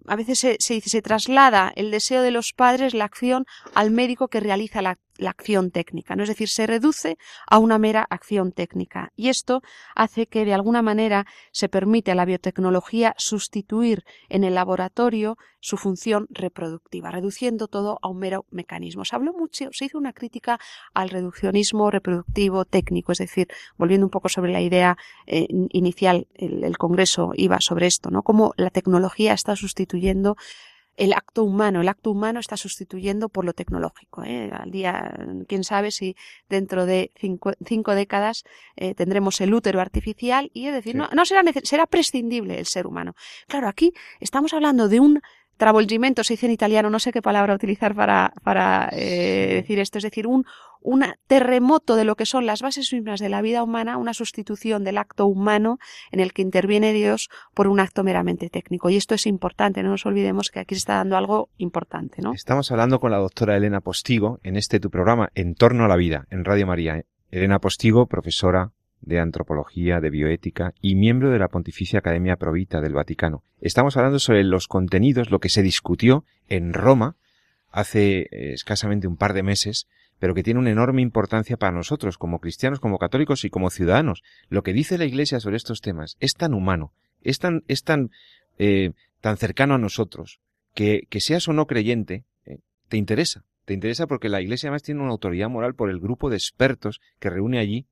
a 0.06 0.14
veces 0.14 0.38
se, 0.38 0.56
se, 0.60 0.80
se 0.80 1.02
traslada 1.02 1.72
el 1.74 1.90
deseo 1.90 2.22
de 2.22 2.30
los 2.30 2.52
padres, 2.52 2.94
la 2.94 3.06
acción, 3.06 3.46
al 3.74 3.90
médico 3.90 4.28
que 4.28 4.38
realiza 4.38 4.80
la, 4.80 4.98
la 5.18 5.30
acción 5.30 5.70
técnica, 5.70 6.16
¿no? 6.16 6.22
Es 6.22 6.28
decir, 6.28 6.48
se 6.48 6.66
reduce 6.66 7.18
a 7.46 7.58
una 7.58 7.78
mera 7.78 8.06
acción 8.08 8.52
técnica. 8.52 9.12
Y 9.16 9.28
esto 9.28 9.62
hace 9.94 10.26
que 10.26 10.44
de 10.44 10.54
alguna 10.54 10.80
manera 10.80 11.26
se 11.52 11.68
permite 11.68 12.12
a 12.12 12.14
la 12.14 12.24
biotecnología 12.24 13.14
sustituir 13.18 14.04
en 14.28 14.44
el 14.44 14.54
laboratorio 14.54 15.36
su 15.60 15.76
función 15.76 16.28
reproductiva, 16.30 17.10
reduciendo 17.10 17.66
todo 17.66 17.98
a 18.00 18.08
un 18.08 18.18
mero 18.18 18.46
mecanismo. 18.50 19.04
Se 19.04 19.16
habló 19.16 19.32
mucho, 19.32 19.68
se 19.72 19.86
hizo 19.86 19.98
una 19.98 20.12
crítica 20.12 20.58
al 20.94 21.10
reduccionismo 21.10 21.90
reproductivo 21.90 22.64
técnico, 22.64 23.12
es 23.12 23.18
decir, 23.18 23.48
volviendo 23.76 24.06
un 24.06 24.10
poco 24.10 24.28
sobre 24.28 24.52
la 24.52 24.60
idea 24.60 24.96
eh, 25.26 25.48
inicial, 25.70 26.28
el, 26.34 26.62
el 26.62 26.78
Congreso 26.78 27.32
iba 27.34 27.60
sobre 27.60 27.86
esto, 27.86 28.10
¿no? 28.10 28.22
Cómo 28.22 28.54
la 28.56 28.70
tecnología 28.70 29.32
está 29.32 29.56
sustituyendo 29.56 30.36
el 30.98 31.12
acto 31.12 31.44
humano. 31.44 31.80
El 31.80 31.88
acto 31.88 32.10
humano 32.10 32.40
está 32.40 32.56
sustituyendo 32.56 33.28
por 33.28 33.44
lo 33.44 33.52
tecnológico. 33.52 34.24
¿eh? 34.24 34.50
Al 34.52 34.70
día, 34.70 35.16
quién 35.46 35.62
sabe 35.62 35.92
si 35.92 36.16
dentro 36.48 36.86
de 36.86 37.12
cinco, 37.14 37.52
cinco 37.64 37.94
décadas 37.94 38.44
eh, 38.76 38.94
tendremos 38.94 39.40
el 39.40 39.54
útero 39.54 39.80
artificial 39.80 40.50
y 40.52 40.66
es 40.66 40.74
decir, 40.74 40.96
no, 40.96 41.08
no 41.14 41.24
será, 41.24 41.42
será 41.62 41.86
prescindible 41.86 42.58
el 42.58 42.66
ser 42.66 42.86
humano. 42.86 43.14
Claro, 43.46 43.68
aquí 43.68 43.94
estamos 44.18 44.52
hablando 44.52 44.88
de 44.88 44.98
un 44.98 45.22
travolgimento, 45.58 46.24
se 46.24 46.34
dice 46.34 46.46
en 46.46 46.52
italiano, 46.52 46.88
no 46.88 46.98
sé 46.98 47.12
qué 47.12 47.20
palabra 47.20 47.54
utilizar 47.54 47.94
para, 47.94 48.32
para 48.42 48.88
eh, 48.92 49.50
decir 49.54 49.78
esto, 49.78 49.98
es 49.98 50.04
decir, 50.04 50.26
un, 50.26 50.46
un 50.80 51.04
terremoto 51.26 51.96
de 51.96 52.04
lo 52.04 52.16
que 52.16 52.24
son 52.24 52.46
las 52.46 52.62
bases 52.62 52.92
mismas 52.92 53.20
de 53.20 53.28
la 53.28 53.42
vida 53.42 53.62
humana, 53.62 53.98
una 53.98 54.14
sustitución 54.14 54.84
del 54.84 54.96
acto 54.98 55.26
humano 55.26 55.78
en 56.10 56.20
el 56.20 56.32
que 56.32 56.42
interviene 56.42 56.92
Dios 56.92 57.28
por 57.54 57.68
un 57.68 57.80
acto 57.80 58.04
meramente 58.04 58.48
técnico. 58.48 58.88
Y 58.88 58.96
esto 58.96 59.14
es 59.14 59.26
importante, 59.26 59.82
no 59.82 59.90
nos 59.90 60.06
olvidemos 60.06 60.50
que 60.50 60.60
aquí 60.60 60.74
se 60.74 60.80
está 60.80 60.94
dando 60.94 61.16
algo 61.16 61.50
importante, 61.58 62.22
¿no? 62.22 62.32
Estamos 62.32 62.70
hablando 62.70 63.00
con 63.00 63.10
la 63.10 63.18
doctora 63.18 63.56
Elena 63.56 63.80
Postigo 63.80 64.40
en 64.42 64.56
este 64.56 64.80
tu 64.80 64.90
programa 64.90 65.30
En 65.34 65.54
torno 65.54 65.84
a 65.84 65.88
la 65.88 65.96
vida, 65.96 66.26
en 66.30 66.44
Radio 66.44 66.66
María. 66.66 67.02
Elena 67.30 67.58
Postigo, 67.58 68.06
profesora 68.06 68.72
de 69.00 69.20
Antropología, 69.20 70.00
de 70.00 70.10
Bioética 70.10 70.74
y 70.80 70.94
miembro 70.94 71.30
de 71.30 71.38
la 71.38 71.48
Pontificia 71.48 72.00
Academia 72.00 72.36
Provita 72.36 72.80
del 72.80 72.94
Vaticano. 72.94 73.42
Estamos 73.60 73.96
hablando 73.96 74.18
sobre 74.18 74.44
los 74.44 74.68
contenidos, 74.68 75.30
lo 75.30 75.40
que 75.40 75.48
se 75.48 75.62
discutió 75.62 76.24
en 76.48 76.72
Roma 76.72 77.16
hace 77.70 78.20
eh, 78.30 78.52
escasamente 78.52 79.06
un 79.06 79.16
par 79.16 79.34
de 79.34 79.42
meses, 79.42 79.86
pero 80.18 80.34
que 80.34 80.42
tiene 80.42 80.60
una 80.60 80.70
enorme 80.70 81.02
importancia 81.02 81.56
para 81.56 81.72
nosotros, 81.72 82.18
como 82.18 82.40
cristianos, 82.40 82.80
como 82.80 82.98
católicos 82.98 83.44
y 83.44 83.50
como 83.50 83.70
ciudadanos. 83.70 84.22
Lo 84.48 84.62
que 84.62 84.72
dice 84.72 84.98
la 84.98 85.04
Iglesia 85.04 85.40
sobre 85.40 85.56
estos 85.56 85.80
temas 85.80 86.16
es 86.20 86.34
tan 86.34 86.54
humano, 86.54 86.92
es 87.22 87.38
tan, 87.38 87.62
es 87.68 87.84
tan, 87.84 88.10
eh, 88.58 88.92
tan 89.20 89.36
cercano 89.36 89.74
a 89.74 89.78
nosotros, 89.78 90.40
que, 90.74 91.06
que 91.08 91.20
seas 91.20 91.46
o 91.48 91.52
no 91.52 91.66
creyente, 91.66 92.24
eh, 92.46 92.58
te 92.88 92.96
interesa. 92.96 93.44
Te 93.64 93.74
interesa 93.74 94.06
porque 94.06 94.30
la 94.30 94.40
Iglesia 94.40 94.68
además 94.68 94.82
tiene 94.82 95.02
una 95.02 95.10
autoridad 95.10 95.50
moral 95.50 95.74
por 95.74 95.90
el 95.90 96.00
grupo 96.00 96.30
de 96.30 96.36
expertos 96.36 97.00
que 97.18 97.30
reúne 97.30 97.58
allí 97.58 97.86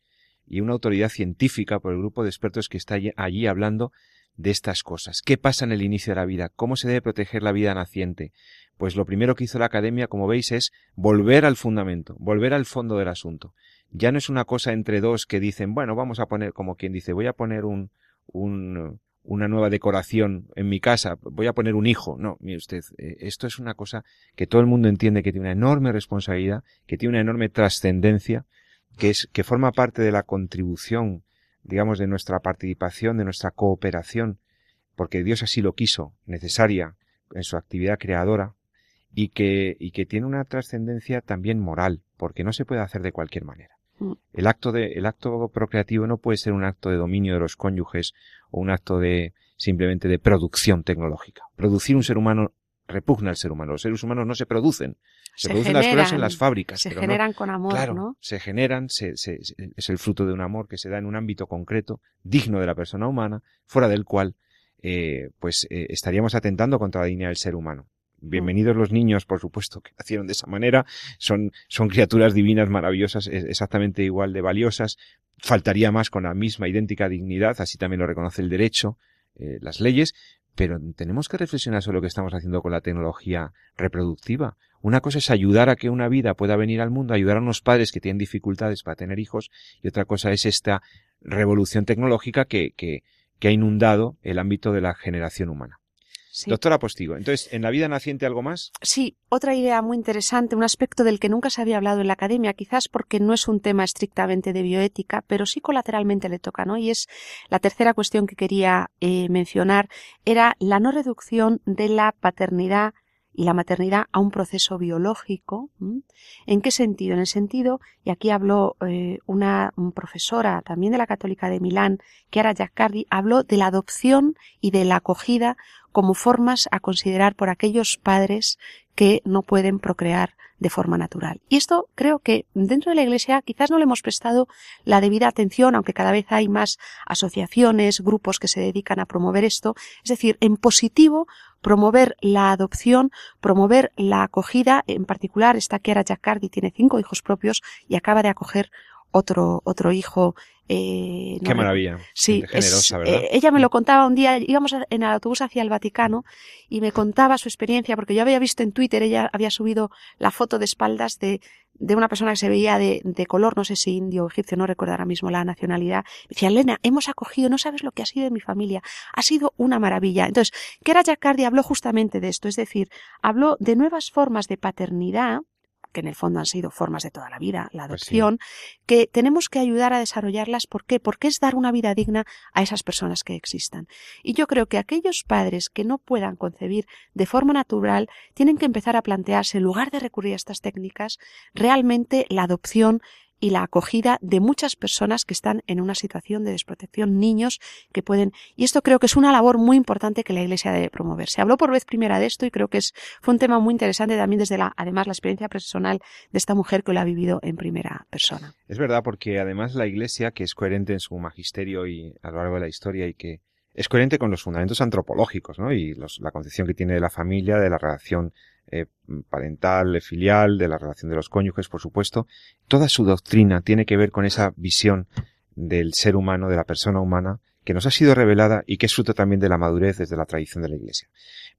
y 0.46 0.60
una 0.60 0.72
autoridad 0.72 1.08
científica 1.08 1.80
por 1.80 1.92
el 1.92 1.98
grupo 1.98 2.22
de 2.22 2.28
expertos 2.28 2.68
que 2.68 2.76
está 2.76 2.98
allí, 3.16 3.46
hablando 3.46 3.92
de 4.36 4.50
estas 4.50 4.82
cosas. 4.82 5.22
¿Qué 5.22 5.36
pasa 5.38 5.64
en 5.64 5.72
el 5.72 5.82
inicio 5.82 6.12
de 6.12 6.16
la 6.16 6.26
vida? 6.26 6.50
¿Cómo 6.54 6.76
se 6.76 6.88
debe 6.88 7.02
proteger 7.02 7.42
la 7.42 7.52
vida 7.52 7.74
naciente? 7.74 8.32
Pues 8.76 8.94
lo 8.94 9.06
primero 9.06 9.34
que 9.34 9.44
hizo 9.44 9.58
la 9.58 9.66
academia, 9.66 10.08
como 10.08 10.26
veis, 10.26 10.52
es 10.52 10.72
volver 10.94 11.46
al 11.46 11.56
fundamento, 11.56 12.16
volver 12.18 12.52
al 12.52 12.66
fondo 12.66 12.98
del 12.98 13.08
asunto. 13.08 13.54
Ya 13.90 14.12
no 14.12 14.18
es 14.18 14.28
una 14.28 14.44
cosa 14.44 14.72
entre 14.72 15.00
dos 15.00 15.26
que 15.26 15.40
dicen, 15.40 15.74
bueno, 15.74 15.94
vamos 15.94 16.20
a 16.20 16.26
poner, 16.26 16.52
como 16.52 16.76
quien 16.76 16.92
dice, 16.92 17.14
voy 17.14 17.26
a 17.26 17.32
poner 17.32 17.64
un, 17.64 17.90
un 18.26 19.00
una 19.26 19.48
nueva 19.48 19.70
decoración 19.70 20.48
en 20.54 20.68
mi 20.68 20.80
casa, 20.80 21.18
voy 21.20 21.46
a 21.46 21.52
poner 21.52 21.74
un 21.74 21.86
hijo. 21.86 22.16
No, 22.18 22.36
mire 22.40 22.58
usted, 22.58 22.82
eh, 22.96 23.16
esto 23.20 23.46
es 23.46 23.58
una 23.58 23.74
cosa 23.74 24.04
que 24.34 24.46
todo 24.46 24.60
el 24.60 24.66
mundo 24.66 24.88
entiende 24.88 25.22
que 25.22 25.32
tiene 25.32 25.46
una 25.46 25.52
enorme 25.52 25.92
responsabilidad, 25.92 26.64
que 26.86 26.96
tiene 26.96 27.10
una 27.10 27.20
enorme 27.20 27.48
trascendencia 27.48 28.46
que 28.96 29.10
es, 29.10 29.28
que 29.32 29.44
forma 29.44 29.72
parte 29.72 30.02
de 30.02 30.12
la 30.12 30.22
contribución, 30.22 31.22
digamos, 31.62 31.98
de 31.98 32.06
nuestra 32.06 32.40
participación, 32.40 33.16
de 33.18 33.24
nuestra 33.24 33.50
cooperación, 33.50 34.38
porque 34.94 35.22
Dios 35.22 35.42
así 35.42 35.62
lo 35.62 35.74
quiso, 35.74 36.14
necesaria 36.24 36.96
en 37.32 37.42
su 37.42 37.56
actividad 37.56 37.98
creadora, 37.98 38.54
y 39.14 39.28
que, 39.30 39.76
y 39.78 39.92
que 39.92 40.04
tiene 40.04 40.26
una 40.26 40.44
trascendencia 40.44 41.20
también 41.20 41.58
moral, 41.58 42.02
porque 42.16 42.44
no 42.44 42.52
se 42.52 42.64
puede 42.64 42.82
hacer 42.82 43.02
de 43.02 43.12
cualquier 43.12 43.44
manera. 43.44 43.76
Mm. 43.98 44.12
El 44.34 44.46
acto 44.46 44.72
de, 44.72 44.92
el 44.92 45.06
acto 45.06 45.48
procreativo 45.48 46.06
no 46.06 46.18
puede 46.18 46.36
ser 46.36 46.52
un 46.52 46.64
acto 46.64 46.90
de 46.90 46.96
dominio 46.96 47.34
de 47.34 47.40
los 47.40 47.56
cónyuges 47.56 48.12
o 48.50 48.60
un 48.60 48.70
acto 48.70 48.98
de 48.98 49.32
simplemente 49.56 50.08
de 50.08 50.18
producción 50.18 50.82
tecnológica. 50.82 51.44
Producir 51.56 51.96
un 51.96 52.02
ser 52.02 52.18
humano 52.18 52.52
repugna 52.88 53.30
al 53.30 53.36
ser 53.36 53.52
humano. 53.52 53.72
Los 53.72 53.82
seres 53.82 54.02
humanos 54.02 54.26
no 54.26 54.34
se 54.34 54.46
producen. 54.46 54.96
Se, 55.34 55.48
producen 55.48 55.74
las 55.74 55.86
cosas 55.86 56.12
en 56.12 56.20
las 56.20 56.36
fábricas. 56.36 56.80
Se 56.80 56.90
generan 56.90 57.32
con 57.32 57.50
amor, 57.50 57.72
claro, 57.72 57.94
¿no? 57.94 58.16
Se 58.20 58.40
generan, 58.40 58.88
se, 58.88 59.16
se, 59.16 59.38
es 59.76 59.90
el 59.90 59.98
fruto 59.98 60.24
de 60.24 60.32
un 60.32 60.40
amor 60.40 60.66
que 60.66 60.78
se 60.78 60.88
da 60.88 60.98
en 60.98 61.04
un 61.04 61.14
ámbito 61.14 61.46
concreto, 61.46 62.00
digno 62.22 62.58
de 62.60 62.66
la 62.66 62.74
persona 62.74 63.06
humana, 63.06 63.42
fuera 63.66 63.88
del 63.88 64.04
cual, 64.04 64.34
eh, 64.82 65.30
pues, 65.38 65.66
eh, 65.70 65.86
estaríamos 65.90 66.34
atentando 66.34 66.78
contra 66.78 67.02
la 67.02 67.08
dignidad 67.08 67.28
del 67.28 67.36
ser 67.36 67.54
humano. 67.54 67.86
Bienvenidos 68.18 68.74
los 68.74 68.92
niños, 68.92 69.26
por 69.26 69.40
supuesto, 69.40 69.82
que 69.82 69.92
nacieron 69.98 70.26
de 70.26 70.32
esa 70.32 70.46
manera. 70.46 70.86
Son, 71.18 71.52
son 71.68 71.88
criaturas 71.88 72.32
divinas, 72.32 72.70
maravillosas, 72.70 73.26
exactamente 73.26 74.02
igual 74.02 74.32
de 74.32 74.40
valiosas. 74.40 74.96
Faltaría 75.36 75.92
más 75.92 76.08
con 76.08 76.22
la 76.22 76.32
misma 76.32 76.66
idéntica 76.66 77.10
dignidad, 77.10 77.60
así 77.60 77.76
también 77.76 78.00
lo 78.00 78.06
reconoce 78.06 78.40
el 78.40 78.48
derecho, 78.48 78.96
eh, 79.38 79.58
las 79.60 79.80
leyes, 79.80 80.14
pero 80.56 80.78
tenemos 80.96 81.28
que 81.28 81.36
reflexionar 81.36 81.82
sobre 81.82 81.96
lo 81.96 82.00
que 82.00 82.08
estamos 82.08 82.32
haciendo 82.34 82.62
con 82.62 82.72
la 82.72 82.80
tecnología 82.80 83.52
reproductiva. 83.76 84.56
Una 84.80 85.00
cosa 85.00 85.18
es 85.18 85.30
ayudar 85.30 85.68
a 85.68 85.76
que 85.76 85.90
una 85.90 86.08
vida 86.08 86.34
pueda 86.34 86.56
venir 86.56 86.80
al 86.80 86.90
mundo, 86.90 87.14
ayudar 87.14 87.36
a 87.36 87.40
unos 87.40 87.60
padres 87.60 87.92
que 87.92 88.00
tienen 88.00 88.18
dificultades 88.18 88.82
para 88.82 88.96
tener 88.96 89.18
hijos, 89.18 89.50
y 89.82 89.88
otra 89.88 90.06
cosa 90.06 90.32
es 90.32 90.46
esta 90.46 90.82
revolución 91.20 91.84
tecnológica 91.84 92.46
que, 92.46 92.72
que, 92.76 93.02
que 93.38 93.48
ha 93.48 93.52
inundado 93.52 94.16
el 94.22 94.38
ámbito 94.38 94.72
de 94.72 94.80
la 94.80 94.94
generación 94.94 95.50
humana. 95.50 95.78
Doctora 96.46 96.78
Postigo, 96.78 97.16
entonces, 97.16 97.52
¿en 97.52 97.62
la 97.62 97.70
vida 97.70 97.88
naciente 97.88 98.26
algo 98.26 98.42
más? 98.42 98.72
Sí, 98.82 99.16
otra 99.28 99.54
idea 99.54 99.80
muy 99.82 99.96
interesante, 99.96 100.56
un 100.56 100.64
aspecto 100.64 101.04
del 101.04 101.18
que 101.18 101.28
nunca 101.28 101.50
se 101.50 101.62
había 101.62 101.78
hablado 101.78 102.00
en 102.00 102.08
la 102.08 102.12
academia, 102.12 102.52
quizás 102.52 102.88
porque 102.88 103.20
no 103.20 103.32
es 103.32 103.48
un 103.48 103.60
tema 103.60 103.84
estrictamente 103.84 104.52
de 104.52 104.62
bioética, 104.62 105.24
pero 105.26 105.46
sí 105.46 105.60
colateralmente 105.60 106.28
le 106.28 106.38
toca, 106.38 106.64
¿no? 106.64 106.76
Y 106.76 106.90
es 106.90 107.06
la 107.48 107.58
tercera 107.58 107.94
cuestión 107.94 108.26
que 108.26 108.36
quería 108.36 108.90
eh, 109.00 109.28
mencionar, 109.28 109.88
era 110.24 110.56
la 110.58 110.80
no 110.80 110.92
reducción 110.92 111.60
de 111.64 111.88
la 111.88 112.12
paternidad 112.12 112.94
y 113.36 113.44
la 113.44 113.54
maternidad 113.54 114.06
a 114.12 114.18
un 114.18 114.30
proceso 114.30 114.78
biológico. 114.78 115.68
¿En 116.46 116.60
qué 116.62 116.70
sentido? 116.70 117.12
En 117.12 117.20
el 117.20 117.26
sentido, 117.26 117.80
y 118.02 118.10
aquí 118.10 118.30
habló 118.30 118.76
eh, 118.80 119.18
una 119.26 119.74
profesora 119.94 120.62
también 120.62 120.92
de 120.92 120.98
la 120.98 121.06
Católica 121.06 121.50
de 121.50 121.60
Milán, 121.60 121.98
Chiara 122.32 122.54
Giaccardi, 122.54 123.06
habló 123.10 123.42
de 123.42 123.58
la 123.58 123.66
adopción 123.66 124.36
y 124.60 124.70
de 124.70 124.86
la 124.86 124.96
acogida 124.96 125.58
como 125.92 126.14
formas 126.14 126.66
a 126.72 126.80
considerar 126.80 127.36
por 127.36 127.50
aquellos 127.50 127.98
padres 128.02 128.58
que 128.94 129.20
no 129.24 129.42
pueden 129.42 129.78
procrear 129.78 130.34
de 130.58 130.70
forma 130.70 130.98
natural. 130.98 131.40
Y 131.48 131.56
esto 131.56 131.88
creo 131.94 132.18
que 132.18 132.46
dentro 132.54 132.90
de 132.90 132.96
la 132.96 133.02
Iglesia 133.02 133.42
quizás 133.42 133.70
no 133.70 133.78
le 133.78 133.84
hemos 133.84 134.02
prestado 134.02 134.48
la 134.84 135.00
debida 135.00 135.28
atención, 135.28 135.74
aunque 135.74 135.92
cada 135.92 136.12
vez 136.12 136.26
hay 136.30 136.48
más 136.48 136.78
asociaciones, 137.06 138.00
grupos 138.00 138.38
que 138.38 138.48
se 138.48 138.60
dedican 138.60 139.00
a 139.00 139.06
promover 139.06 139.44
esto. 139.44 139.74
Es 140.02 140.10
decir, 140.10 140.38
en 140.40 140.56
positivo, 140.56 141.26
promover 141.60 142.16
la 142.20 142.52
adopción, 142.52 143.10
promover 143.40 143.92
la 143.96 144.22
acogida. 144.22 144.84
En 144.86 145.04
particular, 145.04 145.56
esta 145.56 145.78
Chiara 145.78 146.04
Giaccardi 146.04 146.48
tiene 146.48 146.72
cinco 146.74 146.98
hijos 146.98 147.22
propios 147.22 147.62
y 147.88 147.96
acaba 147.96 148.22
de 148.22 148.28
acoger 148.28 148.70
otro, 149.16 149.62
otro 149.64 149.92
hijo 149.92 150.34
eh, 150.68 151.38
Qué 151.44 151.54
maravilla. 151.54 151.98
Sí, 152.12 152.42
generosa, 152.48 152.98
¿verdad? 152.98 153.14
Eh, 153.14 153.28
ella 153.32 153.50
me 153.52 153.60
lo 153.60 153.70
contaba 153.70 154.06
un 154.06 154.16
día, 154.16 154.38
íbamos 154.38 154.72
en 154.72 155.02
el 155.02 155.04
autobús 155.04 155.40
hacia 155.40 155.62
el 155.62 155.70
Vaticano 155.70 156.24
y 156.68 156.80
me 156.80 156.90
contaba 156.90 157.38
su 157.38 157.48
experiencia, 157.48 157.94
porque 157.94 158.14
yo 158.14 158.22
había 158.22 158.38
visto 158.40 158.62
en 158.62 158.72
Twitter, 158.72 159.02
ella 159.02 159.30
había 159.32 159.50
subido 159.50 159.90
la 160.18 160.32
foto 160.32 160.58
de 160.58 160.64
espaldas 160.64 161.20
de, 161.20 161.40
de 161.74 161.94
una 161.94 162.08
persona 162.08 162.32
que 162.32 162.38
se 162.38 162.48
veía 162.48 162.78
de, 162.78 163.00
de 163.04 163.26
color, 163.26 163.56
no 163.56 163.64
sé 163.64 163.76
si 163.76 163.92
indio 163.92 164.24
o 164.24 164.28
egipcio, 164.28 164.56
no 164.56 164.66
recuerdo 164.66 164.94
ahora 164.94 165.04
mismo 165.04 165.30
la 165.30 165.44
nacionalidad. 165.44 166.04
decía, 166.28 166.48
Elena, 166.48 166.78
hemos 166.82 167.08
acogido, 167.08 167.48
no 167.48 167.58
sabes 167.58 167.84
lo 167.84 167.92
que 167.92 168.02
ha 168.02 168.06
sido 168.06 168.24
de 168.24 168.32
mi 168.32 168.40
familia, 168.40 168.82
ha 169.12 169.22
sido 169.22 169.54
una 169.56 169.78
maravilla. 169.78 170.26
Entonces, 170.26 170.52
Kera 170.82 171.04
Jacardi 171.04 171.44
habló 171.44 171.62
justamente 171.62 172.18
de 172.18 172.28
esto, 172.28 172.48
es 172.48 172.56
decir, 172.56 172.88
habló 173.22 173.56
de 173.60 173.76
nuevas 173.76 174.10
formas 174.10 174.48
de 174.48 174.56
paternidad, 174.56 175.42
que 175.96 176.00
en 176.00 176.08
el 176.08 176.14
fondo 176.14 176.40
han 176.40 176.44
sido 176.44 176.70
formas 176.70 177.04
de 177.04 177.10
toda 177.10 177.30
la 177.30 177.38
vida, 177.38 177.70
la 177.72 177.88
pues 177.88 178.02
adopción, 178.02 178.38
que 178.84 179.06
tenemos 179.06 179.48
que 179.48 179.60
ayudar 179.60 179.94
a 179.94 179.98
desarrollarlas. 179.98 180.66
¿Por 180.66 180.84
qué? 180.84 181.00
Porque 181.00 181.26
es 181.26 181.40
dar 181.40 181.54
una 181.54 181.72
vida 181.72 181.94
digna 181.94 182.26
a 182.52 182.60
esas 182.60 182.82
personas 182.82 183.24
que 183.24 183.34
existan. 183.34 183.88
Y 184.22 184.34
yo 184.34 184.46
creo 184.46 184.66
que 184.66 184.76
aquellos 184.76 185.24
padres 185.26 185.70
que 185.70 185.84
no 185.84 185.96
puedan 185.96 186.36
concebir 186.36 186.84
de 187.14 187.24
forma 187.24 187.54
natural 187.54 188.10
tienen 188.34 188.58
que 188.58 188.66
empezar 188.66 188.94
a 188.94 189.00
plantearse, 189.00 189.56
en 189.56 189.64
lugar 189.64 189.90
de 189.90 190.00
recurrir 190.00 190.34
a 190.34 190.36
estas 190.36 190.60
técnicas, 190.60 191.16
realmente 191.54 192.26
la 192.28 192.42
adopción 192.42 193.00
y 193.40 193.50
la 193.50 193.62
acogida 193.62 194.18
de 194.20 194.40
muchas 194.40 194.76
personas 194.76 195.24
que 195.24 195.34
están 195.34 195.62
en 195.66 195.80
una 195.80 195.94
situación 195.94 196.44
de 196.44 196.52
desprotección, 196.52 197.18
niños 197.18 197.60
que 197.92 198.02
pueden, 198.02 198.32
y 198.54 198.64
esto 198.64 198.82
creo 198.82 198.98
que 198.98 199.06
es 199.06 199.16
una 199.16 199.32
labor 199.32 199.58
muy 199.58 199.76
importante 199.76 200.24
que 200.24 200.32
la 200.32 200.42
Iglesia 200.42 200.72
debe 200.72 200.90
promover. 200.90 201.28
Se 201.28 201.40
habló 201.40 201.56
por 201.56 201.70
vez 201.70 201.84
primera 201.84 202.18
de 202.18 202.26
esto 202.26 202.46
y 202.46 202.50
creo 202.50 202.68
que 202.68 202.78
es, 202.78 202.92
fue 203.20 203.34
un 203.34 203.38
tema 203.38 203.58
muy 203.58 203.72
interesante 203.72 204.16
también 204.16 204.40
desde 204.40 204.58
la, 204.58 204.72
además 204.76 205.06
la 205.06 205.12
experiencia 205.12 205.48
personal 205.48 206.00
de 206.30 206.38
esta 206.38 206.54
mujer 206.54 206.82
que 206.82 206.92
lo 206.92 207.00
ha 207.00 207.04
vivido 207.04 207.40
en 207.42 207.56
primera 207.56 208.06
persona. 208.10 208.54
Es 208.68 208.78
verdad, 208.78 209.02
porque 209.02 209.38
además 209.38 209.74
la 209.74 209.86
Iglesia, 209.86 210.30
que 210.30 210.44
es 210.44 210.54
coherente 210.54 210.92
en 210.92 211.00
su 211.00 211.16
magisterio 211.18 211.86
y 211.86 212.14
a 212.22 212.30
lo 212.30 212.38
largo 212.38 212.54
de 212.54 212.60
la 212.60 212.68
historia 212.68 213.06
y 213.06 213.14
que 213.14 213.40
es 213.74 213.88
coherente 213.88 214.18
con 214.18 214.30
los 214.30 214.42
fundamentos 214.42 214.80
antropológicos, 214.80 215.58
¿no? 215.58 215.70
Y 215.72 215.94
la 215.94 216.30
concepción 216.30 216.66
que 216.66 216.74
tiene 216.74 216.94
de 216.94 217.00
la 217.00 217.10
familia, 217.10 217.58
de 217.58 217.68
la 217.68 217.76
relación 217.76 218.32
eh, 218.70 218.86
parental, 219.30 220.00
filial, 220.00 220.58
de 220.58 220.68
la 220.68 220.78
relación 220.78 221.10
de 221.10 221.16
los 221.16 221.28
cónyuges, 221.28 221.68
por 221.68 221.80
supuesto. 221.80 222.26
Toda 222.68 222.88
su 222.88 223.04
doctrina 223.04 223.60
tiene 223.60 223.86
que 223.86 223.96
ver 223.96 224.10
con 224.10 224.24
esa 224.24 224.52
visión 224.56 225.06
del 225.54 225.94
ser 225.94 226.16
humano, 226.16 226.48
de 226.48 226.56
la 226.56 226.64
persona 226.64 227.00
humana, 227.00 227.40
que 227.66 227.74
nos 227.74 227.86
ha 227.86 227.90
sido 227.90 228.14
revelada 228.14 228.62
y 228.66 228.76
que 228.76 228.86
es 228.86 228.94
fruto 228.94 229.12
también 229.12 229.40
de 229.40 229.48
la 229.48 229.58
madurez 229.58 229.98
desde 229.98 230.16
la 230.16 230.24
tradición 230.24 230.62
de 230.62 230.68
la 230.68 230.76
Iglesia. 230.76 231.08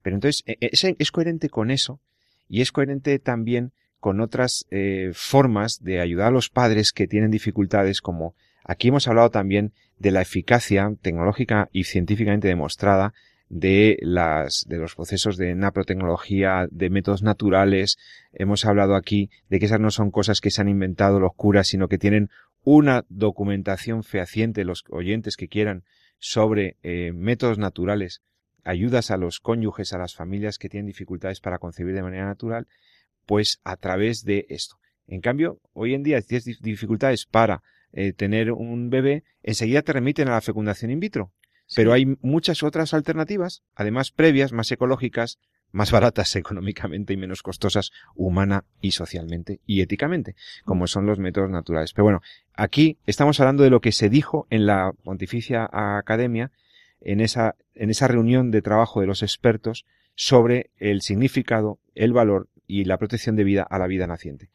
Pero 0.02 0.16
entonces 0.16 0.42
e, 0.46 0.56
e, 0.60 0.70
es, 0.98 1.12
coherente 1.12 1.50
con 1.50 1.70
eso 1.70 2.00
y 2.48 2.62
es 2.62 2.72
coherente 2.72 3.18
también 3.18 3.72
con 4.00 4.20
otras 4.20 4.64
eh, 4.70 5.10
formas 5.12 5.82
de 5.82 6.00
ayudar 6.00 6.28
a 6.28 6.30
los 6.30 6.48
padres 6.48 6.92
que 6.92 7.06
tienen 7.06 7.30
dificultades, 7.30 8.00
como 8.00 8.34
aquí 8.64 8.88
hemos 8.88 9.06
hablado 9.06 9.30
también 9.30 9.72
de 9.98 10.12
la 10.12 10.22
eficacia 10.22 10.90
tecnológica 11.02 11.68
y 11.72 11.84
científicamente 11.84 12.48
demostrada 12.48 13.12
de 13.48 13.98
las, 14.02 14.66
de 14.68 14.78
los 14.78 14.94
procesos 14.94 15.36
de 15.36 15.54
naprotecnología, 15.54 16.66
de 16.70 16.90
métodos 16.90 17.22
naturales. 17.22 17.96
Hemos 18.32 18.64
hablado 18.64 18.94
aquí 18.94 19.30
de 19.48 19.58
que 19.58 19.66
esas 19.66 19.80
no 19.80 19.90
son 19.90 20.10
cosas 20.10 20.40
que 20.40 20.50
se 20.50 20.60
han 20.60 20.68
inventado 20.68 21.20
los 21.20 21.34
curas, 21.34 21.68
sino 21.68 21.88
que 21.88 21.98
tienen 21.98 22.30
una 22.64 23.04
documentación 23.08 24.04
fehaciente, 24.04 24.64
los 24.64 24.84
oyentes 24.90 25.36
que 25.36 25.48
quieran, 25.48 25.84
sobre 26.18 26.76
eh, 26.82 27.12
métodos 27.14 27.58
naturales, 27.58 28.22
ayudas 28.64 29.10
a 29.10 29.16
los 29.16 29.40
cónyuges, 29.40 29.92
a 29.92 29.98
las 29.98 30.14
familias 30.14 30.58
que 30.58 30.68
tienen 30.68 30.86
dificultades 30.86 31.40
para 31.40 31.58
concebir 31.58 31.94
de 31.94 32.02
manera 32.02 32.26
natural, 32.26 32.66
pues 33.24 33.60
a 33.64 33.76
través 33.76 34.24
de 34.24 34.46
esto. 34.48 34.78
En 35.06 35.20
cambio, 35.20 35.60
hoy 35.72 35.94
en 35.94 36.02
día, 36.02 36.20
si 36.20 36.28
tienes 36.28 36.60
dificultades 36.60 37.24
para 37.24 37.62
eh, 37.92 38.12
tener 38.12 38.52
un 38.52 38.90
bebé, 38.90 39.24
enseguida 39.42 39.82
te 39.82 39.94
remiten 39.94 40.28
a 40.28 40.32
la 40.32 40.40
fecundación 40.42 40.90
in 40.90 41.00
vitro. 41.00 41.32
Pero 41.74 41.92
hay 41.92 42.06
muchas 42.22 42.62
otras 42.62 42.94
alternativas, 42.94 43.62
además 43.74 44.10
previas, 44.10 44.52
más 44.52 44.70
ecológicas, 44.72 45.38
más 45.70 45.90
baratas 45.90 46.34
económicamente 46.36 47.12
y 47.12 47.16
menos 47.16 47.42
costosas 47.42 47.90
humana 48.14 48.64
y 48.80 48.92
socialmente 48.92 49.60
y 49.66 49.80
éticamente, 49.80 50.34
como 50.64 50.86
son 50.86 51.06
los 51.06 51.18
métodos 51.18 51.50
naturales. 51.50 51.92
Pero 51.92 52.04
bueno, 52.04 52.22
aquí 52.54 52.98
estamos 53.06 53.38
hablando 53.40 53.62
de 53.62 53.70
lo 53.70 53.80
que 53.80 53.92
se 53.92 54.08
dijo 54.08 54.46
en 54.50 54.66
la 54.66 54.92
Pontificia 55.04 55.68
Academia, 55.70 56.50
en 57.00 57.20
esa, 57.20 57.56
en 57.74 57.90
esa 57.90 58.08
reunión 58.08 58.50
de 58.50 58.62
trabajo 58.62 59.00
de 59.00 59.06
los 59.06 59.22
expertos 59.22 59.86
sobre 60.14 60.70
el 60.78 61.00
significado, 61.02 61.78
el 61.94 62.12
valor 62.12 62.48
y 62.66 62.84
la 62.84 62.98
protección 62.98 63.36
de 63.36 63.44
vida 63.44 63.62
a 63.62 63.78
la 63.78 63.86
vida 63.86 64.06
naciente. 64.06 64.50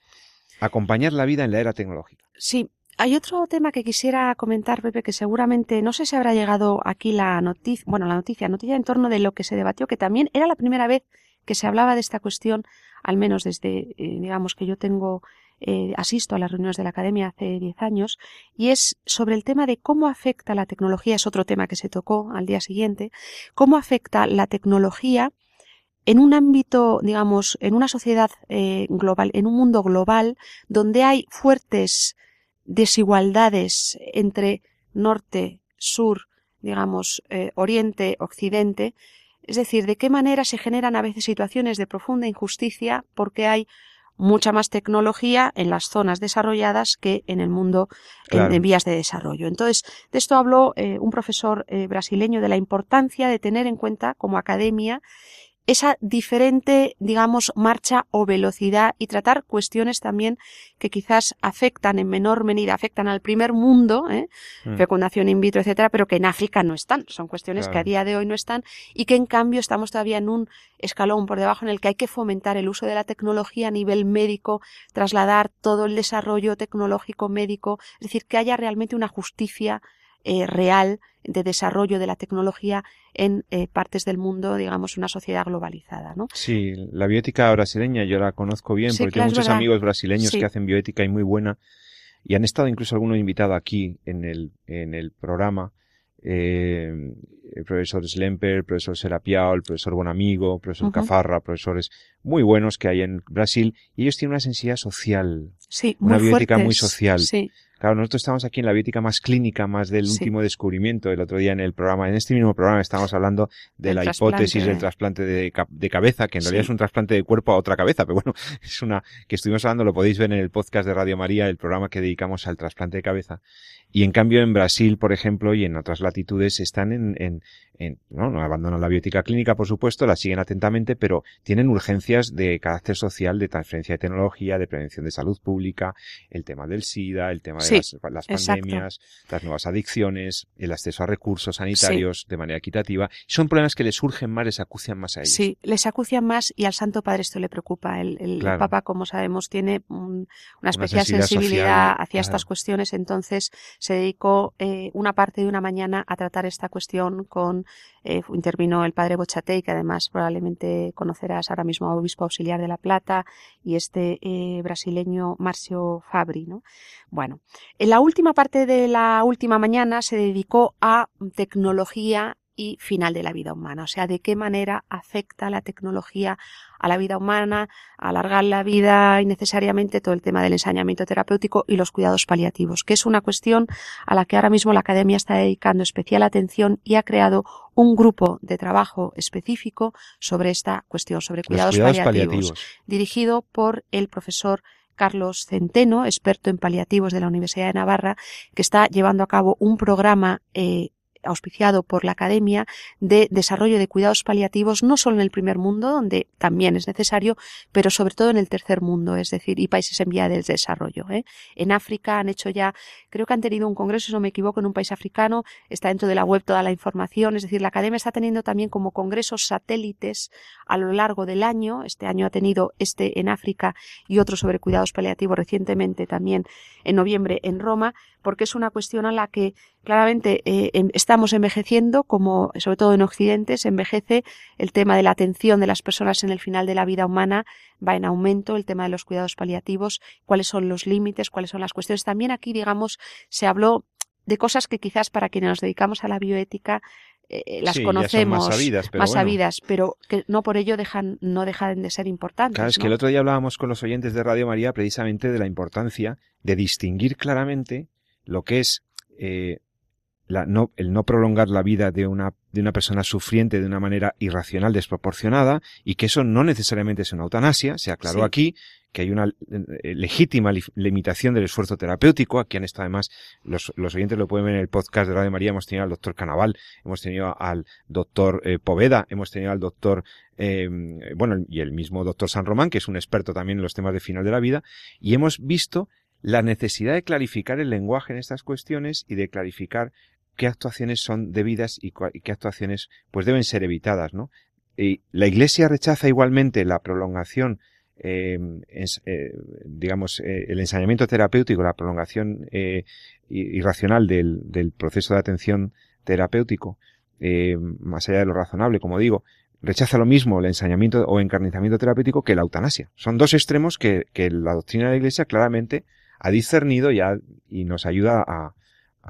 Acompañar 0.60 1.14
la 1.14 1.26
vida 1.26 1.46
en 1.46 1.52
la 1.52 1.60
era 1.60 1.74
tecnológica. 1.74 2.26
Sí, 2.38 2.70
hay 2.98 3.16
otro 3.16 3.48
tema 3.48 3.72
que 3.72 3.84
quisiera 3.84 4.34
comentar, 4.36 4.82
Pepe, 4.82 5.04
que 5.04 5.14
seguramente 5.14 5.82
no 5.82 5.94
sé 5.94 6.06
si 6.06 6.16
habrá 6.16 6.34
llegado 6.34 6.80
aquí 6.86 7.12
la 7.12 7.42
noticia, 7.42 7.84
bueno, 7.88 8.06
la 8.06 8.16
noticia, 8.16 8.48
noticia 8.50 8.76
en 8.76 8.84
torno 8.84 9.10
de 9.10 9.20
lo 9.20 9.32
que 9.32 9.44
se 9.44 9.56
debatió, 9.56 9.88
que 9.88 9.98
también 9.98 10.30
era 10.34 10.48
la 10.48 10.56
primera 10.56 10.88
vez 10.88 11.04
que 11.46 11.56
se 11.56 11.68
hablaba 11.68 11.96
de 11.96 12.02
esta 12.02 12.20
cuestión, 12.20 12.64
al 13.04 13.18
menos 13.18 13.44
desde, 13.44 13.96
eh, 13.98 14.20
digamos, 14.20 14.56
que 14.56 14.66
yo 14.66 14.78
tengo, 14.78 15.24
eh, 15.60 15.94
asisto 15.98 16.36
a 16.36 16.40
las 16.40 16.52
reuniones 16.52 16.78
de 16.78 16.84
la 16.84 16.90
academia 16.90 17.28
hace 17.28 17.60
diez 17.60 17.76
años, 17.82 18.18
y 18.56 18.70
es 18.70 18.98
sobre 19.06 19.36
el 19.36 19.44
tema 19.44 19.66
de 19.66 19.78
cómo 19.78 20.08
afecta 20.08 20.56
la 20.56 20.66
tecnología, 20.66 21.16
es 21.16 21.28
otro 21.28 21.46
tema 21.46 21.68
que 21.68 21.76
se 21.76 21.90
tocó 21.90 22.32
al 22.34 22.46
día 22.46 22.62
siguiente, 22.62 23.12
cómo 23.56 23.78
afecta 23.78 24.28
la 24.28 24.48
tecnología 24.48 25.32
en 26.06 26.20
un 26.20 26.34
ámbito, 26.34 27.00
digamos, 27.02 27.58
en 27.62 27.76
una 27.76 27.88
sociedad 27.88 28.30
eh, 28.50 28.88
global, 28.90 29.32
en 29.34 29.48
un 29.48 29.56
mundo 29.56 29.84
global, 29.84 30.38
donde 30.68 31.04
hay 31.04 31.26
fuertes 31.30 32.16
desigualdades 32.66 33.98
entre 34.14 34.62
norte, 34.94 35.60
sur, 35.78 36.28
digamos, 36.62 37.22
eh, 37.30 37.52
oriente, 37.56 38.16
occidente, 38.20 38.96
es 39.44 39.58
decir, 39.58 39.86
de 39.86 39.98
qué 39.98 40.10
manera 40.10 40.46
se 40.46 40.58
generan 40.58 40.96
a 40.96 41.02
veces 41.02 41.26
situaciones 41.26 41.78
de 41.78 41.88
profunda 41.88 42.28
injusticia 42.28 43.04
porque 43.14 43.48
hay 43.48 43.68
mucha 44.16 44.52
más 44.52 44.70
tecnología 44.70 45.52
en 45.56 45.70
las 45.70 45.86
zonas 45.86 46.20
desarrolladas 46.20 46.98
que 46.98 47.24
en 47.28 47.40
el 47.42 47.50
mundo 47.50 47.90
en, 48.30 48.62
vías 48.62 48.86
de 48.86 48.96
desarrollo. 48.96 49.48
Entonces, 49.48 49.84
de 50.12 50.20
esto 50.20 50.36
habló 50.36 50.74
eh, 50.76 51.00
un 51.00 51.10
profesor 51.10 51.66
eh, 51.68 51.88
brasileño 51.88 52.40
de 52.40 52.50
la 52.50 52.56
importancia 52.56 53.28
de 53.28 53.40
tener 53.40 53.66
en 53.68 53.76
cuenta 53.76 54.14
como 54.14 54.38
academia 54.38 55.02
esa 55.66 55.98
diferente, 56.02 56.96
digamos, 57.00 57.54
marcha 57.56 58.06
o 58.12 58.26
velocidad 58.26 58.96
y 59.00 59.08
tratar 59.08 59.44
cuestiones 59.44 60.02
también 60.02 60.38
que 60.78 60.90
quizás 60.90 61.36
afectan 61.42 62.00
en 62.00 62.10
menor 62.10 62.44
medida, 62.44 62.74
afectan 62.74 63.08
al 63.08 63.22
primer 63.22 63.54
mundo, 63.54 64.10
¿eh? 64.10 64.28
Mm. 64.66 64.76
fecundación 64.76 65.30
in 65.30 65.40
vitro, 65.40 65.62
etcétera, 65.62 65.90
pero 65.90 66.06
que 66.06 66.18
en 66.18 66.26
África 66.26 66.64
no 66.64 66.74
están. 66.74 67.06
Son 67.08 67.28
cuestiones 67.28 67.70
que 67.70 67.78
a 67.78 67.84
día 67.84 68.04
de 68.04 68.18
hoy 68.18 68.26
no 68.26 68.36
están 68.36 68.64
y 68.94 69.06
que 69.06 69.16
en 69.16 69.26
cambio 69.26 69.60
estamos 69.62 69.92
todavía 69.92 70.18
en 70.18 70.28
un 70.28 70.50
escalón 70.80 71.26
por 71.26 71.40
debajo 71.40 71.64
en 71.66 71.70
el 71.70 71.80
que 71.80 71.90
hay 71.90 71.96
que 71.96 72.08
fomentar 72.08 72.58
el 72.58 72.68
uso 72.68 72.86
de 72.86 72.96
la 72.96 73.06
tecnología 73.06 73.70
a 73.70 73.72
nivel 73.72 74.04
médico, 74.04 74.62
trasladar 74.92 75.50
todo 75.62 75.86
el 75.86 75.96
desarrollo 75.96 76.58
tecnológico 76.58 77.30
médico, 77.30 77.80
es 77.96 78.08
decir, 78.08 78.26
que 78.26 78.38
haya 78.38 78.58
realmente 78.58 78.96
una 78.96 79.08
justicia 79.08 79.82
eh, 80.24 80.46
real 80.48 81.00
de 81.24 81.44
desarrollo 81.44 82.00
de 82.00 82.08
la 82.08 82.16
tecnología 82.16 82.84
en 83.14 83.46
eh, 83.52 83.68
partes 83.68 84.06
del 84.06 84.18
mundo, 84.18 84.56
digamos, 84.56 84.98
una 84.98 85.08
sociedad 85.08 85.46
globalizada, 85.46 86.14
¿no? 86.16 86.28
Sí, 86.34 86.74
la 86.92 87.08
bioética 87.08 87.52
brasileña 87.52 88.04
yo 88.04 88.20
la 88.20 88.32
conozco 88.34 88.74
bien 88.74 88.92
porque 88.98 89.12
tengo 89.12 89.28
muchos 89.28 89.50
amigos 89.50 89.82
brasileños 89.82 90.32
que 90.32 90.46
hacen 90.46 90.66
bioética 90.66 91.04
y 91.04 91.10
muy 91.10 91.24
buena 91.24 91.58
y 92.24 92.36
han 92.36 92.44
estado 92.44 92.68
incluso 92.68 92.96
algunos 92.96 93.18
invitados 93.18 93.56
aquí 93.56 93.98
en 94.06 94.24
el, 94.24 94.52
en 94.68 94.94
el 94.94 95.12
programa. 95.12 95.72
Eh, 96.24 97.14
el 97.54 97.66
profesor 97.66 98.08
Slemper, 98.08 98.58
el 98.58 98.64
profesor 98.64 98.98
Serapiao, 98.98 99.54
el 99.54 99.62
profesor 99.62 99.94
Bonamigo, 99.94 100.56
el 100.56 100.62
profesor 100.62 100.92
Cafarra, 100.92 101.42
profesores 101.42 101.92
muy 102.24 102.42
buenos 102.42 102.78
que 102.78 102.88
hay 102.88 103.02
en 103.02 103.22
Brasil, 103.30 103.76
y 103.96 104.04
ellos 104.04 104.18
tienen 104.18 104.32
una 104.32 104.40
sensibilidad 104.40 104.78
social, 104.78 105.52
sí, 105.70 105.96
una 106.00 106.18
bioética 106.18 106.58
muy 106.58 106.74
social. 106.74 107.20
Sí. 107.20 107.52
Claro, 107.84 107.98
nosotros 107.98 108.22
estamos 108.22 108.46
aquí 108.46 108.62
en 108.62 108.66
la 108.66 108.72
biótica 108.72 109.02
más 109.02 109.20
clínica, 109.20 109.68
más 109.68 109.90
del 109.90 110.06
último 110.06 110.42
descubrimiento. 110.42 111.12
El 111.12 111.20
otro 111.20 111.38
día 111.38 111.52
en 111.52 111.60
el 111.60 111.74
programa, 111.74 112.08
en 112.08 112.16
este 112.16 112.34
mismo 112.34 112.54
programa, 112.54 112.80
estábamos 112.80 113.14
hablando 113.14 113.50
de 113.78 113.94
la 113.94 114.06
hipótesis 114.06 114.66
del 114.66 114.78
trasplante 114.78 115.26
de, 115.26 115.52
de, 115.68 115.90
cabeza, 115.90 116.30
que 116.30 116.38
en 116.38 116.46
realidad 116.46 116.64
es 116.64 116.70
un 116.70 116.78
trasplante 116.78 117.14
de 117.14 117.24
cuerpo 117.24 117.52
a 117.52 117.58
otra 117.58 117.76
cabeza, 117.76 118.06
pero 118.06 118.22
bueno, 118.24 118.34
es 118.62 118.82
una 118.82 119.04
que 119.28 119.36
estuvimos 119.36 119.66
hablando, 119.66 119.84
lo 119.84 119.94
podéis 119.94 120.18
ver 120.18 120.32
en 120.32 120.40
el 120.40 120.50
podcast 120.50 120.88
de 120.88 120.94
Radio 120.94 121.18
María, 121.18 121.50
el 121.50 121.58
programa 121.58 121.90
que 121.90 122.00
dedicamos 122.00 122.48
al 122.48 122.56
trasplante 122.56 122.96
de 122.96 123.04
cabeza. 123.04 123.42
Y 123.92 124.04
en 124.04 124.14
cambio 124.14 124.42
en 124.42 124.54
Brasil, 124.54 124.98
por 124.98 125.12
ejemplo, 125.12 125.54
y 125.54 125.66
en 125.66 125.76
otras 125.76 126.00
latitudes, 126.00 126.62
están 126.62 126.94
en, 126.94 127.22
en, 127.22 127.42
en 127.80 128.00
no, 128.10 128.30
no 128.30 128.42
abandonan 128.42 128.80
la 128.82 128.88
biótica 128.88 129.24
clínica, 129.24 129.56
por 129.56 129.68
supuesto, 129.68 130.06
la 130.06 130.16
siguen 130.16 130.40
atentamente, 130.40 130.96
pero 130.96 131.24
tienen 131.44 131.68
urgencias 131.70 132.36
de 132.36 132.60
carácter 132.60 132.96
social, 132.96 133.40
de 133.40 133.48
transferencia 133.48 133.94
de 133.94 134.00
tecnología, 134.00 134.58
de 134.58 134.68
prevención 134.68 135.06
de 135.06 135.12
salud 135.12 135.40
pública, 135.42 135.96
el 136.30 136.44
tema 136.44 136.68
del 136.68 136.84
SIDA, 136.84 137.32
el 137.32 137.42
tema 137.42 137.64
de 137.64 137.82
las, 138.12 138.28
pandemias, 138.28 139.00
las 139.30 139.44
nuevas 139.44 139.66
adicciones, 139.66 140.48
el 140.58 140.72
acceso 140.72 141.04
a 141.04 141.08
recursos 141.08 141.56
sanitarios 141.56 142.26
de 142.30 142.38
manera 142.38 142.58
equitativa. 142.58 143.10
Son 143.28 143.48
problemas 143.48 143.76
que 143.76 143.84
les 143.84 143.96
surgen 143.96 144.30
más, 144.30 144.46
les 144.46 144.60
acucian 144.60 144.98
más 144.98 145.18
a 145.18 145.22
ellos. 145.22 145.34
Sí, 145.34 145.58
les 145.64 145.86
acucian 145.86 146.26
más 146.26 146.54
y 146.56 146.66
al 146.66 146.74
Santo 146.74 147.02
Padre 147.02 147.22
esto 147.22 147.40
le 147.40 147.50
preocupa. 147.50 148.00
El, 148.00 148.18
el 148.20 148.40
Papa, 148.44 148.82
como 148.82 149.06
sabemos, 149.06 149.50
tiene 149.50 149.82
una 149.90 150.70
especial 150.70 151.06
sensibilidad 151.06 151.96
hacia 151.98 152.22
estas 152.22 152.46
cuestiones, 152.46 152.94
entonces 152.94 153.52
se 153.80 153.94
dedicó 153.94 154.54
eh, 154.60 154.92
una 154.94 155.14
parte 155.14 155.42
de 155.42 155.48
una 155.48 155.62
mañana 155.62 156.04
a 156.08 156.16
tratar 156.16 156.46
esta 156.46 156.70
cuestión 156.70 157.24
con 157.24 157.63
eh, 158.04 158.22
intervino 158.34 158.86
el 158.86 158.94
padre 158.94 159.16
Bochatey, 159.16 159.62
que 159.62 159.72
además 159.72 160.10
probablemente 160.12 160.92
conocerás 160.96 161.50
ahora 161.50 161.64
mismo, 161.64 161.92
obispo 161.94 162.24
auxiliar 162.24 162.60
de 162.60 162.68
La 162.68 162.78
Plata, 162.78 163.26
y 163.64 163.76
este 163.76 164.20
eh, 164.22 164.62
brasileño 164.62 165.36
Marcio 165.40 166.04
Fabri. 166.12 166.46
¿no? 166.46 166.64
Bueno, 167.10 167.40
en 167.80 167.90
la 167.90 168.00
última 168.00 168.34
parte 168.34 168.66
de 168.66 168.88
la 168.88 169.24
última 169.24 169.60
mañana 169.60 170.02
se 170.02 170.18
dedicó 170.18 170.76
a 170.82 171.08
tecnología 171.36 172.38
y 172.56 172.78
final 172.80 173.14
de 173.14 173.24
la 173.24 173.34
vida 173.34 173.54
humana, 173.54 173.84
o 173.84 173.88
sea, 173.88 174.08
de 174.08 174.20
qué 174.20 174.36
manera 174.36 174.86
afecta 174.90 175.50
la 175.50 175.62
tecnología 175.62 176.38
a 176.80 176.88
la 176.88 176.98
vida 176.98 177.18
humana, 177.18 177.70
alargar 177.98 178.44
la 178.44 178.64
vida 178.64 179.22
innecesariamente, 179.22 180.02
todo 180.02 180.14
el 180.14 180.22
tema 180.22 180.44
del 180.44 180.54
ensañamiento 180.54 181.06
terapéutico 181.06 181.66
y 181.68 181.78
los 181.78 181.92
cuidados 181.92 182.26
paliativos, 182.26 182.84
que 182.84 182.94
es 182.94 183.06
una 183.06 183.22
cuestión 183.22 183.68
a 184.06 184.16
la 184.16 184.26
que 184.26 184.36
ahora 184.36 184.50
mismo 184.50 184.74
la 184.74 184.82
Academia 184.82 185.18
está 185.18 185.36
dedicando 185.36 185.84
especial 185.84 186.24
atención 186.24 186.80
y 186.84 186.96
ha 186.96 187.04
creado 187.04 187.44
un 187.74 187.96
grupo 187.96 188.40
de 188.42 188.58
trabajo 188.58 189.14
específico 189.16 189.94
sobre 190.20 190.52
esta 190.52 190.86
cuestión, 190.88 191.22
sobre 191.22 191.44
cuidados, 191.44 191.78
paliativos, 191.78 192.54
dirigido 192.86 193.44
por 193.52 193.84
el 193.92 194.10
profesor 194.10 194.62
Carlos 194.96 195.46
Centeno, 195.48 196.06
experto 196.06 196.50
en 196.50 196.58
paliativos 196.58 197.14
de 197.14 197.20
la 197.20 197.28
Universidad 197.28 197.68
de 197.68 197.74
Navarra, 197.74 198.16
que 198.54 198.62
está 198.62 198.88
llevando 198.88 199.24
a 199.24 199.28
cabo 199.28 199.58
un 199.60 199.78
programa 199.78 200.42
eh, 200.54 200.90
auspiciado 201.24 201.84
por 201.84 202.06
la 202.06 202.14
Academia 202.14 202.66
de 203.00 203.28
Desarrollo 203.32 203.78
de 203.78 203.88
Cuidados 203.88 204.24
Paliativos, 204.24 204.84
no 204.84 204.98
solo 204.98 205.18
en 205.18 205.22
el 205.22 205.32
primer 205.32 205.58
mundo, 205.58 205.92
donde 205.92 206.28
también 206.38 206.76
es 206.76 206.88
necesario, 206.88 207.38
pero 207.72 207.90
sobre 207.90 208.16
todo 208.16 208.30
en 208.30 208.38
el 208.38 208.50
tercer 208.50 208.82
mundo, 208.82 209.16
es 209.16 209.30
decir, 209.30 209.60
y 209.60 209.68
países 209.68 210.00
en 210.00 210.10
vía 210.10 210.30
de 210.30 210.42
desarrollo. 210.42 211.06
¿eh? 211.10 211.24
En 211.56 211.72
África 211.72 212.20
han 212.20 212.30
hecho 212.30 212.50
ya, 212.50 212.74
creo 213.10 213.26
que 213.26 213.34
han 213.34 213.42
tenido 213.42 213.68
un 213.68 213.76
congreso, 213.76 214.08
si 214.08 214.14
no 214.14 214.20
me 214.20 214.30
equivoco, 214.30 214.60
en 214.60 214.66
un 214.66 214.74
país 214.74 214.92
africano, 214.92 215.44
está 215.70 215.90
dentro 215.90 216.08
de 216.08 216.16
la 216.16 216.26
web 216.26 216.44
toda 216.44 216.64
la 216.64 216.72
información, 216.72 217.36
es 217.36 217.44
decir, 217.44 217.62
la 217.62 217.70
Academia 217.70 217.98
está 217.98 218.12
teniendo 218.12 218.44
también 218.44 218.70
como 218.70 218.92
congresos 218.92 219.46
satélites 219.48 220.32
a 220.66 220.78
lo 220.78 220.92
largo 220.92 221.26
del 221.26 221.44
año, 221.44 221.84
este 221.84 222.06
año 222.06 222.26
ha 222.26 222.30
tenido 222.30 222.74
este 222.80 223.20
en 223.20 223.30
África 223.30 223.76
y 224.08 224.20
otro 224.20 224.36
sobre 224.36 224.60
cuidados 224.60 224.92
paliativos 224.92 225.38
recientemente 225.38 226.08
también 226.08 226.46
en 226.84 226.96
noviembre 226.96 227.40
en 227.44 227.60
Roma, 227.60 227.94
porque 228.24 228.46
es 228.46 228.56
una 228.56 228.72
cuestión 228.72 229.06
a 229.06 229.12
la 229.12 229.28
que 229.28 229.54
claramente 229.84 230.42
eh, 230.46 230.72
em, 230.74 230.90
estamos 230.94 231.34
envejeciendo, 231.34 232.04
como 232.04 232.52
sobre 232.58 232.78
todo 232.78 232.94
en 232.94 233.02
Occidente 233.04 233.58
se 233.58 233.68
envejece 233.68 234.24
el 234.58 234.72
tema 234.72 234.98
de 234.98 235.04
la 235.04 235.12
atención 235.12 235.60
de 235.60 235.68
las 235.68 235.84
personas 235.84 236.24
en 236.24 236.32
el 236.32 236.40
final 236.40 236.66
de 236.66 236.76
la 236.76 236.86
vida 236.86 237.06
humana 237.06 237.46
va 237.86 237.96
en 237.96 238.06
aumento, 238.06 238.56
el 238.56 238.66
tema 238.66 238.84
de 238.84 238.90
los 238.90 239.06
cuidados 239.06 239.36
paliativos, 239.36 240.02
cuáles 240.26 240.48
son 240.48 240.70
los 240.70 240.88
límites, 240.88 241.30
cuáles 241.30 241.52
son 241.52 241.62
las 241.62 241.74
cuestiones. 241.74 242.04
También 242.04 242.32
aquí, 242.32 242.54
digamos, 242.54 242.98
se 243.30 243.46
habló 243.46 243.86
de 244.26 244.38
cosas 244.38 244.68
que 244.68 244.80
quizás 244.80 245.10
para 245.10 245.30
quienes 245.30 245.50
nos 245.50 245.60
dedicamos 245.60 246.04
a 246.04 246.08
la 246.08 246.18
bioética 246.18 246.82
eh, 247.30 247.44
eh, 247.46 247.62
las 247.64 247.80
conocemos 247.80 248.50
más 248.94 249.12
sabidas, 249.12 249.62
pero, 249.66 249.98
que 250.08 250.24
no 250.28 250.44
por 250.44 250.58
ello 250.58 250.78
dejan, 250.78 251.18
no 251.22 251.46
dejan 251.46 251.82
de 251.82 251.90
ser 251.90 252.06
importantes. 252.06 252.56
Claro, 252.56 252.70
es 252.70 252.78
que 252.78 252.88
el 252.88 252.94
otro 252.94 253.08
día 253.08 253.20
hablábamos 253.20 253.58
con 253.58 253.70
los 253.70 253.82
oyentes 253.82 254.14
de 254.14 254.24
Radio 254.24 254.46
María 254.46 254.74
precisamente 254.74 255.32
de 255.32 255.40
la 255.40 255.48
importancia 255.48 256.20
de 256.44 256.56
distinguir 256.56 257.16
claramente 257.16 257.88
lo 258.26 258.44
que 258.44 258.60
es 258.60 258.84
eh, 259.18 259.60
la, 260.28 260.46
no, 260.46 260.72
el 260.78 260.92
no 260.94 261.04
prolongar 261.04 261.50
la 261.50 261.64
vida 261.64 261.92
de 261.92 262.08
una, 262.08 262.34
de 262.52 262.62
una 262.62 262.72
persona 262.72 263.04
sufriente 263.04 263.60
de 263.60 263.66
una 263.66 263.80
manera 263.80 264.16
irracional, 264.20 264.74
desproporcionada, 264.74 265.62
y 265.84 265.96
que 265.96 266.08
eso 266.08 266.24
no 266.24 266.44
necesariamente 266.44 267.02
es 267.02 267.14
una 267.14 267.24
eutanasia, 267.24 267.78
se 267.78 267.92
aclaró 267.92 268.24
aquí 268.24 268.56
que 268.94 269.02
hay 269.02 269.12
una 269.12 269.26
eh, 269.26 269.96
legítima 269.96 270.54
limitación 270.76 271.34
del 271.34 271.46
esfuerzo 271.46 271.78
terapéutico. 271.78 272.40
Aquí 272.40 272.58
han 272.58 272.64
estado 272.64 272.84
además, 272.84 273.10
los, 273.44 273.74
los 273.76 273.96
oyentes 273.96 274.18
lo 274.18 274.28
pueden 274.28 274.46
ver 274.46 274.56
en 274.56 274.62
el 274.62 274.68
podcast 274.68 275.10
de 275.10 275.16
Radio 275.16 275.32
María, 275.32 275.50
hemos 275.50 275.66
tenido 275.66 275.84
al 275.84 275.90
doctor 275.90 276.14
Canaval, 276.14 276.56
hemos 276.86 277.02
tenido 277.02 277.36
al 277.42 277.66
doctor 277.88 278.42
eh, 278.46 278.60
Poveda, 278.60 279.08
hemos 279.10 279.32
tenido 279.32 279.52
al 279.52 279.60
doctor, 279.60 280.04
eh, 280.38 280.70
bueno, 281.16 281.44
y 281.50 281.62
el 281.62 281.72
mismo 281.72 282.04
doctor 282.04 282.30
San 282.30 282.46
Román, 282.46 282.70
que 282.70 282.78
es 282.78 282.88
un 282.88 282.96
experto 282.96 283.34
también 283.34 283.58
en 283.58 283.64
los 283.64 283.74
temas 283.74 283.94
de 283.94 284.00
final 284.00 284.24
de 284.24 284.32
la 284.32 284.40
vida, 284.40 284.64
y 285.00 285.16
hemos 285.16 285.40
visto 285.40 285.90
la 286.24 286.42
necesidad 286.42 286.94
de 286.94 287.04
clarificar 287.04 287.60
el 287.60 287.70
lenguaje 287.70 288.14
en 288.14 288.18
estas 288.18 288.42
cuestiones 288.42 289.06
y 289.08 289.16
de 289.16 289.28
clarificar 289.28 289.92
qué 290.36 290.48
actuaciones 290.48 291.02
son 291.02 291.32
debidas 291.32 291.78
y, 291.80 291.92
qué 291.92 292.32
actuaciones 292.32 292.90
pues 293.12 293.28
deben 293.28 293.44
ser 293.44 293.64
evitadas, 293.64 294.14
¿no? 294.16 294.32
Y 294.76 295.02
la 295.12 295.28
Iglesia 295.28 295.68
rechaza 295.68 296.08
igualmente 296.08 296.66
la 296.66 296.80
prolongación 296.80 297.60
eh, 297.98 298.40
eh, 299.06 299.34
digamos, 299.66 300.20
eh, 300.22 300.46
el 300.48 300.60
ensañamiento 300.60 301.06
terapéutico, 301.06 301.62
la 301.62 301.74
prolongación 301.74 302.48
eh, 302.52 302.86
irracional 303.30 304.08
del, 304.08 304.42
del, 304.46 304.72
proceso 304.72 305.14
de 305.14 305.20
atención 305.20 305.74
terapéutico, 306.04 306.78
más 307.80 308.10
allá 308.10 308.20
de 308.20 308.26
lo 308.26 308.34
razonable, 308.34 308.80
como 308.80 309.00
digo, 309.00 309.24
rechaza 309.62 309.98
lo 309.98 310.06
mismo 310.06 310.40
el 310.40 310.48
ensañamiento 310.48 311.06
o 311.06 311.22
encarnizamiento 311.22 311.78
terapéutico 311.78 312.24
que 312.24 312.36
la 312.36 312.42
eutanasia. 312.42 312.90
Son 312.96 313.18
dos 313.18 313.34
extremos 313.34 313.78
que, 313.78 314.06
que 314.12 314.30
la 314.30 314.54
doctrina 314.54 314.86
de 314.86 314.92
la 314.92 314.98
Iglesia 314.98 315.26
claramente 315.26 315.86
ha 316.24 316.32
discernido 316.32 316.92
y, 316.92 317.00
y 317.50 317.66
nos 317.66 317.86
ayuda 317.86 318.24
a, 318.26 318.56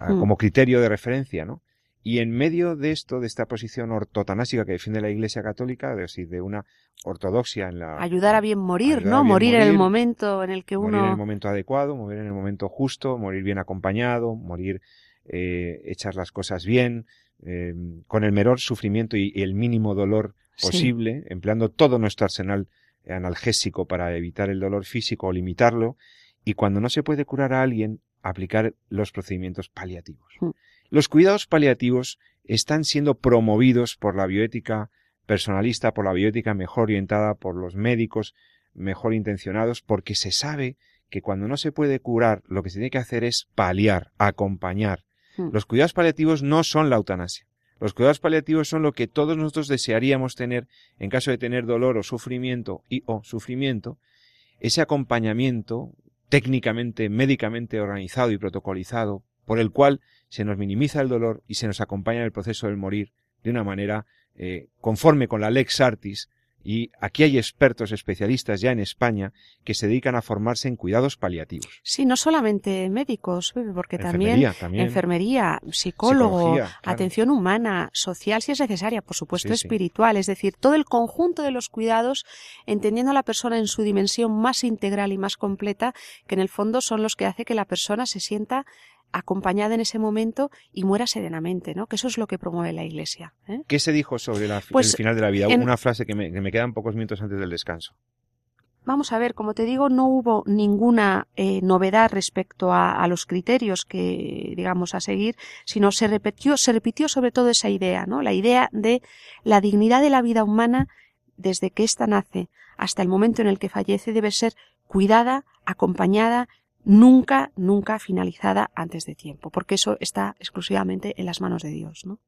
mm. 0.09 0.19
como 0.19 0.35
criterio 0.35 0.81
de 0.81 0.89
referencia, 0.89 1.45
¿no? 1.45 1.61
Y 2.05 2.19
en 2.19 2.31
medio 2.31 2.75
de 2.75 2.91
esto, 2.91 3.21
de 3.21 3.27
esta 3.27 3.45
posición 3.45 3.91
ortotanásica 3.91 4.65
que 4.65 4.73
defiende 4.73 4.99
la 4.99 5.09
Iglesia 5.09 5.41
Católica, 5.41 5.95
de, 5.95 6.05
de 6.27 6.41
una 6.41 6.65
ortodoxia 7.05 7.69
en 7.69 7.79
la... 7.79 8.01
Ayudar 8.01 8.35
a 8.35 8.41
bien 8.41 8.59
morir, 8.59 9.05
¿no? 9.05 9.23
Morir, 9.23 9.55
en 9.55 9.61
el 9.61 9.73
momento 9.73 10.43
en 10.43 10.49
el 10.49 10.65
que 10.65 10.75
uno... 10.75 10.97
Morir 10.97 11.05
en 11.05 11.11
el 11.11 11.17
momento 11.17 11.47
adecuado, 11.47 11.95
morir 11.95 12.19
en 12.19 12.25
el 12.25 12.33
momento 12.33 12.67
justo, 12.67 13.17
morir 13.17 13.43
bien 13.43 13.57
acompañado, 13.57 14.35
morir 14.35 14.81
eh, 15.25 15.81
echar 15.85 16.15
las 16.15 16.33
cosas 16.33 16.65
bien, 16.65 17.05
eh, 17.45 17.73
con 18.07 18.25
el 18.25 18.33
menor 18.33 18.59
sufrimiento 18.59 19.15
y, 19.15 19.31
el 19.35 19.53
mínimo 19.53 19.95
dolor 19.95 20.35
posible, 20.61 21.23
empleando 21.29 21.69
todo 21.69 21.99
nuestro 21.99 22.25
arsenal 22.25 22.67
analgésico 23.07 23.85
para 23.85 24.15
evitar 24.17 24.49
el 24.49 24.59
dolor 24.59 24.83
físico 24.83 25.27
o 25.27 25.31
limitarlo, 25.31 25.95
y 26.43 26.53
cuando 26.53 26.79
no 26.79 26.89
se 26.89 27.03
puede 27.03 27.25
curar 27.25 27.53
a 27.53 27.61
alguien, 27.61 28.01
aplicar 28.21 28.73
los 28.89 29.11
procedimientos 29.11 29.69
paliativos. 29.69 30.33
Mm. 30.39 30.49
Los 30.89 31.09
cuidados 31.09 31.47
paliativos 31.47 32.19
están 32.43 32.83
siendo 32.83 33.15
promovidos 33.15 33.95
por 33.95 34.15
la 34.15 34.25
bioética 34.25 34.89
personalista, 35.25 35.93
por 35.93 36.05
la 36.05 36.13
bioética 36.13 36.53
mejor 36.53 36.83
orientada, 36.83 37.35
por 37.35 37.55
los 37.55 37.75
médicos 37.75 38.33
mejor 38.73 39.13
intencionados, 39.13 39.81
porque 39.81 40.15
se 40.15 40.31
sabe 40.31 40.77
que 41.09 41.21
cuando 41.21 41.47
no 41.47 41.57
se 41.57 41.71
puede 41.71 41.99
curar, 41.99 42.41
lo 42.47 42.63
que 42.63 42.69
se 42.69 42.75
tiene 42.75 42.89
que 42.89 42.97
hacer 42.97 43.23
es 43.23 43.47
paliar, 43.55 44.11
acompañar. 44.17 45.03
Hmm. 45.37 45.49
Los 45.51 45.65
cuidados 45.65 45.93
paliativos 45.93 46.43
no 46.43 46.63
son 46.63 46.89
la 46.89 46.95
eutanasia. 46.95 47.45
Los 47.79 47.93
cuidados 47.93 48.19
paliativos 48.19 48.69
son 48.69 48.81
lo 48.81 48.93
que 48.93 49.07
todos 49.07 49.37
nosotros 49.37 49.67
desearíamos 49.67 50.35
tener 50.35 50.67
en 50.99 51.09
caso 51.09 51.31
de 51.31 51.37
tener 51.37 51.65
dolor 51.65 51.97
o 51.97 52.03
sufrimiento 52.03 52.81
y 52.89 53.03
o 53.05 53.23
sufrimiento, 53.23 53.97
ese 54.59 54.81
acompañamiento 54.81 55.91
técnicamente, 56.33 57.09
médicamente 57.09 57.79
organizado 57.79 58.31
y 58.31 58.39
protocolizado 58.39 59.21
por 59.45 59.59
el 59.59 59.69
cual 59.69 60.01
se 60.29 60.43
nos 60.43 60.57
minimiza 60.57 60.99
el 60.99 61.07
dolor 61.07 61.43
y 61.47 61.53
se 61.53 61.67
nos 61.67 61.79
acompaña 61.79 62.21
en 62.21 62.25
el 62.25 62.31
proceso 62.31 62.65
del 62.65 62.75
morir 62.75 63.11
de 63.43 63.51
una 63.51 63.63
manera 63.63 64.07
eh, 64.33 64.65
conforme 64.81 65.27
con 65.27 65.41
la 65.41 65.51
lex 65.51 65.79
artis 65.79 66.31
y 66.63 66.91
aquí 66.99 67.23
hay 67.23 67.37
expertos 67.37 67.91
especialistas 67.91 68.61
ya 68.61 68.71
en 68.71 68.79
España 68.79 69.33
que 69.63 69.73
se 69.73 69.87
dedican 69.87 70.15
a 70.15 70.21
formarse 70.21 70.67
en 70.67 70.75
cuidados 70.75 71.17
paliativos. 71.17 71.67
Sí, 71.83 72.05
no 72.05 72.15
solamente 72.15 72.89
médicos, 72.89 73.53
porque 73.75 73.97
también, 73.97 74.43
enfermería, 74.73 75.59
psicólogo, 75.71 76.57
atención 76.83 77.29
humana, 77.29 77.89
social 77.93 78.41
si 78.41 78.51
es 78.51 78.59
necesaria, 78.59 79.01
por 79.01 79.15
supuesto 79.15 79.53
espiritual, 79.53 80.17
es 80.17 80.27
decir, 80.27 80.53
todo 80.59 80.75
el 80.75 80.85
conjunto 80.85 81.43
de 81.43 81.51
los 81.51 81.69
cuidados, 81.69 82.25
entendiendo 82.65 83.11
a 83.11 83.13
la 83.13 83.23
persona 83.23 83.57
en 83.57 83.67
su 83.67 83.83
dimensión 83.83 84.31
más 84.31 84.63
integral 84.63 85.11
y 85.11 85.17
más 85.17 85.37
completa, 85.37 85.93
que 86.27 86.35
en 86.35 86.41
el 86.41 86.49
fondo 86.49 86.81
son 86.81 87.03
los 87.03 87.15
que 87.15 87.25
hace 87.25 87.45
que 87.45 87.55
la 87.55 87.65
persona 87.65 88.05
se 88.05 88.19
sienta 88.19 88.65
acompañada 89.13 89.75
en 89.75 89.81
ese 89.81 89.99
momento 89.99 90.51
y 90.73 90.83
muera 90.83 91.07
serenamente, 91.07 91.75
¿no? 91.75 91.87
Que 91.87 91.95
eso 91.95 92.07
es 92.07 92.17
lo 92.17 92.27
que 92.27 92.37
promueve 92.37 92.73
la 92.73 92.83
Iglesia. 92.83 93.33
¿eh? 93.47 93.61
¿Qué 93.67 93.79
se 93.79 93.93
dijo 93.93 94.19
sobre 94.19 94.49
pues 94.71 94.89
el 94.89 94.97
final 94.97 95.15
de 95.15 95.21
la 95.21 95.29
vida? 95.29 95.47
Una 95.47 95.77
frase 95.77 96.05
que 96.05 96.15
me, 96.15 96.51
quedan 96.51 96.73
pocos 96.73 96.95
minutos 96.95 97.21
antes 97.21 97.39
del 97.39 97.49
descanso. 97.49 97.93
Vamos 98.85 99.13
a 99.13 99.19
ver, 99.19 99.33
como 99.33 99.53
te 99.53 99.63
digo, 99.63 99.87
no 99.87 100.07
hubo 100.07 100.43
ninguna 100.45 101.27
eh, 101.37 101.61
novedad 101.61 102.11
respecto 102.11 102.73
a, 102.73 103.07
los 103.07 103.25
criterios 103.25 103.85
que, 103.85 104.53
digamos, 104.57 104.93
a 104.93 104.99
seguir, 104.99 105.37
sino 105.63 105.93
se 105.93 106.07
repitió, 106.07 106.57
se 106.57 106.73
repitió 106.73 107.07
sobre 107.07 107.31
todo 107.31 107.49
esa 107.49 107.69
idea, 107.69 108.05
¿no? 108.05 108.21
La 108.21 108.33
idea 108.33 108.67
de 108.73 109.01
la 109.43 109.61
dignidad 109.61 110.01
de 110.01 110.09
la 110.09 110.21
vida 110.21 110.43
humana 110.43 110.89
desde 111.37 111.71
que 111.71 111.85
ésta 111.85 112.07
nace 112.07 112.49
hasta 112.75 113.01
el 113.01 113.07
momento 113.07 113.41
en 113.41 113.47
el 113.47 113.59
que 113.59 113.69
fallece 113.69 114.11
debe 114.11 114.31
ser 114.31 114.53
cuidada, 114.85 115.45
acompañada, 115.65 116.49
nunca, 116.85 117.51
nunca 117.55 117.99
finalizada 117.99 118.71
antes 118.75 119.05
de 119.05 119.15
tiempo, 119.15 119.49
porque 119.49 119.75
eso 119.75 119.97
está 119.99 120.35
exclusivamente 120.39 121.13
en 121.17 121.25
las 121.25 121.41
manos 121.41 121.63
de 121.63 121.69
Dios, 121.69 122.05
¿no? 122.05 122.19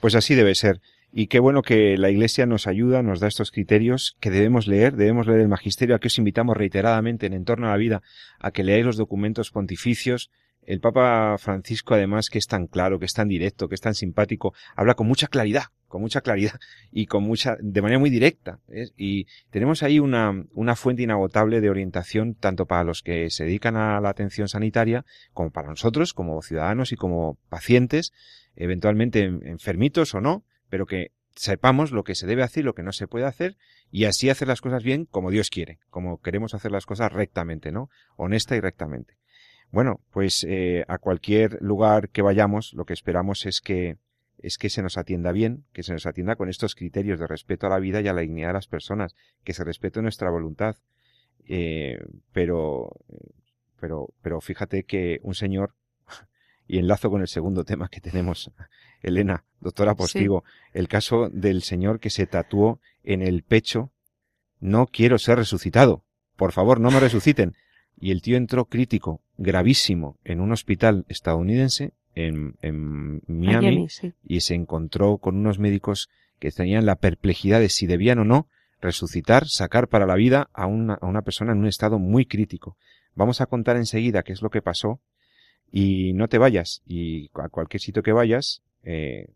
Pues 0.00 0.14
así 0.14 0.34
debe 0.34 0.54
ser. 0.54 0.80
Y 1.12 1.26
qué 1.26 1.40
bueno 1.40 1.62
que 1.62 1.96
la 1.98 2.10
Iglesia 2.10 2.46
nos 2.46 2.66
ayuda, 2.66 3.02
nos 3.02 3.18
da 3.18 3.26
estos 3.26 3.50
criterios 3.50 4.16
que 4.20 4.30
debemos 4.30 4.68
leer, 4.68 4.94
debemos 4.94 5.26
leer 5.26 5.40
el 5.40 5.48
magisterio, 5.48 5.96
a 5.96 5.98
que 5.98 6.06
os 6.06 6.18
invitamos 6.18 6.56
reiteradamente 6.56 7.26
en 7.26 7.32
Entorno 7.32 7.66
a 7.66 7.70
la 7.70 7.76
Vida 7.76 8.02
a 8.38 8.52
que 8.52 8.62
leáis 8.62 8.84
los 8.84 8.96
documentos 8.96 9.50
pontificios. 9.50 10.30
El 10.62 10.80
Papa 10.80 11.36
Francisco, 11.38 11.94
además, 11.94 12.28
que 12.30 12.38
es 12.38 12.46
tan 12.46 12.66
claro, 12.66 12.98
que 12.98 13.06
es 13.06 13.14
tan 13.14 13.28
directo, 13.28 13.68
que 13.68 13.74
es 13.74 13.80
tan 13.80 13.94
simpático, 13.94 14.54
habla 14.76 14.94
con 14.94 15.06
mucha 15.06 15.26
claridad 15.26 15.64
con 15.90 16.00
mucha 16.00 16.22
claridad 16.22 16.54
y 16.90 17.04
con 17.04 17.24
mucha, 17.24 17.56
de 17.60 17.82
manera 17.82 17.98
muy 17.98 18.08
directa. 18.08 18.60
Y 18.96 19.26
tenemos 19.50 19.82
ahí 19.82 19.98
una, 19.98 20.46
una 20.54 20.76
fuente 20.76 21.02
inagotable 21.02 21.60
de 21.60 21.68
orientación 21.68 22.34
tanto 22.34 22.64
para 22.64 22.84
los 22.84 23.02
que 23.02 23.28
se 23.28 23.44
dedican 23.44 23.76
a 23.76 24.00
la 24.00 24.08
atención 24.08 24.48
sanitaria 24.48 25.04
como 25.34 25.50
para 25.50 25.68
nosotros 25.68 26.14
como 26.14 26.40
ciudadanos 26.40 26.92
y 26.92 26.96
como 26.96 27.36
pacientes, 27.50 28.12
eventualmente 28.56 29.24
enfermitos 29.24 30.14
o 30.14 30.20
no, 30.20 30.44
pero 30.70 30.86
que 30.86 31.10
sepamos 31.34 31.90
lo 31.90 32.04
que 32.04 32.14
se 32.14 32.26
debe 32.26 32.44
hacer 32.44 32.62
y 32.62 32.66
lo 32.66 32.74
que 32.74 32.82
no 32.82 32.92
se 32.92 33.08
puede 33.08 33.24
hacer 33.24 33.56
y 33.90 34.04
así 34.04 34.30
hacer 34.30 34.46
las 34.46 34.60
cosas 34.60 34.84
bien 34.84 35.06
como 35.06 35.30
Dios 35.30 35.50
quiere, 35.50 35.80
como 35.90 36.20
queremos 36.20 36.54
hacer 36.54 36.70
las 36.70 36.86
cosas 36.86 37.12
rectamente, 37.12 37.72
¿no? 37.72 37.90
Honesta 38.16 38.54
y 38.56 38.60
rectamente. 38.60 39.18
Bueno, 39.70 40.00
pues 40.10 40.44
eh, 40.48 40.84
a 40.88 40.98
cualquier 40.98 41.58
lugar 41.60 42.08
que 42.08 42.22
vayamos, 42.22 42.74
lo 42.74 42.84
que 42.84 42.92
esperamos 42.92 43.46
es 43.46 43.60
que 43.60 43.98
es 44.42 44.58
que 44.58 44.70
se 44.70 44.82
nos 44.82 44.96
atienda 44.96 45.32
bien, 45.32 45.64
que 45.72 45.82
se 45.82 45.92
nos 45.92 46.06
atienda 46.06 46.36
con 46.36 46.48
estos 46.48 46.74
criterios 46.74 47.20
de 47.20 47.26
respeto 47.26 47.66
a 47.66 47.70
la 47.70 47.78
vida 47.78 48.00
y 48.00 48.08
a 48.08 48.12
la 48.12 48.22
dignidad 48.22 48.48
de 48.48 48.54
las 48.54 48.68
personas, 48.68 49.14
que 49.44 49.52
se 49.52 49.64
respete 49.64 50.00
nuestra 50.00 50.30
voluntad. 50.30 50.76
Eh, 51.46 51.98
pero, 52.32 52.90
pero, 53.78 54.08
pero 54.22 54.40
fíjate 54.40 54.84
que 54.84 55.20
un 55.22 55.34
señor, 55.34 55.74
y 56.66 56.78
enlazo 56.78 57.10
con 57.10 57.20
el 57.20 57.28
segundo 57.28 57.64
tema 57.64 57.88
que 57.88 58.00
tenemos, 58.00 58.50
Elena, 59.02 59.44
doctora 59.60 59.94
Postigo, 59.94 60.44
el 60.72 60.88
caso 60.88 61.28
del 61.28 61.62
señor 61.62 62.00
que 62.00 62.10
se 62.10 62.26
tatuó 62.26 62.80
en 63.02 63.22
el 63.22 63.42
pecho, 63.42 63.92
no 64.58 64.86
quiero 64.86 65.18
ser 65.18 65.38
resucitado, 65.38 66.04
por 66.36 66.52
favor, 66.52 66.80
no 66.80 66.90
me 66.90 67.00
resuciten. 67.00 67.56
Y 67.98 68.12
el 68.12 68.22
tío 68.22 68.38
entró 68.38 68.64
crítico, 68.64 69.20
gravísimo, 69.40 70.18
en 70.22 70.40
un 70.40 70.52
hospital 70.52 71.06
estadounidense 71.08 71.94
en, 72.14 73.22
Miami, 73.26 73.88
y 74.22 74.40
se 74.40 74.54
encontró 74.54 75.16
con 75.16 75.36
unos 75.36 75.58
médicos 75.58 76.10
que 76.38 76.50
tenían 76.50 76.84
la 76.84 76.96
perplejidad 76.96 77.58
de 77.58 77.70
si 77.70 77.86
debían 77.86 78.18
o 78.18 78.24
no 78.24 78.48
resucitar, 78.82 79.48
sacar 79.48 79.88
para 79.88 80.06
la 80.06 80.14
vida 80.14 80.50
a 80.52 80.66
una, 80.66 80.94
a 80.94 81.06
una 81.06 81.22
persona 81.22 81.52
en 81.52 81.58
un 81.58 81.66
estado 81.66 81.98
muy 81.98 82.26
crítico. 82.26 82.76
Vamos 83.14 83.40
a 83.40 83.46
contar 83.46 83.76
enseguida 83.76 84.22
qué 84.22 84.32
es 84.32 84.42
lo 84.42 84.50
que 84.50 84.62
pasó 84.62 85.00
y 85.72 86.12
no 86.12 86.28
te 86.28 86.38
vayas 86.38 86.82
y 86.86 87.30
a 87.34 87.48
cualquier 87.48 87.80
sitio 87.80 88.02
que 88.02 88.12
vayas, 88.12 88.62
eh, 88.82 89.28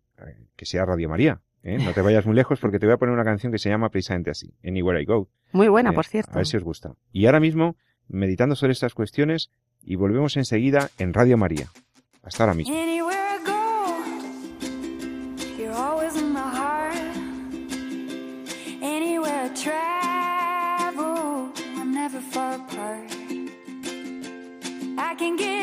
que 0.57 0.67
sea 0.67 0.85
Radio 0.85 1.09
María. 1.09 1.41
¿eh? 1.63 1.79
No 1.79 1.93
te 1.93 2.01
vayas 2.03 2.27
muy 2.27 2.35
lejos 2.35 2.61
porque 2.61 2.79
te 2.79 2.87
voy 2.87 2.95
a 2.95 2.99
poner 2.99 3.15
una 3.15 3.25
canción 3.25 3.53
que 3.53 3.59
se 3.59 3.71
llama 3.71 3.89
precisamente 3.89 4.31
así, 4.31 4.53
Anywhere 4.65 5.03
I 5.03 5.07
Go. 5.07 5.29
Muy 5.53 5.69
buena, 5.69 5.91
eh, 5.91 5.95
por 5.95 6.05
cierto. 6.05 6.33
A 6.33 6.37
ver 6.37 6.47
si 6.47 6.57
os 6.57 6.65
gusta. 6.65 6.95
Y 7.13 7.27
ahora 7.27 7.41
mismo, 7.41 7.77
meditando 8.09 8.55
sobre 8.55 8.73
estas 8.73 8.95
cuestiones, 8.95 9.51
y 9.85 9.97
volvemos 9.97 10.37
enseguida 10.37 10.91
en 10.99 11.13
Radio 11.13 11.37
María. 11.37 11.69
Hasta 12.23 12.45
ahora 12.45 12.55
mismo. 12.55 12.75
I 24.97 25.17
can 25.17 25.37
get 25.37 25.54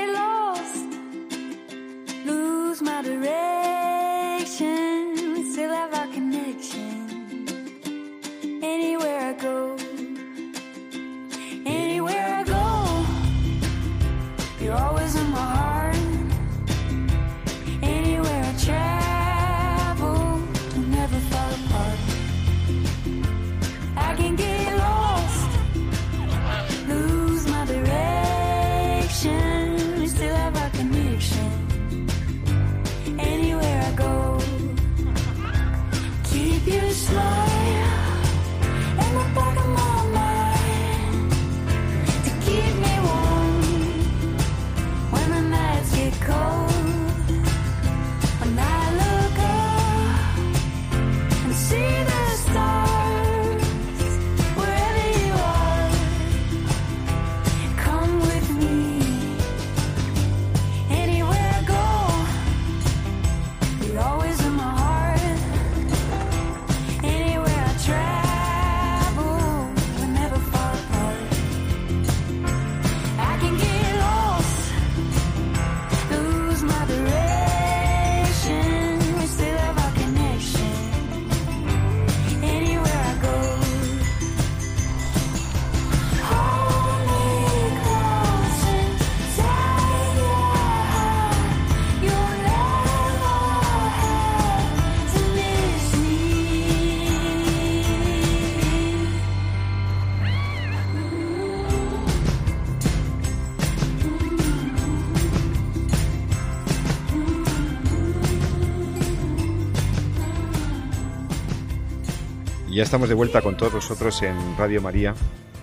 ya 112.74 112.84
estamos 112.84 113.09
de 113.09 113.15
vuelta 113.15 113.41
con 113.41 113.57
todos 113.57 113.74
nosotros 113.74 114.22
en 114.22 114.57
Radio 114.57 114.82
María, 114.82 115.13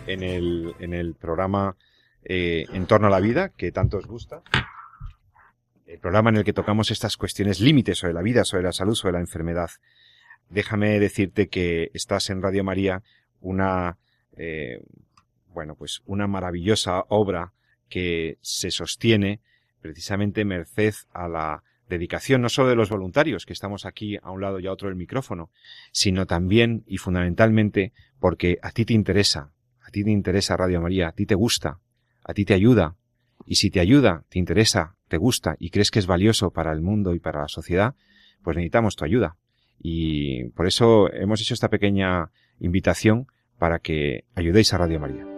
en 0.07 0.23
el, 0.23 0.75
en 0.79 0.93
el 0.93 1.15
programa 1.15 1.77
eh, 2.23 2.67
En 2.73 2.87
torno 2.87 3.07
a 3.07 3.11
la 3.11 3.21
vida, 3.21 3.51
que 3.51 3.73
tanto 3.73 3.97
os 3.97 4.07
gusta. 4.07 4.43
el 5.87 5.99
programa 5.99 6.29
en 6.31 6.37
el 6.37 6.45
que 6.45 6.53
tocamos 6.53 6.91
estas 6.91 7.17
cuestiones 7.17 7.61
límites 7.61 7.99
sobre 7.99 8.13
la 8.13 8.21
vida, 8.21 8.45
sobre 8.45 8.65
la 8.65 8.73
salud, 8.73 8.95
sobre 8.95 9.15
la 9.15 9.21
enfermedad. 9.21 9.71
Déjame 10.51 11.01
decirte 11.01 11.49
que 11.49 11.91
estás 11.95 12.29
en 12.29 12.43
Radio 12.43 12.63
María 12.63 13.03
una, 13.41 13.97
eh, 14.37 14.83
bueno, 15.55 15.77
pues 15.77 16.03
una 16.05 16.27
maravillosa 16.27 17.05
obra 17.09 17.55
que 17.89 18.37
se 18.43 18.71
sostiene 18.71 19.41
precisamente 19.81 20.45
merced 20.45 20.95
a 21.15 21.29
la 21.29 21.63
dedicación 21.89 22.43
no 22.43 22.49
solo 22.49 22.69
de 22.69 22.77
los 22.77 22.91
voluntarios, 22.91 23.47
que 23.47 23.53
estamos 23.53 23.87
aquí 23.87 24.17
a 24.23 24.31
un 24.31 24.41
lado 24.41 24.61
y 24.61 24.67
a 24.67 24.73
otro 24.73 24.89
del 24.89 24.97
micrófono, 24.97 25.51
sino 25.93 26.27
también 26.27 26.85
y 26.87 26.99
fundamentalmente 26.99 27.93
porque 28.19 28.59
a 28.63 28.71
ti 28.71 28.85
te 28.85 28.95
interesa, 28.95 29.53
a 29.83 29.91
ti 29.91 30.05
te 30.05 30.11
interesa 30.11 30.57
Radio 30.57 30.81
María, 30.81 31.09
a 31.09 31.13
ti 31.13 31.27
te 31.27 31.35
gusta, 31.35 31.79
a 32.25 32.35
ti 32.35 32.45
te 32.45 32.55
ayuda, 32.55 32.97
y 33.47 33.57
si 33.57 33.71
te 33.71 33.81
ayuda, 33.81 34.25
te 34.29 34.39
interesa, 34.39 34.97
te 35.09 35.17
gusta 35.17 35.57
y 35.59 35.71
crees 35.71 35.91
que 35.91 35.99
es 35.99 36.07
valioso 36.07 36.51
para 36.51 36.73
el 36.73 36.83
mundo 36.83 37.15
y 37.15 37.19
para 37.19 37.41
la 37.41 37.49
sociedad, 37.49 37.95
pues 38.43 38.57
necesitamos 38.57 38.95
tu 38.95 39.05
ayuda. 39.05 39.37
Y 39.81 40.51
por 40.51 40.67
eso 40.67 41.11
hemos 41.13 41.41
hecho 41.41 41.55
esta 41.55 41.69
pequeña 41.69 42.31
invitación 42.61 43.27
para 43.59 43.79
que 43.79 44.25
ayudéis 44.35 44.75
a 44.75 44.79
Radio 44.79 45.01
María. 45.01 45.38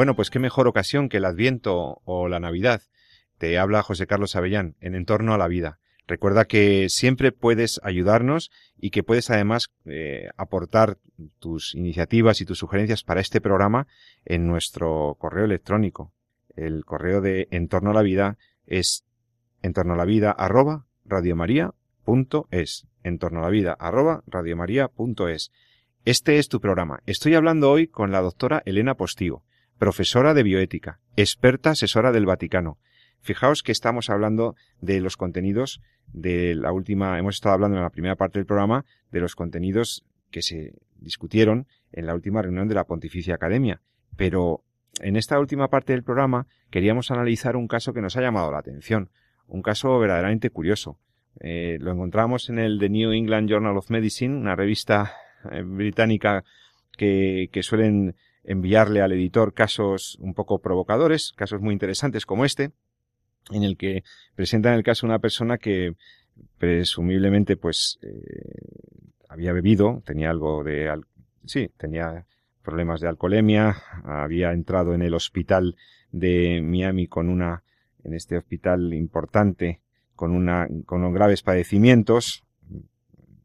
Bueno, 0.00 0.16
pues 0.16 0.30
qué 0.30 0.38
mejor 0.38 0.66
ocasión 0.66 1.10
que 1.10 1.18
el 1.18 1.26
Adviento 1.26 2.00
o 2.06 2.26
la 2.26 2.40
Navidad. 2.40 2.80
Te 3.36 3.58
habla 3.58 3.82
José 3.82 4.06
Carlos 4.06 4.34
Avellán 4.34 4.74
en 4.80 4.94
Entorno 4.94 5.34
a 5.34 5.36
la 5.36 5.46
Vida. 5.46 5.78
Recuerda 6.06 6.46
que 6.46 6.88
siempre 6.88 7.32
puedes 7.32 7.82
ayudarnos 7.84 8.50
y 8.78 8.92
que 8.92 9.02
puedes 9.02 9.28
además 9.28 9.68
eh, 9.84 10.30
aportar 10.38 10.96
tus 11.38 11.74
iniciativas 11.74 12.40
y 12.40 12.46
tus 12.46 12.56
sugerencias 12.56 13.04
para 13.04 13.20
este 13.20 13.42
programa 13.42 13.88
en 14.24 14.46
nuestro 14.46 15.18
correo 15.20 15.44
electrónico. 15.44 16.14
El 16.56 16.86
correo 16.86 17.20
de 17.20 17.48
Entorno 17.50 17.90
a 17.90 17.92
la 17.92 18.00
Vida 18.00 18.38
es 18.66 19.04
entorno 19.60 19.92
a 19.92 19.98
la 19.98 20.06
vida 20.06 20.30
arroba. 20.30 20.86
Entorno 23.02 23.40
a 23.40 23.42
la 23.42 23.50
vida 23.50 23.76
arroba. 23.78 24.24
Este 26.06 26.38
es 26.38 26.48
tu 26.48 26.58
programa. 26.58 27.02
Estoy 27.04 27.34
hablando 27.34 27.70
hoy 27.70 27.86
con 27.86 28.12
la 28.12 28.22
doctora 28.22 28.62
Elena 28.64 28.94
Postigo 28.94 29.44
profesora 29.80 30.34
de 30.34 30.42
bioética, 30.42 31.00
experta 31.16 31.70
asesora 31.70 32.12
del 32.12 32.26
Vaticano. 32.26 32.78
Fijaos 33.22 33.62
que 33.62 33.72
estamos 33.72 34.10
hablando 34.10 34.54
de 34.82 35.00
los 35.00 35.16
contenidos 35.16 35.80
de 36.12 36.54
la 36.54 36.70
última, 36.70 37.18
hemos 37.18 37.36
estado 37.36 37.54
hablando 37.54 37.78
en 37.78 37.82
la 37.82 37.90
primera 37.90 38.14
parte 38.14 38.38
del 38.38 38.44
programa 38.44 38.84
de 39.10 39.20
los 39.20 39.34
contenidos 39.34 40.04
que 40.30 40.42
se 40.42 40.74
discutieron 40.98 41.66
en 41.92 42.04
la 42.04 42.14
última 42.14 42.42
reunión 42.42 42.68
de 42.68 42.74
la 42.74 42.84
Pontificia 42.84 43.34
Academia. 43.34 43.80
Pero 44.16 44.64
en 45.00 45.16
esta 45.16 45.40
última 45.40 45.68
parte 45.68 45.94
del 45.94 46.04
programa 46.04 46.46
queríamos 46.68 47.10
analizar 47.10 47.56
un 47.56 47.66
caso 47.66 47.94
que 47.94 48.02
nos 48.02 48.18
ha 48.18 48.20
llamado 48.20 48.52
la 48.52 48.58
atención, 48.58 49.08
un 49.46 49.62
caso 49.62 49.98
verdaderamente 49.98 50.50
curioso. 50.50 50.98
Eh, 51.40 51.78
lo 51.80 51.90
encontramos 51.90 52.50
en 52.50 52.58
el 52.58 52.78
The 52.78 52.90
New 52.90 53.12
England 53.12 53.48
Journal 53.48 53.78
of 53.78 53.88
Medicine, 53.88 54.36
una 54.36 54.56
revista 54.56 55.14
eh, 55.50 55.62
británica 55.62 56.44
que, 56.98 57.48
que 57.50 57.62
suelen 57.62 58.14
enviarle 58.44 59.02
al 59.02 59.12
editor 59.12 59.54
casos 59.54 60.16
un 60.20 60.34
poco 60.34 60.60
provocadores, 60.60 61.32
casos 61.36 61.60
muy 61.60 61.72
interesantes 61.72 62.26
como 62.26 62.44
este, 62.44 62.72
en 63.50 63.62
el 63.62 63.76
que 63.76 64.02
presentan 64.34 64.74
el 64.74 64.82
caso 64.82 65.06
de 65.06 65.12
una 65.12 65.18
persona 65.18 65.58
que 65.58 65.94
presumiblemente 66.58 67.56
pues 67.56 67.98
eh, 68.02 68.12
había 69.28 69.52
bebido, 69.52 70.02
tenía 70.04 70.30
algo 70.30 70.64
de 70.64 70.92
sí, 71.44 71.70
tenía 71.76 72.26
problemas 72.62 73.00
de 73.00 73.08
alcoholemia, 73.08 73.76
había 74.04 74.52
entrado 74.52 74.94
en 74.94 75.02
el 75.02 75.14
hospital 75.14 75.76
de 76.12 76.60
Miami 76.62 77.06
con 77.06 77.28
una 77.28 77.62
en 78.02 78.14
este 78.14 78.36
hospital 78.36 78.94
importante 78.94 79.80
con 80.14 80.32
una 80.32 80.68
con 80.84 81.12
graves 81.12 81.42
padecimientos, 81.42 82.44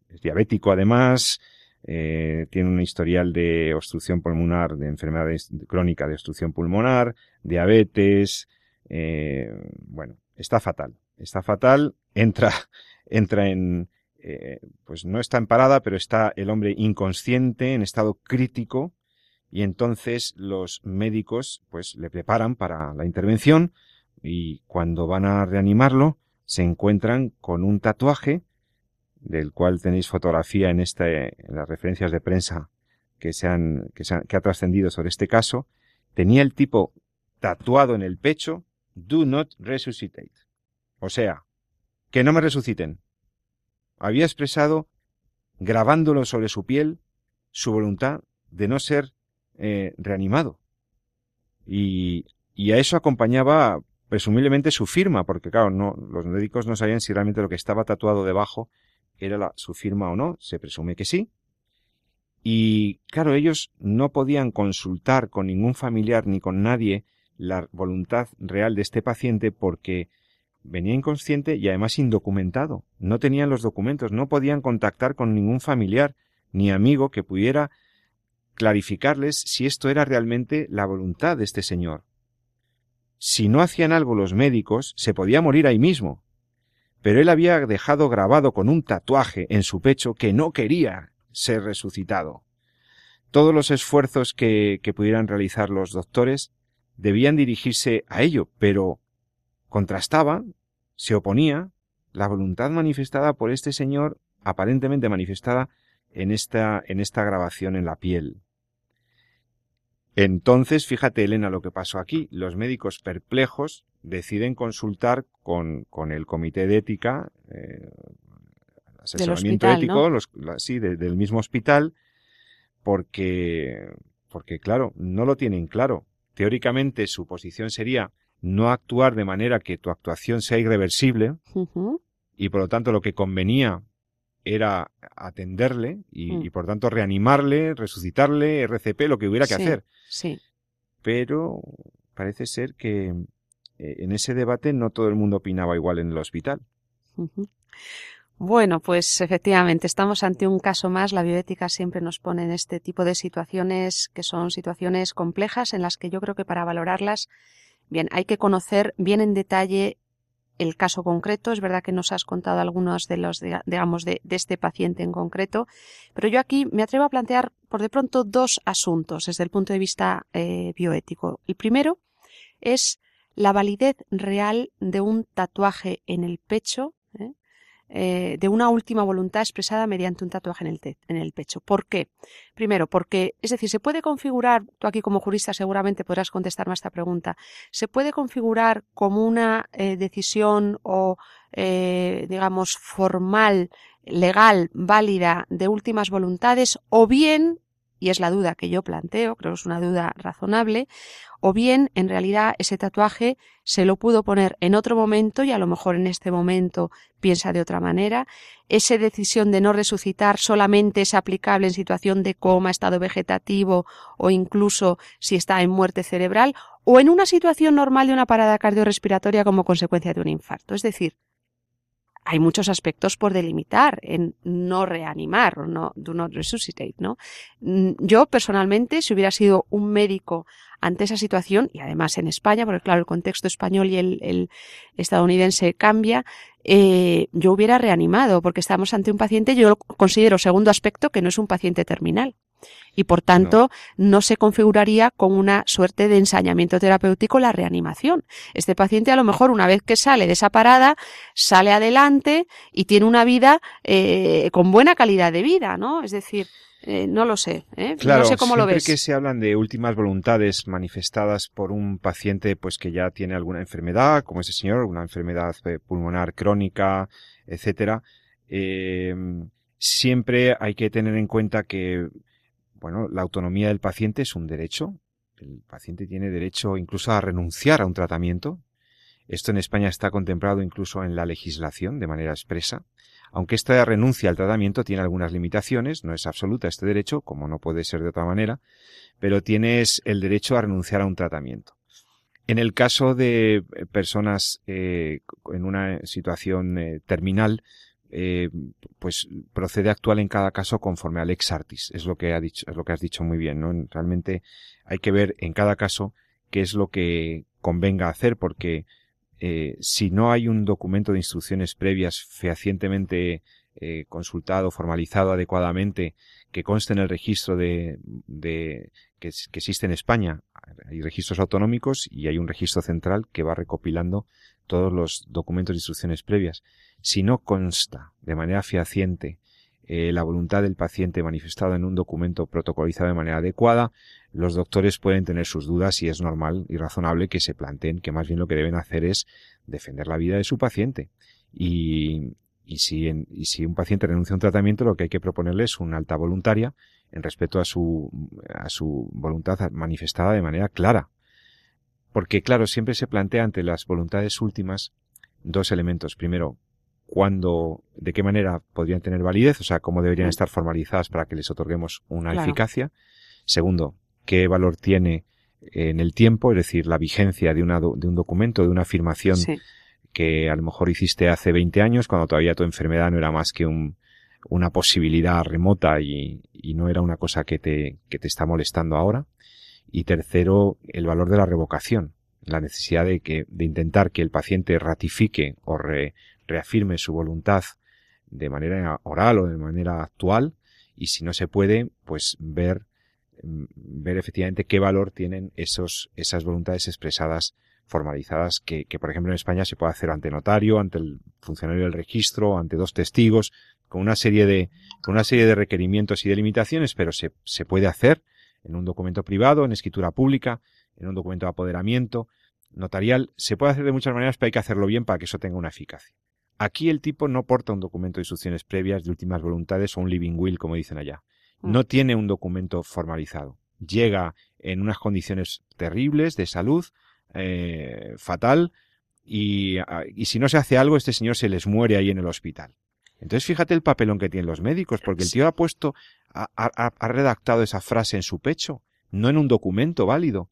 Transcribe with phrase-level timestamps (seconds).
[0.09, 1.39] es diabético además,
[1.88, 5.27] eh, tiene un historial de obstrucción pulmonar, de enfermedad
[5.67, 8.47] crónica de obstrucción pulmonar, diabetes,
[8.89, 9.51] eh,
[9.88, 12.51] bueno, está fatal, está fatal, entra,
[13.05, 18.15] entra en, eh, pues no está en parada, pero está el hombre inconsciente, en estado
[18.15, 18.93] crítico,
[19.51, 23.73] y entonces los médicos pues le preparan para la intervención
[24.23, 28.41] y cuando van a reanimarlo se encuentran con un tatuaje
[29.26, 32.69] del cual tenéis fotografía en, este, en las referencias de prensa
[33.19, 35.67] que, se han, que, que ha trascendido sobre este caso,
[36.13, 36.93] tenía el tipo
[37.39, 38.63] tatuado en el pecho,
[38.93, 40.32] do not resuscitate.
[40.99, 41.43] O sea,
[42.11, 42.99] que no me resuciten.
[43.97, 44.88] Había expresado,
[45.59, 46.99] grabándolo sobre su piel,
[47.51, 48.21] su voluntad
[48.51, 49.13] de no ser
[49.57, 50.59] eh, reanimado.
[51.65, 57.01] Y, y a eso acompañaba presumiblemente su firma, porque claro, no, los médicos no sabían
[57.01, 58.69] si realmente lo que estaba tatuado debajo
[59.20, 61.30] era su firma o no, se presume que sí.
[62.43, 67.03] Y claro, ellos no podían consultar con ningún familiar ni con nadie
[67.38, 70.09] la voluntad real de este paciente porque
[70.63, 72.84] venía inconsciente y además indocumentado.
[72.99, 76.16] No tenían los documentos, no podían contactar con ningún familiar
[76.51, 77.72] ni amigo que pudiera
[78.55, 82.03] clarificarles si esto era realmente la voluntad de este señor.
[83.18, 86.22] si no hacían algo los médicos, se podía morir ahí mismo.
[87.06, 91.62] Pero él había dejado grabado con un tatuaje en su pecho que no quería ser
[91.62, 92.41] resucitado.
[93.30, 96.51] Todos los esfuerzos que, que pudieran realizar los doctores
[96.97, 98.99] debían dirigirse a ello, pero
[99.70, 100.43] contrastaba,
[100.95, 101.70] se oponía,
[102.12, 105.70] la voluntad manifestada por este señor, aparentemente manifestada
[106.10, 108.41] en esta, en esta grabación en la piel.
[110.16, 112.28] Entonces, fíjate, Elena, lo que pasó aquí.
[112.32, 117.89] Los médicos perplejos deciden consultar con, con el comité de ética, eh,
[118.99, 121.93] asesoramiento ético, los, sí, del mismo hospital,
[122.84, 123.89] porque,
[124.30, 126.06] porque, claro, no lo tienen claro.
[126.34, 131.36] Teóricamente, su posición sería no actuar de manera que tu actuación sea irreversible,
[132.36, 133.82] y por lo tanto lo que convenía
[134.43, 136.51] era atenderle y, mm.
[136.51, 139.84] por tanto reanimarle, resucitarle, RCP, lo que hubiera que hacer.
[140.08, 140.39] Sí.
[141.01, 141.62] Pero
[142.14, 143.14] parece ser que
[143.80, 146.61] eh, en ese debate no todo el mundo opinaba igual en el hospital.
[148.38, 151.13] Bueno, pues efectivamente estamos ante un caso más.
[151.13, 155.82] La bioética siempre nos pone en este tipo de situaciones que son situaciones complejas en
[155.82, 157.30] las que yo creo que para valorarlas,
[157.89, 159.97] bien, hay que conocer bien en detalle
[160.57, 161.53] el caso concreto.
[161.53, 165.67] Es verdad que nos has contado algunos de los, digamos, de, este paciente en concreto,
[166.13, 169.71] pero yo aquí me atrevo a plantear por de pronto dos asuntos desde el punto
[169.71, 171.39] de vista eh, bioético.
[171.47, 171.99] El primero
[172.59, 172.99] es
[173.36, 176.95] la validez real de un tatuaje en el pecho
[177.88, 181.61] eh, de una última voluntad expresada mediante un tatuaje en el, en el pecho.
[181.61, 182.09] ¿Por qué?
[182.55, 186.73] Primero, porque, es decir, se puede configurar, tú aquí como jurista seguramente podrás contestarme a
[186.73, 187.38] esta pregunta,
[187.71, 191.17] se puede configurar como una eh, decisión o,
[191.51, 193.69] eh, digamos, formal,
[194.03, 197.59] legal, válida de últimas voluntades o bien
[198.06, 200.88] y es la duda que yo planteo, creo que es una duda razonable,
[201.39, 205.58] o bien en realidad ese tatuaje se lo pudo poner en otro momento y a
[205.58, 208.28] lo mejor en este momento piensa de otra manera,
[208.70, 213.88] esa decisión de no resucitar solamente es aplicable en situación de coma, estado vegetativo
[214.20, 216.53] o incluso si está en muerte cerebral
[216.84, 220.76] o en una situación normal de una parada cardiorrespiratoria como consecuencia de un infarto.
[220.76, 221.16] Es decir,
[222.26, 227.17] hay muchos aspectos por delimitar en no reanimar o no do not resuscitate, ¿no?
[227.61, 230.47] Mm, yo personalmente, si hubiera sido un médico
[230.82, 234.49] ante esa situación, y además en España, porque claro, el contexto español y el,
[234.97, 236.26] estadounidense cambia,
[236.63, 241.30] eh, yo hubiera reanimado, porque estamos ante un paciente, yo considero, segundo aspecto, que no
[241.30, 242.36] es un paciente terminal
[242.95, 244.22] y por tanto no.
[244.22, 248.24] se configuraría con una suerte de ensañamiento terapéutico la reanimación.
[248.53, 250.95] Este paciente a lo mejor una vez que sale de esa parada
[251.34, 256.03] sale adelante y tiene una vida eh, con buena calidad de vida, ¿no?
[256.03, 256.47] Es decir,
[256.88, 257.95] eh, no lo sé, ¿eh?
[257.97, 258.86] Claro, no sé cómo lo ves.
[258.86, 263.59] que se hablan de últimas voluntades manifestadas por un paciente pues que ya tiene alguna
[263.59, 267.09] enfermedad, como ese señor, una enfermedad eh, pulmonar crónica,
[267.47, 268.03] etcétera,
[268.49, 269.16] eh,
[269.80, 272.07] siempre hay que tener en cuenta que
[272.86, 274.93] bueno, la autonomía del paciente es un derecho.
[275.38, 278.59] El paciente tiene derecho incluso a renunciar a un tratamiento.
[279.27, 282.83] Esto en España está contemplado incluso en la legislación de manera expresa.
[283.31, 287.57] Aunque esta renuncia al tratamiento tiene algunas limitaciones, no es absoluta este derecho, como no
[287.57, 288.59] puede ser de otra manera,
[289.17, 291.73] pero tienes el derecho a renunciar a un tratamiento.
[292.45, 295.21] En el caso de personas eh,
[295.51, 297.63] en una situación eh, terminal,
[298.18, 298.49] eh,
[298.97, 301.91] pues procede a actuar en cada caso conforme al ex artis.
[301.93, 303.74] Es lo que ha dicho, es lo que has dicho muy bien, ¿no?
[303.91, 304.41] Realmente
[304.86, 306.13] hay que ver en cada caso
[306.49, 308.86] qué es lo que convenga hacer, porque
[309.41, 313.43] eh, si no hay un documento de instrucciones previas fehacientemente
[313.82, 316.16] eh, consultado, formalizado adecuadamente,
[316.53, 320.39] que conste en el registro de, de que, que, existe en España.
[320.89, 324.26] Hay registros autonómicos y hay un registro central que va recopilando
[324.66, 326.63] todos los documentos de instrucciones previas.
[327.01, 329.39] Si no consta de manera fehaciente
[329.88, 333.91] eh, la voluntad del paciente manifestada en un documento protocolizado de manera adecuada,
[334.32, 338.11] los doctores pueden tener sus dudas y es normal y razonable que se planteen que
[338.11, 339.28] más bien lo que deben hacer es
[339.68, 341.09] defender la vida de su paciente.
[341.53, 342.34] Y,
[342.66, 345.66] y, si, y si un paciente renuncia a un tratamiento, lo que hay que proponerle
[345.66, 346.74] es una alta voluntaria
[347.11, 348.09] en respeto a su,
[348.53, 351.09] a su voluntad manifestada de manera clara.
[352.16, 354.93] Porque, claro, siempre se plantea ante las voluntades últimas
[355.43, 356.16] dos elementos.
[356.16, 356.55] Primero,
[357.05, 361.36] cuándo, de qué manera podrían tener validez, o sea, cómo deberían estar formalizadas para que
[361.36, 362.93] les otorguemos una eficacia.
[363.43, 365.26] Segundo, qué valor tiene
[365.59, 369.38] en el tiempo, es decir, la vigencia de, una, de un documento, de una afirmación
[370.13, 373.51] que a lo mejor hiciste hace 20 años, cuando todavía tu enfermedad no era más
[373.51, 373.97] que un,
[374.47, 378.95] una posibilidad remota y, y, no era una cosa que te, que te está molestando
[378.95, 379.26] ahora.
[379.91, 382.13] Y tercero, el valor de la revocación.
[382.47, 385.79] la necesidad de que, de intentar que el paciente ratifique o
[386.47, 387.63] reafirme su voluntad
[388.27, 390.53] de manera oral o de manera actual,
[390.95, 392.86] y si no se puede, pues ver,
[393.41, 397.55] mm, ver efectivamente qué valor tienen esos, esas voluntades expresadas
[397.88, 401.83] formalizadas que, que, por ejemplo, en España se puede hacer ante notario, ante el funcionario
[401.83, 403.51] del registro, ante dos testigos,
[403.88, 404.69] con una serie de,
[405.01, 408.21] con una serie de requerimientos y de limitaciones, pero se, se puede hacer
[408.66, 410.61] en un documento privado, en escritura pública,
[410.97, 412.28] en un documento de apoderamiento,
[412.72, 413.32] notarial.
[413.38, 415.57] Se puede hacer de muchas maneras, pero hay que hacerlo bien para que eso tenga
[415.57, 416.16] una eficacia.
[416.57, 420.09] Aquí el tipo no porta un documento de instrucciones previas de últimas voluntades o un
[420.09, 421.22] living will, como dicen allá.
[421.61, 421.72] Mm.
[421.72, 423.57] No tiene un documento formalizado.
[423.80, 426.86] Llega en unas condiciones terribles de salud,
[427.34, 428.72] eh, fatal,
[429.24, 429.78] y,
[430.13, 432.76] y si no se hace algo, este señor se les muere ahí en el hospital.
[433.26, 435.95] Entonces fíjate el papelón que tienen los médicos, porque el tío ha puesto,
[436.32, 440.51] ha, ha, redactado esa frase en su pecho, no en un documento válido.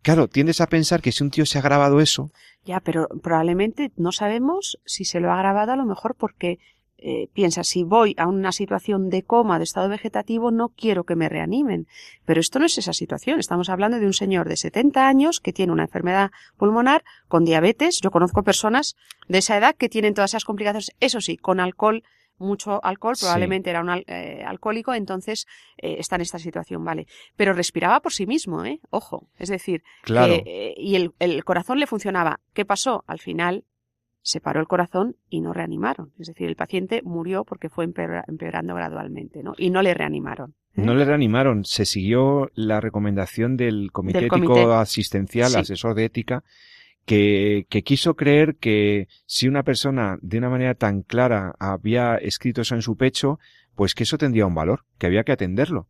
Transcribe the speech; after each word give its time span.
Claro, 0.00 0.28
tiendes 0.28 0.60
a 0.60 0.68
pensar 0.68 1.02
que 1.02 1.10
si 1.10 1.24
un 1.24 1.32
tío 1.32 1.44
se 1.44 1.58
ha 1.58 1.62
grabado 1.62 2.00
eso. 2.00 2.30
Ya, 2.64 2.78
pero 2.78 3.08
probablemente 3.20 3.90
no 3.96 4.12
sabemos 4.12 4.78
si 4.84 5.04
se 5.04 5.18
lo 5.18 5.32
ha 5.32 5.38
grabado 5.38 5.72
a 5.72 5.76
lo 5.76 5.84
mejor 5.84 6.14
porque 6.14 6.60
eh, 7.04 7.28
piensa, 7.32 7.64
si 7.64 7.82
voy 7.82 8.14
a 8.16 8.28
una 8.28 8.52
situación 8.52 9.10
de 9.10 9.24
coma, 9.24 9.58
de 9.58 9.64
estado 9.64 9.88
vegetativo, 9.88 10.52
no 10.52 10.68
quiero 10.68 11.02
que 11.02 11.16
me 11.16 11.28
reanimen. 11.28 11.88
Pero 12.24 12.40
esto 12.40 12.60
no 12.60 12.66
es 12.66 12.78
esa 12.78 12.92
situación. 12.92 13.40
Estamos 13.40 13.68
hablando 13.70 13.98
de 13.98 14.06
un 14.06 14.12
señor 14.12 14.48
de 14.48 14.56
70 14.56 15.08
años 15.08 15.40
que 15.40 15.52
tiene 15.52 15.72
una 15.72 15.82
enfermedad 15.82 16.30
pulmonar 16.56 17.02
con 17.26 17.44
diabetes. 17.44 17.98
Yo 18.00 18.12
conozco 18.12 18.44
personas 18.44 18.94
de 19.26 19.38
esa 19.38 19.56
edad 19.56 19.74
que 19.74 19.88
tienen 19.88 20.14
todas 20.14 20.30
esas 20.30 20.44
complicaciones. 20.44 20.92
Eso 21.00 21.20
sí, 21.20 21.36
con 21.36 21.58
alcohol 21.58 22.04
mucho 22.38 22.84
alcohol, 22.84 23.14
probablemente 23.20 23.70
era 23.70 23.80
un 23.82 24.02
eh, 24.06 24.42
alcohólico, 24.44 24.94
entonces 24.94 25.46
eh, 25.76 25.96
está 25.98 26.16
en 26.16 26.22
esta 26.22 26.38
situación, 26.38 26.84
vale. 26.84 27.06
Pero 27.36 27.52
respiraba 27.52 28.00
por 28.00 28.12
sí 28.12 28.26
mismo, 28.26 28.64
¿eh? 28.64 28.80
Ojo. 28.90 29.28
Es 29.38 29.48
decir, 29.48 29.82
claro. 30.02 30.34
y 30.44 30.96
el, 30.96 31.12
el, 31.20 31.44
corazón 31.44 31.78
le 31.78 31.86
funcionaba. 31.86 32.40
¿Qué 32.52 32.64
pasó? 32.64 33.04
Al 33.06 33.20
final 33.20 33.64
se 34.22 34.40
paró 34.40 34.60
el 34.60 34.66
corazón 34.66 35.16
y 35.28 35.40
no 35.40 35.52
reanimaron. 35.52 36.12
Es 36.18 36.28
decir, 36.28 36.48
el 36.48 36.56
paciente 36.56 37.02
murió 37.02 37.44
porque 37.44 37.68
fue 37.68 37.84
empeorando 37.84 38.74
gradualmente, 38.74 39.42
¿no? 39.42 39.54
Y 39.58 39.70
no 39.70 39.82
le 39.82 39.94
reanimaron. 39.94 40.54
¿eh? 40.74 40.82
No 40.82 40.94
le 40.94 41.04
reanimaron, 41.04 41.64
se 41.64 41.84
siguió 41.84 42.50
la 42.54 42.80
recomendación 42.80 43.56
del 43.56 43.90
Comité 43.92 44.26
Ético 44.26 44.72
Asistencial, 44.72 45.54
asesor 45.56 45.94
de 45.94 46.04
ética, 46.04 46.44
que, 47.04 47.66
que, 47.68 47.82
quiso 47.82 48.14
creer 48.14 48.56
que 48.56 49.08
si 49.26 49.48
una 49.48 49.64
persona 49.64 50.18
de 50.22 50.38
una 50.38 50.50
manera 50.50 50.74
tan 50.74 51.02
clara 51.02 51.56
había 51.58 52.14
escrito 52.14 52.60
eso 52.60 52.76
en 52.76 52.82
su 52.82 52.96
pecho, 52.96 53.40
pues 53.74 53.94
que 53.94 54.04
eso 54.04 54.18
tendría 54.18 54.46
un 54.46 54.54
valor, 54.54 54.84
que 54.98 55.06
había 55.06 55.24
que 55.24 55.32
atenderlo. 55.32 55.88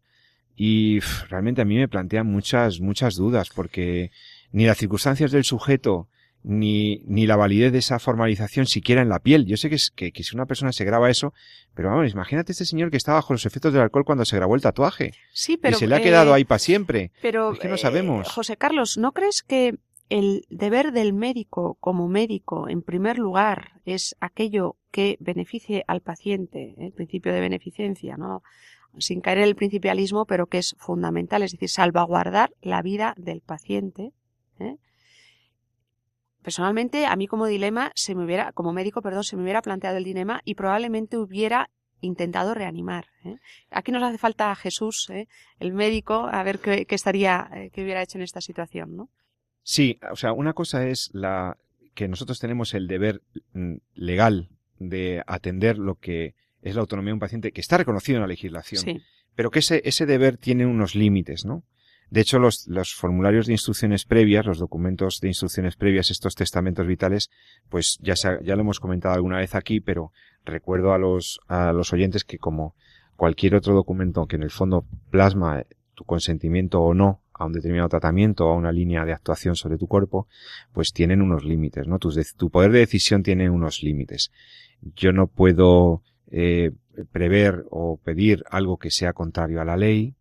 Y 0.57 1.01
realmente 1.29 1.61
a 1.61 1.65
mí 1.67 1.77
me 1.77 1.89
plantean 1.89 2.27
muchas, 2.27 2.81
muchas 2.81 3.17
dudas, 3.17 3.51
porque 3.55 4.11
ni 4.53 4.65
las 4.67 4.79
circunstancias 4.79 5.33
del 5.33 5.45
sujeto, 5.45 6.09
ni, 6.45 7.03
ni 7.07 7.27
la 7.27 7.37
validez 7.37 7.73
de 7.73 7.79
esa 7.79 7.99
formalización 7.99 8.67
siquiera 8.67 9.03
en 9.03 9.09
la 9.09 9.21
piel. 9.21 9.47
Yo 9.47 9.57
sé 9.57 9.69
que, 9.69 9.77
es, 9.77 9.91
que, 9.91 10.13
que 10.13 10.23
si 10.23 10.35
una 10.35 10.47
persona 10.47 10.73
se 10.73 10.85
graba 10.85 11.11
eso, 11.11 11.33
pero 11.75 11.91
vamos, 11.91 12.13
imagínate 12.13 12.53
este 12.53 12.65
señor 12.65 12.91
que 12.91 12.97
estaba 12.97 13.19
bajo 13.19 13.33
los 13.33 13.47
efectos 13.47 13.73
del 13.73 13.83
alcohol 13.83 14.05
cuando 14.05 14.25
se 14.25 14.37
grabó 14.37 14.55
el 14.55 14.63
tatuaje. 14.63 15.13
Sí, 15.33 15.57
pero. 15.57 15.77
Y 15.77 15.81
se 15.81 15.87
le 15.87 15.97
ha 15.97 16.03
quedado 16.03 16.33
eh, 16.33 16.35
ahí 16.37 16.45
para 16.45 16.59
siempre. 16.59 17.13
Pero. 17.23 17.53
Es 17.53 17.59
que 17.59 17.69
no 17.69 17.77
sabemos. 17.77 18.27
Eh, 18.27 18.31
José 18.31 18.57
Carlos, 18.57 18.99
¿no 18.99 19.13
crees 19.13 19.43
que 19.43 19.75
el 20.09 20.45
deber 20.51 20.93
del 20.93 21.13
médico 21.13 21.79
como 21.81 22.09
médico, 22.09 22.69
en 22.69 22.83
primer 22.83 23.19
lugar, 23.19 23.81
es 23.85 24.17
aquello 24.21 24.77
que 24.91 25.17
beneficie 25.21 25.85
al 25.87 26.03
paciente, 26.03 26.75
el 26.79 26.93
principio 26.93 27.33
de 27.33 27.41
beneficencia, 27.41 28.17
¿no? 28.17 28.43
Sin 28.99 29.23
caer 29.23 29.39
en 29.39 29.45
el 29.45 29.57
principialismo, 29.57 30.27
pero 30.27 30.49
que 30.49 30.59
es 30.59 30.77
fundamental, 30.79 31.43
es 31.43 31.53
decir, 31.53 31.71
salvaguardar 31.71 32.53
la 32.61 32.83
vida 32.83 33.15
del 33.17 33.41
paciente. 33.41 34.13
¿eh? 34.59 34.77
Personalmente, 36.43 37.07
a 37.07 37.17
mí 37.17 37.27
como 37.27 37.47
dilema, 37.47 37.93
se 37.95 38.15
me 38.15 38.25
hubiera, 38.25 38.53
como 38.53 38.73
médico, 38.73 39.01
perdón, 39.03 39.25
se 39.25 39.37
me 39.37 39.43
hubiera 39.43 39.63
planteado 39.63 39.97
el 39.97 40.05
dilema 40.05 40.41
y 40.45 40.55
probablemente 40.55 41.17
hubiera 41.17 41.71
intentado 42.01 42.53
reanimar. 42.55 43.07
¿eh? 43.25 43.37
Aquí 43.71 43.93
nos 43.93 44.03
hace 44.03 44.19
falta 44.19 44.55
Jesús, 44.57 45.09
¿eh? 45.11 45.29
el 45.61 45.73
médico, 45.73 46.29
a 46.31 46.43
ver 46.43 46.59
qué, 46.59 46.85
qué 46.85 46.95
estaría, 46.95 47.49
eh, 47.55 47.71
qué 47.73 47.83
hubiera 47.83 48.03
hecho 48.03 48.19
en 48.19 48.25
esta 48.25 48.41
situación, 48.41 48.97
¿no? 48.97 49.09
Sí, 49.63 49.99
o 50.11 50.17
sea, 50.17 50.33
una 50.33 50.53
cosa 50.53 50.87
es 50.89 51.11
la 51.13 51.57
que 51.95 52.09
nosotros 52.09 52.41
tenemos 52.41 52.75
el 52.75 52.89
deber 52.89 53.23
mm, 53.53 53.75
legal 53.95 54.49
de 54.79 55.23
atender 55.27 55.79
lo 55.79 55.95
que 55.95 56.35
es 56.63 56.75
la 56.75 56.81
autonomía 56.81 57.11
de 57.11 57.15
un 57.15 57.21
paciente 57.21 57.53
que 57.53 57.61
está 57.61 57.77
reconocido 57.77 58.17
en 58.17 58.23
la 58.23 58.27
legislación, 58.29 58.83
Sí. 58.83 59.01
pero 59.37 59.51
que 59.51 59.61
ese, 59.61 59.83
ese 59.85 60.07
deber 60.07 60.37
tiene 60.39 60.67
unos 60.67 60.97
límites, 60.97 61.45
¿no? 61.45 61.63
De 62.13 62.21
hecho, 62.21 62.39
los, 62.39 62.69
los 62.69 62.93
formularios 62.93 63.47
de 63.47 63.55
instrucciones 63.55 64.05
previas, 64.05 64.45
los 64.45 64.59
documentos 64.59 65.19
de 65.23 65.29
instrucciones 65.29 65.77
previas, 65.77 66.11
estos 66.11 66.35
testamentos 66.35 66.87
vitales, 66.87 67.31
pues 67.71 67.99
ya, 68.03 68.17
se 68.17 68.39
ya 68.45 68.55
lo 68.55 68.61
hemos 68.61 68.81
comentado 68.81 69.15
alguna 69.15 69.39
vez 69.39 69.55
aquí, 69.55 69.81
pero 69.81 70.13
recuerdo 70.45 70.93
a 70.93 70.99
los, 70.99 71.41
a 71.49 71.73
los 71.73 71.91
oyentes 71.95 72.25
que 72.25 72.37
como 72.37 72.75
cualquier 73.17 73.55
otro 73.55 73.73
documento 73.73 74.27
que 74.27 74.37
en 74.37 74.43
el 74.43 74.51
fondo 74.51 74.85
plasma 75.09 75.65
tu 75.95 76.05
consentimiento 76.05 76.83
o 76.83 76.93
no 76.93 77.23
a 77.33 77.47
un 77.47 77.55
determinado 77.55 77.89
tratamiento 77.89 78.47
o 78.47 78.53
a 78.53 78.57
una 78.57 78.73
línea 78.73 79.07
de 79.07 79.15
actuación 79.15 79.57
sobre 79.57 79.79
tu 79.79 79.87
cuerpo, 79.87 80.29
pues 80.75 80.93
tienen 80.93 81.23
unos 81.23 81.45
límites, 81.45 81.89
¿no? 81.89 81.97
De- 81.97 82.27
tu 82.37 82.51
poder 82.51 82.73
de 82.73 82.81
decisión 82.81 83.23
tiene 83.23 83.49
unos 83.49 83.83
límites. 83.83 84.31
Yo 84.83 85.13
no 85.13 85.29
puedo 85.29 86.03
eh, 86.31 86.73
prever 87.11 87.65
o 87.71 87.97
pedir 87.97 88.45
algo 88.51 88.77
que 88.77 88.91
sea 88.91 89.15
contrario 89.15 89.63
a 89.63 89.65
la 89.65 89.79
ley 89.79 90.15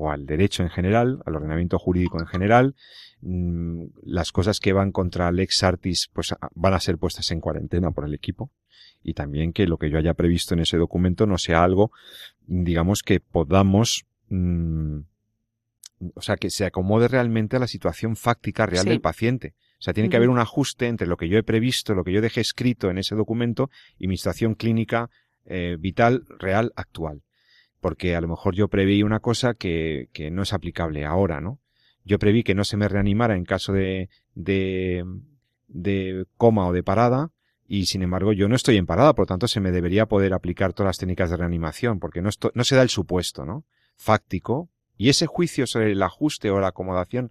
o 0.00 0.10
al 0.12 0.26
derecho 0.26 0.62
en 0.62 0.70
general, 0.70 1.20
al 1.26 1.34
ordenamiento 1.36 1.78
jurídico 1.78 2.18
en 2.20 2.26
general. 2.26 2.74
Mm, 3.20 3.86
Las 4.04 4.30
cosas 4.32 4.60
que 4.60 4.72
van 4.72 4.92
contra 4.92 5.30
Lex 5.32 5.62
Artis 5.64 6.08
pues 6.12 6.32
a- 6.32 6.38
van 6.54 6.72
a 6.74 6.80
ser 6.80 6.98
puestas 6.98 7.30
en 7.32 7.40
cuarentena 7.40 7.90
por 7.90 8.04
el 8.06 8.14
equipo 8.14 8.50
y 9.02 9.14
también 9.14 9.52
que 9.52 9.66
lo 9.66 9.76
que 9.76 9.90
yo 9.90 9.98
haya 9.98 10.14
previsto 10.14 10.54
en 10.54 10.60
ese 10.60 10.76
documento 10.76 11.26
no 11.26 11.36
sea 11.36 11.64
algo, 11.64 11.90
digamos, 12.46 13.02
que 13.02 13.18
podamos, 13.20 14.04
mm, 14.28 14.98
o 16.14 16.20
sea, 16.22 16.36
que 16.36 16.50
se 16.50 16.64
acomode 16.64 17.08
realmente 17.08 17.56
a 17.56 17.58
la 17.58 17.66
situación 17.66 18.14
fáctica 18.14 18.66
real 18.66 18.84
Sí. 18.84 18.90
del 18.90 19.00
paciente. 19.00 19.54
O 19.80 19.82
sea, 19.82 19.94
tiene 19.94 20.08
que 20.10 20.16
haber 20.16 20.28
un 20.28 20.38
ajuste 20.38 20.86
entre 20.86 21.06
lo 21.08 21.16
que 21.16 21.28
yo 21.28 21.38
he 21.38 21.42
previsto, 21.42 21.94
lo 21.94 22.04
que 22.04 22.12
yo 22.12 22.20
dejé 22.20 22.40
escrito 22.40 22.88
en 22.90 22.98
ese 22.98 23.14
documento 23.16 23.68
y 23.98 24.06
mi 24.08 24.16
situación 24.16 24.54
clínica 24.54 25.10
eh, 25.50 25.76
vital 25.80 26.24
real 26.38 26.72
actual. 26.76 27.22
Porque 27.80 28.16
a 28.16 28.20
lo 28.20 28.28
mejor 28.28 28.54
yo 28.54 28.68
preví 28.68 29.02
una 29.02 29.20
cosa 29.20 29.54
que, 29.54 30.08
que 30.12 30.30
no 30.30 30.42
es 30.42 30.52
aplicable 30.52 31.04
ahora, 31.04 31.40
¿no? 31.40 31.60
Yo 32.04 32.18
preví 32.18 32.42
que 32.42 32.54
no 32.54 32.64
se 32.64 32.76
me 32.76 32.88
reanimara 32.88 33.36
en 33.36 33.44
caso 33.44 33.72
de, 33.72 34.08
de, 34.34 35.04
de 35.68 36.24
coma 36.36 36.66
o 36.66 36.72
de 36.72 36.82
parada, 36.82 37.30
y 37.66 37.86
sin 37.86 38.02
embargo 38.02 38.32
yo 38.32 38.48
no 38.48 38.56
estoy 38.56 38.78
en 38.78 38.86
parada, 38.86 39.14
por 39.14 39.24
lo 39.24 39.26
tanto 39.26 39.46
se 39.46 39.60
me 39.60 39.70
debería 39.70 40.06
poder 40.06 40.32
aplicar 40.32 40.72
todas 40.72 40.88
las 40.88 40.98
técnicas 40.98 41.30
de 41.30 41.36
reanimación, 41.36 42.00
porque 42.00 42.22
no, 42.22 42.30
no 42.54 42.64
se 42.64 42.76
da 42.76 42.82
el 42.82 42.88
supuesto, 42.88 43.44
¿no? 43.44 43.64
Fáctico. 43.96 44.70
Y 44.96 45.10
ese 45.10 45.26
juicio 45.26 45.66
sobre 45.66 45.92
el 45.92 46.02
ajuste 46.02 46.50
o 46.50 46.60
la 46.60 46.68
acomodación 46.68 47.30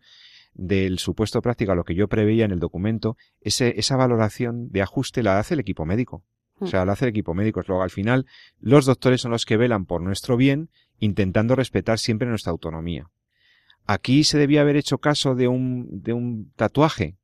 del 0.54 1.00
supuesto 1.00 1.41
práctico 1.41 1.72
a 1.72 1.76
lo 1.76 1.84
que 1.84 1.95
yo 1.95 2.08
preveía 2.08 2.45
en 2.45 2.52
el 2.52 2.60
documento, 2.60 3.18
ese, 3.41 3.80
esa 3.80 3.95
valoración 3.95 4.70
de 4.70 4.82
ajuste 4.82 5.24
la 5.24 5.39
hace 5.39 5.56
el 5.56 5.60
equipo 5.60 5.86
médico. 5.86 6.24
O 6.60 6.68
sea, 6.68 6.86
la 6.86 6.93
hace 6.93 7.05
el 7.05 7.10
equipo 7.10 7.34
médico. 7.34 7.62
Luego, 7.68 7.84
al 7.84 7.89
final, 7.89 8.26
los 8.60 8.86
doctores 8.86 9.22
son 9.22 9.32
los 9.32 9.45
que 9.45 9.58
velan 9.58 9.86
por 9.86 10.01
nuestro 10.01 10.38
bien, 10.38 10.70
intentando 10.99 11.55
respetar 11.55 11.99
siempre 11.99 12.28
nuestra 12.28 12.51
autonomía. 12.51 13.10
Aquí 13.86 14.24
se 14.24 14.38
debía 14.38 14.62
haber 14.62 14.76
hecho 14.76 14.97
caso 14.97 15.36
de 15.36 15.47
un, 15.47 15.88
de 15.89 16.14
un 16.14 16.51
tatuaje. 16.55 17.18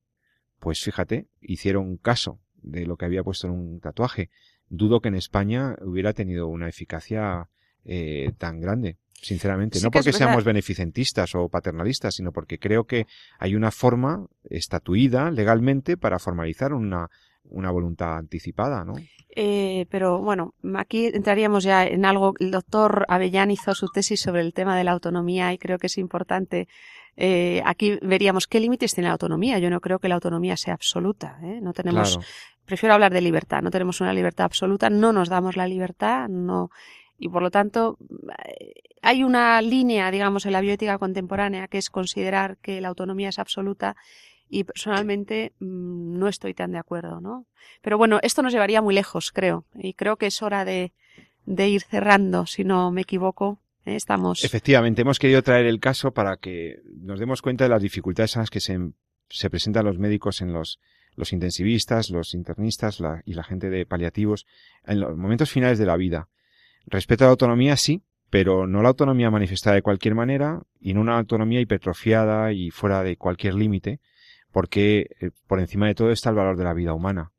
Pues 0.60 0.82
fíjate, 0.82 1.28
hicieron 1.42 1.98
caso 1.98 2.40
de 2.62 2.86
lo 2.86 2.96
que 2.96 3.06
había 3.06 3.24
puesto 3.24 3.48
en 3.48 3.54
un 3.54 3.80
tatuaje. 3.80 4.30
Dudo 4.70 5.02
que 5.02 5.10
en 5.10 5.16
España 5.16 5.76
hubiera 5.82 6.14
tenido 6.14 6.48
una 6.48 6.70
eficacia 6.70 7.50
eh, 7.84 8.32
tan 8.38 8.62
grande, 8.62 8.98
sinceramente. 9.14 9.80
Sí 9.80 9.84
no 9.84 9.92
porque 9.92 10.14
seamos 10.14 10.46
beneficentistas 10.46 11.36
o 11.36 11.50
paternalistas, 11.50 12.16
sino 12.16 12.32
porque 12.32 12.60
creo 12.60 12.86
que 12.86 13.08
hay 13.40 13.56
una 13.56 13.72
forma 13.72 14.26
estatuida 14.46 15.32
legalmente 15.32 15.98
para 15.98 16.18
formalizar 16.18 16.74
una, 16.74 17.10
una 17.50 17.72
voluntad 17.72 18.18
anticipada, 18.18 18.84
¿no? 18.84 18.94
Eh, 19.36 19.88
pero 19.90 20.20
bueno, 20.20 20.54
aquí 20.76 21.08
entraríamos 21.08 21.64
ya 21.64 21.86
en 21.86 22.06
algo. 22.06 22.34
El 22.40 22.52
doctor 22.52 23.06
Avellán 23.08 23.52
hizo 23.52 23.74
su 23.74 23.88
tesis 23.88 24.22
sobre 24.22 24.42
el 24.42 24.54
tema 24.54 24.78
de 24.78 24.84
la 24.84 24.92
autonomía 24.92 25.54
y 25.54 25.58
creo 25.58 25.80
que 25.80 25.88
es 25.88 25.98
importante. 25.98 26.68
Eh, 27.16 27.62
aquí 27.66 27.98
veríamos 28.02 28.48
qué 28.48 28.60
límites 28.60 28.94
tiene 28.94 29.08
la 29.08 29.14
autonomía. 29.14 29.58
Yo 29.60 29.70
no 29.70 29.82
creo 29.82 30.00
que 30.00 30.08
la 30.08 30.16
autonomía 30.16 30.56
sea 30.58 30.76
absoluta. 30.76 31.40
¿eh? 31.44 31.60
No 31.62 31.74
tenemos. 31.74 32.20
Prefiero 32.66 32.94
hablar 32.94 33.12
de 33.12 33.22
libertad. 33.22 33.62
No 33.62 33.72
tenemos 33.72 34.02
una 34.02 34.14
libertad 34.14 34.46
absoluta. 34.46 34.90
No 34.90 35.12
nos 35.14 35.30
damos 35.30 35.58
la 35.58 35.68
libertad. 35.68 36.30
No. 36.30 36.70
Y 37.18 37.30
por 37.30 37.42
lo 37.42 37.52
tanto, 37.52 37.98
hay 39.02 39.24
una 39.24 39.62
línea, 39.62 40.12
digamos, 40.12 40.46
en 40.46 40.54
la 40.54 40.62
bioética 40.62 40.98
contemporánea 40.98 41.68
que 41.68 41.78
es 41.78 41.90
considerar 41.90 42.58
que 42.58 42.82
la 42.82 42.90
autonomía 42.90 43.30
es 43.30 43.40
absoluta 43.40 43.96
y 44.54 44.64
personalmente 44.66 45.54
mm, 45.60 46.20
no 46.20 46.28
estoy 46.28 46.54
tan 46.54 46.72
de 46.72 46.78
acuerdo, 46.78 47.20
¿no? 47.20 47.48
Pero 47.82 47.98
bueno, 47.98 48.20
esto 48.22 48.44
nos 48.44 48.54
llevaría 48.54 48.82
muy 48.84 48.94
lejos, 48.94 49.32
creo, 49.32 49.66
y 49.74 49.94
creo 49.96 50.18
que 50.18 50.28
es 50.28 50.44
hora 50.44 50.64
de, 50.64 50.94
de 51.46 51.70
ir 51.70 51.82
cerrando, 51.82 52.46
si 52.46 52.64
no 52.64 52.92
me 52.92 53.02
equivoco. 53.02 53.60
¿eh? 53.86 53.96
Estamos. 53.96 54.44
Efectivamente, 54.44 55.02
hemos 55.02 55.18
querido 55.18 55.42
traer 55.42 55.66
el 55.66 55.80
caso 55.80 56.14
para 56.14 56.38
que 56.38 56.82
nos 57.02 57.20
demos 57.20 57.42
cuenta 57.42 57.64
de 57.64 57.72
las 57.72 57.82
dificultades 57.82 58.38
a 58.38 58.42
las 58.42 58.52
que 58.52 58.60
se, 58.60 58.78
se 59.28 59.50
presentan 59.50 59.86
los 59.86 59.98
médicos 59.98 60.42
en 60.42 60.54
los, 60.54 60.80
los 61.16 61.34
intensivistas, 61.34 62.12
los 62.12 62.36
internistas 62.36 63.02
y 63.26 63.34
la 63.34 63.44
gente 63.44 63.72
de 63.72 63.88
paliativos 63.88 64.46
en 64.86 65.00
los 65.00 65.18
momentos 65.18 65.50
finales 65.50 65.80
de 65.80 65.88
la 65.88 65.98
vida. 65.98 66.30
Respeto 66.86 67.24
a 67.24 67.28
la 67.28 67.32
autonomía, 67.32 67.76
sí, 67.76 68.04
pero 68.30 68.68
no 68.68 68.84
la 68.84 68.90
autonomía 68.90 69.32
manifestada 69.32 69.76
de 69.76 69.82
cualquier 69.82 70.14
manera 70.14 70.62
y 70.80 70.94
no 70.94 71.02
una 71.02 71.18
autonomía 71.18 71.60
hipertrofiada 71.60 72.52
y 72.52 72.70
fuera 72.70 73.02
de 73.02 73.18
cualquier 73.18 73.56
límite, 73.56 74.00
porque 74.54 75.08
eh, 75.20 75.32
por 75.48 75.60
encima 75.60 75.88
de 75.88 75.96
todo 75.96 76.12
está 76.12 76.30
el 76.30 76.38
valor 76.38 76.56
de 76.56 76.64
la 76.64 76.74
vida 76.74 76.94
humana. 76.94 77.34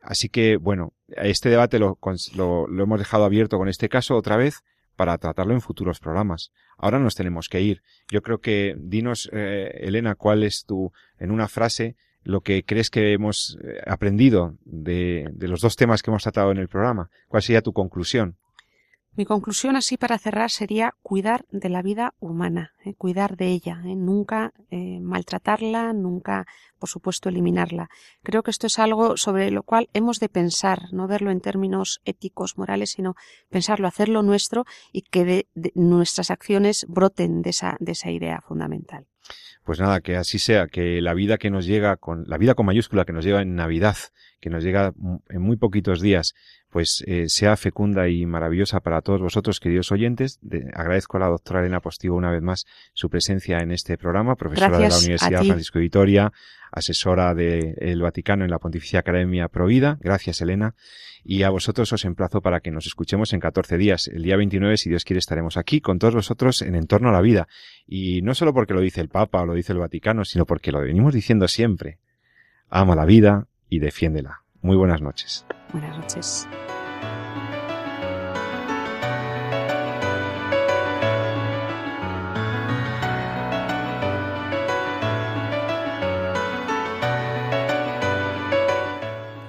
Así 0.00 0.28
que, 0.28 0.56
bueno, 0.56 0.94
este 1.08 1.50
debate 1.50 1.78
lo, 1.78 1.98
lo, 2.34 2.82
hemos 2.82 2.98
dejado 2.98 3.24
abierto 3.24 3.58
con 3.58 3.68
este 3.68 3.88
caso 3.88 4.16
otra 4.16 4.36
vez 4.36 4.62
para 4.96 5.18
tratarlo 5.18 5.52
en 5.52 5.60
futuros 5.60 6.00
programas. 6.00 6.50
Ahora 6.78 6.98
nos 6.98 7.14
tenemos 7.14 7.48
que 7.48 7.60
ir. 7.60 7.82
Yo 8.08 8.22
creo 8.22 8.40
que, 8.40 8.74
dinos, 8.78 9.28
eh, 9.32 9.80
Elena, 9.82 10.14
cuál 10.14 10.42
es 10.42 10.64
tu, 10.64 10.92
en 11.18 11.30
una 11.30 11.48
frase, 11.48 11.96
lo 12.22 12.40
que 12.40 12.64
crees 12.64 12.88
que 12.88 13.12
hemos 13.12 13.58
eh, 13.62 13.80
aprendido 13.86 14.56
de, 14.64 15.28
de 15.32 15.48
los 15.48 15.60
dos 15.60 15.76
temas 15.76 16.02
que 16.02 16.10
hemos 16.10 16.22
tratado 16.22 16.50
en 16.52 16.58
el 16.58 16.68
programa. 16.68 17.10
¿Cuál 17.28 17.42
sería 17.42 17.62
tu 17.62 17.72
conclusión? 17.72 18.38
Mi 19.16 19.24
conclusión 19.24 19.76
así 19.76 19.96
para 19.96 20.18
cerrar 20.18 20.50
sería 20.50 20.94
cuidar 21.02 21.46
de 21.50 21.70
la 21.70 21.80
vida 21.80 22.12
humana, 22.20 22.74
¿eh? 22.84 22.92
cuidar 22.92 23.38
de 23.38 23.46
ella, 23.46 23.80
¿eh? 23.86 23.96
nunca 23.96 24.52
eh, 24.70 25.00
maltratarla, 25.00 25.94
nunca, 25.94 26.46
por 26.78 26.90
supuesto, 26.90 27.30
eliminarla. 27.30 27.88
Creo 28.22 28.42
que 28.42 28.50
esto 28.50 28.66
es 28.66 28.78
algo 28.78 29.16
sobre 29.16 29.50
lo 29.50 29.62
cual 29.62 29.88
hemos 29.94 30.20
de 30.20 30.28
pensar, 30.28 30.92
no 30.92 31.06
verlo 31.06 31.30
en 31.30 31.40
términos 31.40 32.02
éticos, 32.04 32.58
morales, 32.58 32.90
sino 32.90 33.16
pensarlo, 33.48 33.88
hacerlo 33.88 34.22
nuestro 34.22 34.66
y 34.92 35.00
que 35.00 35.24
de, 35.24 35.72
nuestras 35.74 36.30
acciones 36.30 36.84
broten 36.86 37.40
de 37.40 37.50
esa, 37.50 37.78
de 37.80 37.92
esa 37.92 38.10
idea 38.10 38.42
fundamental. 38.46 39.06
Pues 39.66 39.80
nada, 39.80 40.00
que 40.00 40.14
así 40.14 40.38
sea, 40.38 40.68
que 40.68 41.02
la 41.02 41.12
vida 41.12 41.38
que 41.38 41.50
nos 41.50 41.66
llega 41.66 41.96
con, 41.96 42.22
la 42.28 42.38
vida 42.38 42.54
con 42.54 42.66
mayúscula 42.66 43.04
que 43.04 43.12
nos 43.12 43.24
llega 43.24 43.42
en 43.42 43.56
Navidad, 43.56 43.96
que 44.40 44.48
nos 44.48 44.62
llega 44.62 44.94
en 45.28 45.42
muy 45.42 45.56
poquitos 45.56 46.00
días, 46.00 46.34
pues 46.70 47.02
eh, 47.08 47.24
sea 47.28 47.56
fecunda 47.56 48.08
y 48.08 48.26
maravillosa 48.26 48.78
para 48.78 49.02
todos 49.02 49.20
vosotros, 49.20 49.58
queridos 49.58 49.90
oyentes. 49.90 50.38
agradezco 50.72 51.16
a 51.16 51.20
la 51.20 51.26
doctora 51.26 51.60
Elena 51.60 51.80
Postigo 51.80 52.14
una 52.14 52.30
vez 52.30 52.42
más 52.42 52.64
su 52.94 53.10
presencia 53.10 53.58
en 53.58 53.72
este 53.72 53.98
programa, 53.98 54.36
profesora 54.36 54.78
de 54.78 54.88
la 54.88 54.98
Universidad 54.98 55.42
Francisco 55.42 55.80
Vitoria, 55.80 56.32
asesora 56.76 57.34
del 57.34 58.02
Vaticano 58.02 58.44
en 58.44 58.50
la 58.50 58.58
Pontificia 58.58 59.00
Academia 59.00 59.48
Provida. 59.48 59.98
Gracias, 60.00 60.40
Elena. 60.42 60.74
Y 61.24 61.42
a 61.42 61.50
vosotros 61.50 61.92
os 61.92 62.04
emplazo 62.04 62.42
para 62.42 62.60
que 62.60 62.70
nos 62.70 62.86
escuchemos 62.86 63.32
en 63.32 63.40
14 63.40 63.78
días. 63.78 64.08
El 64.08 64.22
día 64.22 64.36
29, 64.36 64.76
si 64.76 64.90
Dios 64.90 65.04
quiere, 65.04 65.18
estaremos 65.18 65.56
aquí 65.56 65.80
con 65.80 65.98
todos 65.98 66.14
vosotros 66.14 66.62
en 66.62 66.76
Entorno 66.76 67.08
a 67.08 67.12
la 67.12 67.22
Vida. 67.22 67.48
Y 67.86 68.20
no 68.22 68.34
solo 68.34 68.52
porque 68.52 68.74
lo 68.74 68.80
dice 68.80 69.00
el 69.00 69.08
Papa 69.08 69.40
o 69.40 69.46
lo 69.46 69.54
dice 69.54 69.72
el 69.72 69.78
Vaticano, 69.78 70.24
sino 70.24 70.44
porque 70.44 70.70
lo 70.70 70.80
venimos 70.80 71.14
diciendo 71.14 71.48
siempre. 71.48 71.98
Ama 72.68 72.94
la 72.94 73.06
vida 73.06 73.48
y 73.68 73.78
defiéndela. 73.78 74.42
Muy 74.60 74.76
buenas 74.76 75.00
noches. 75.00 75.46
Buenas 75.72 75.96
noches. 75.96 76.46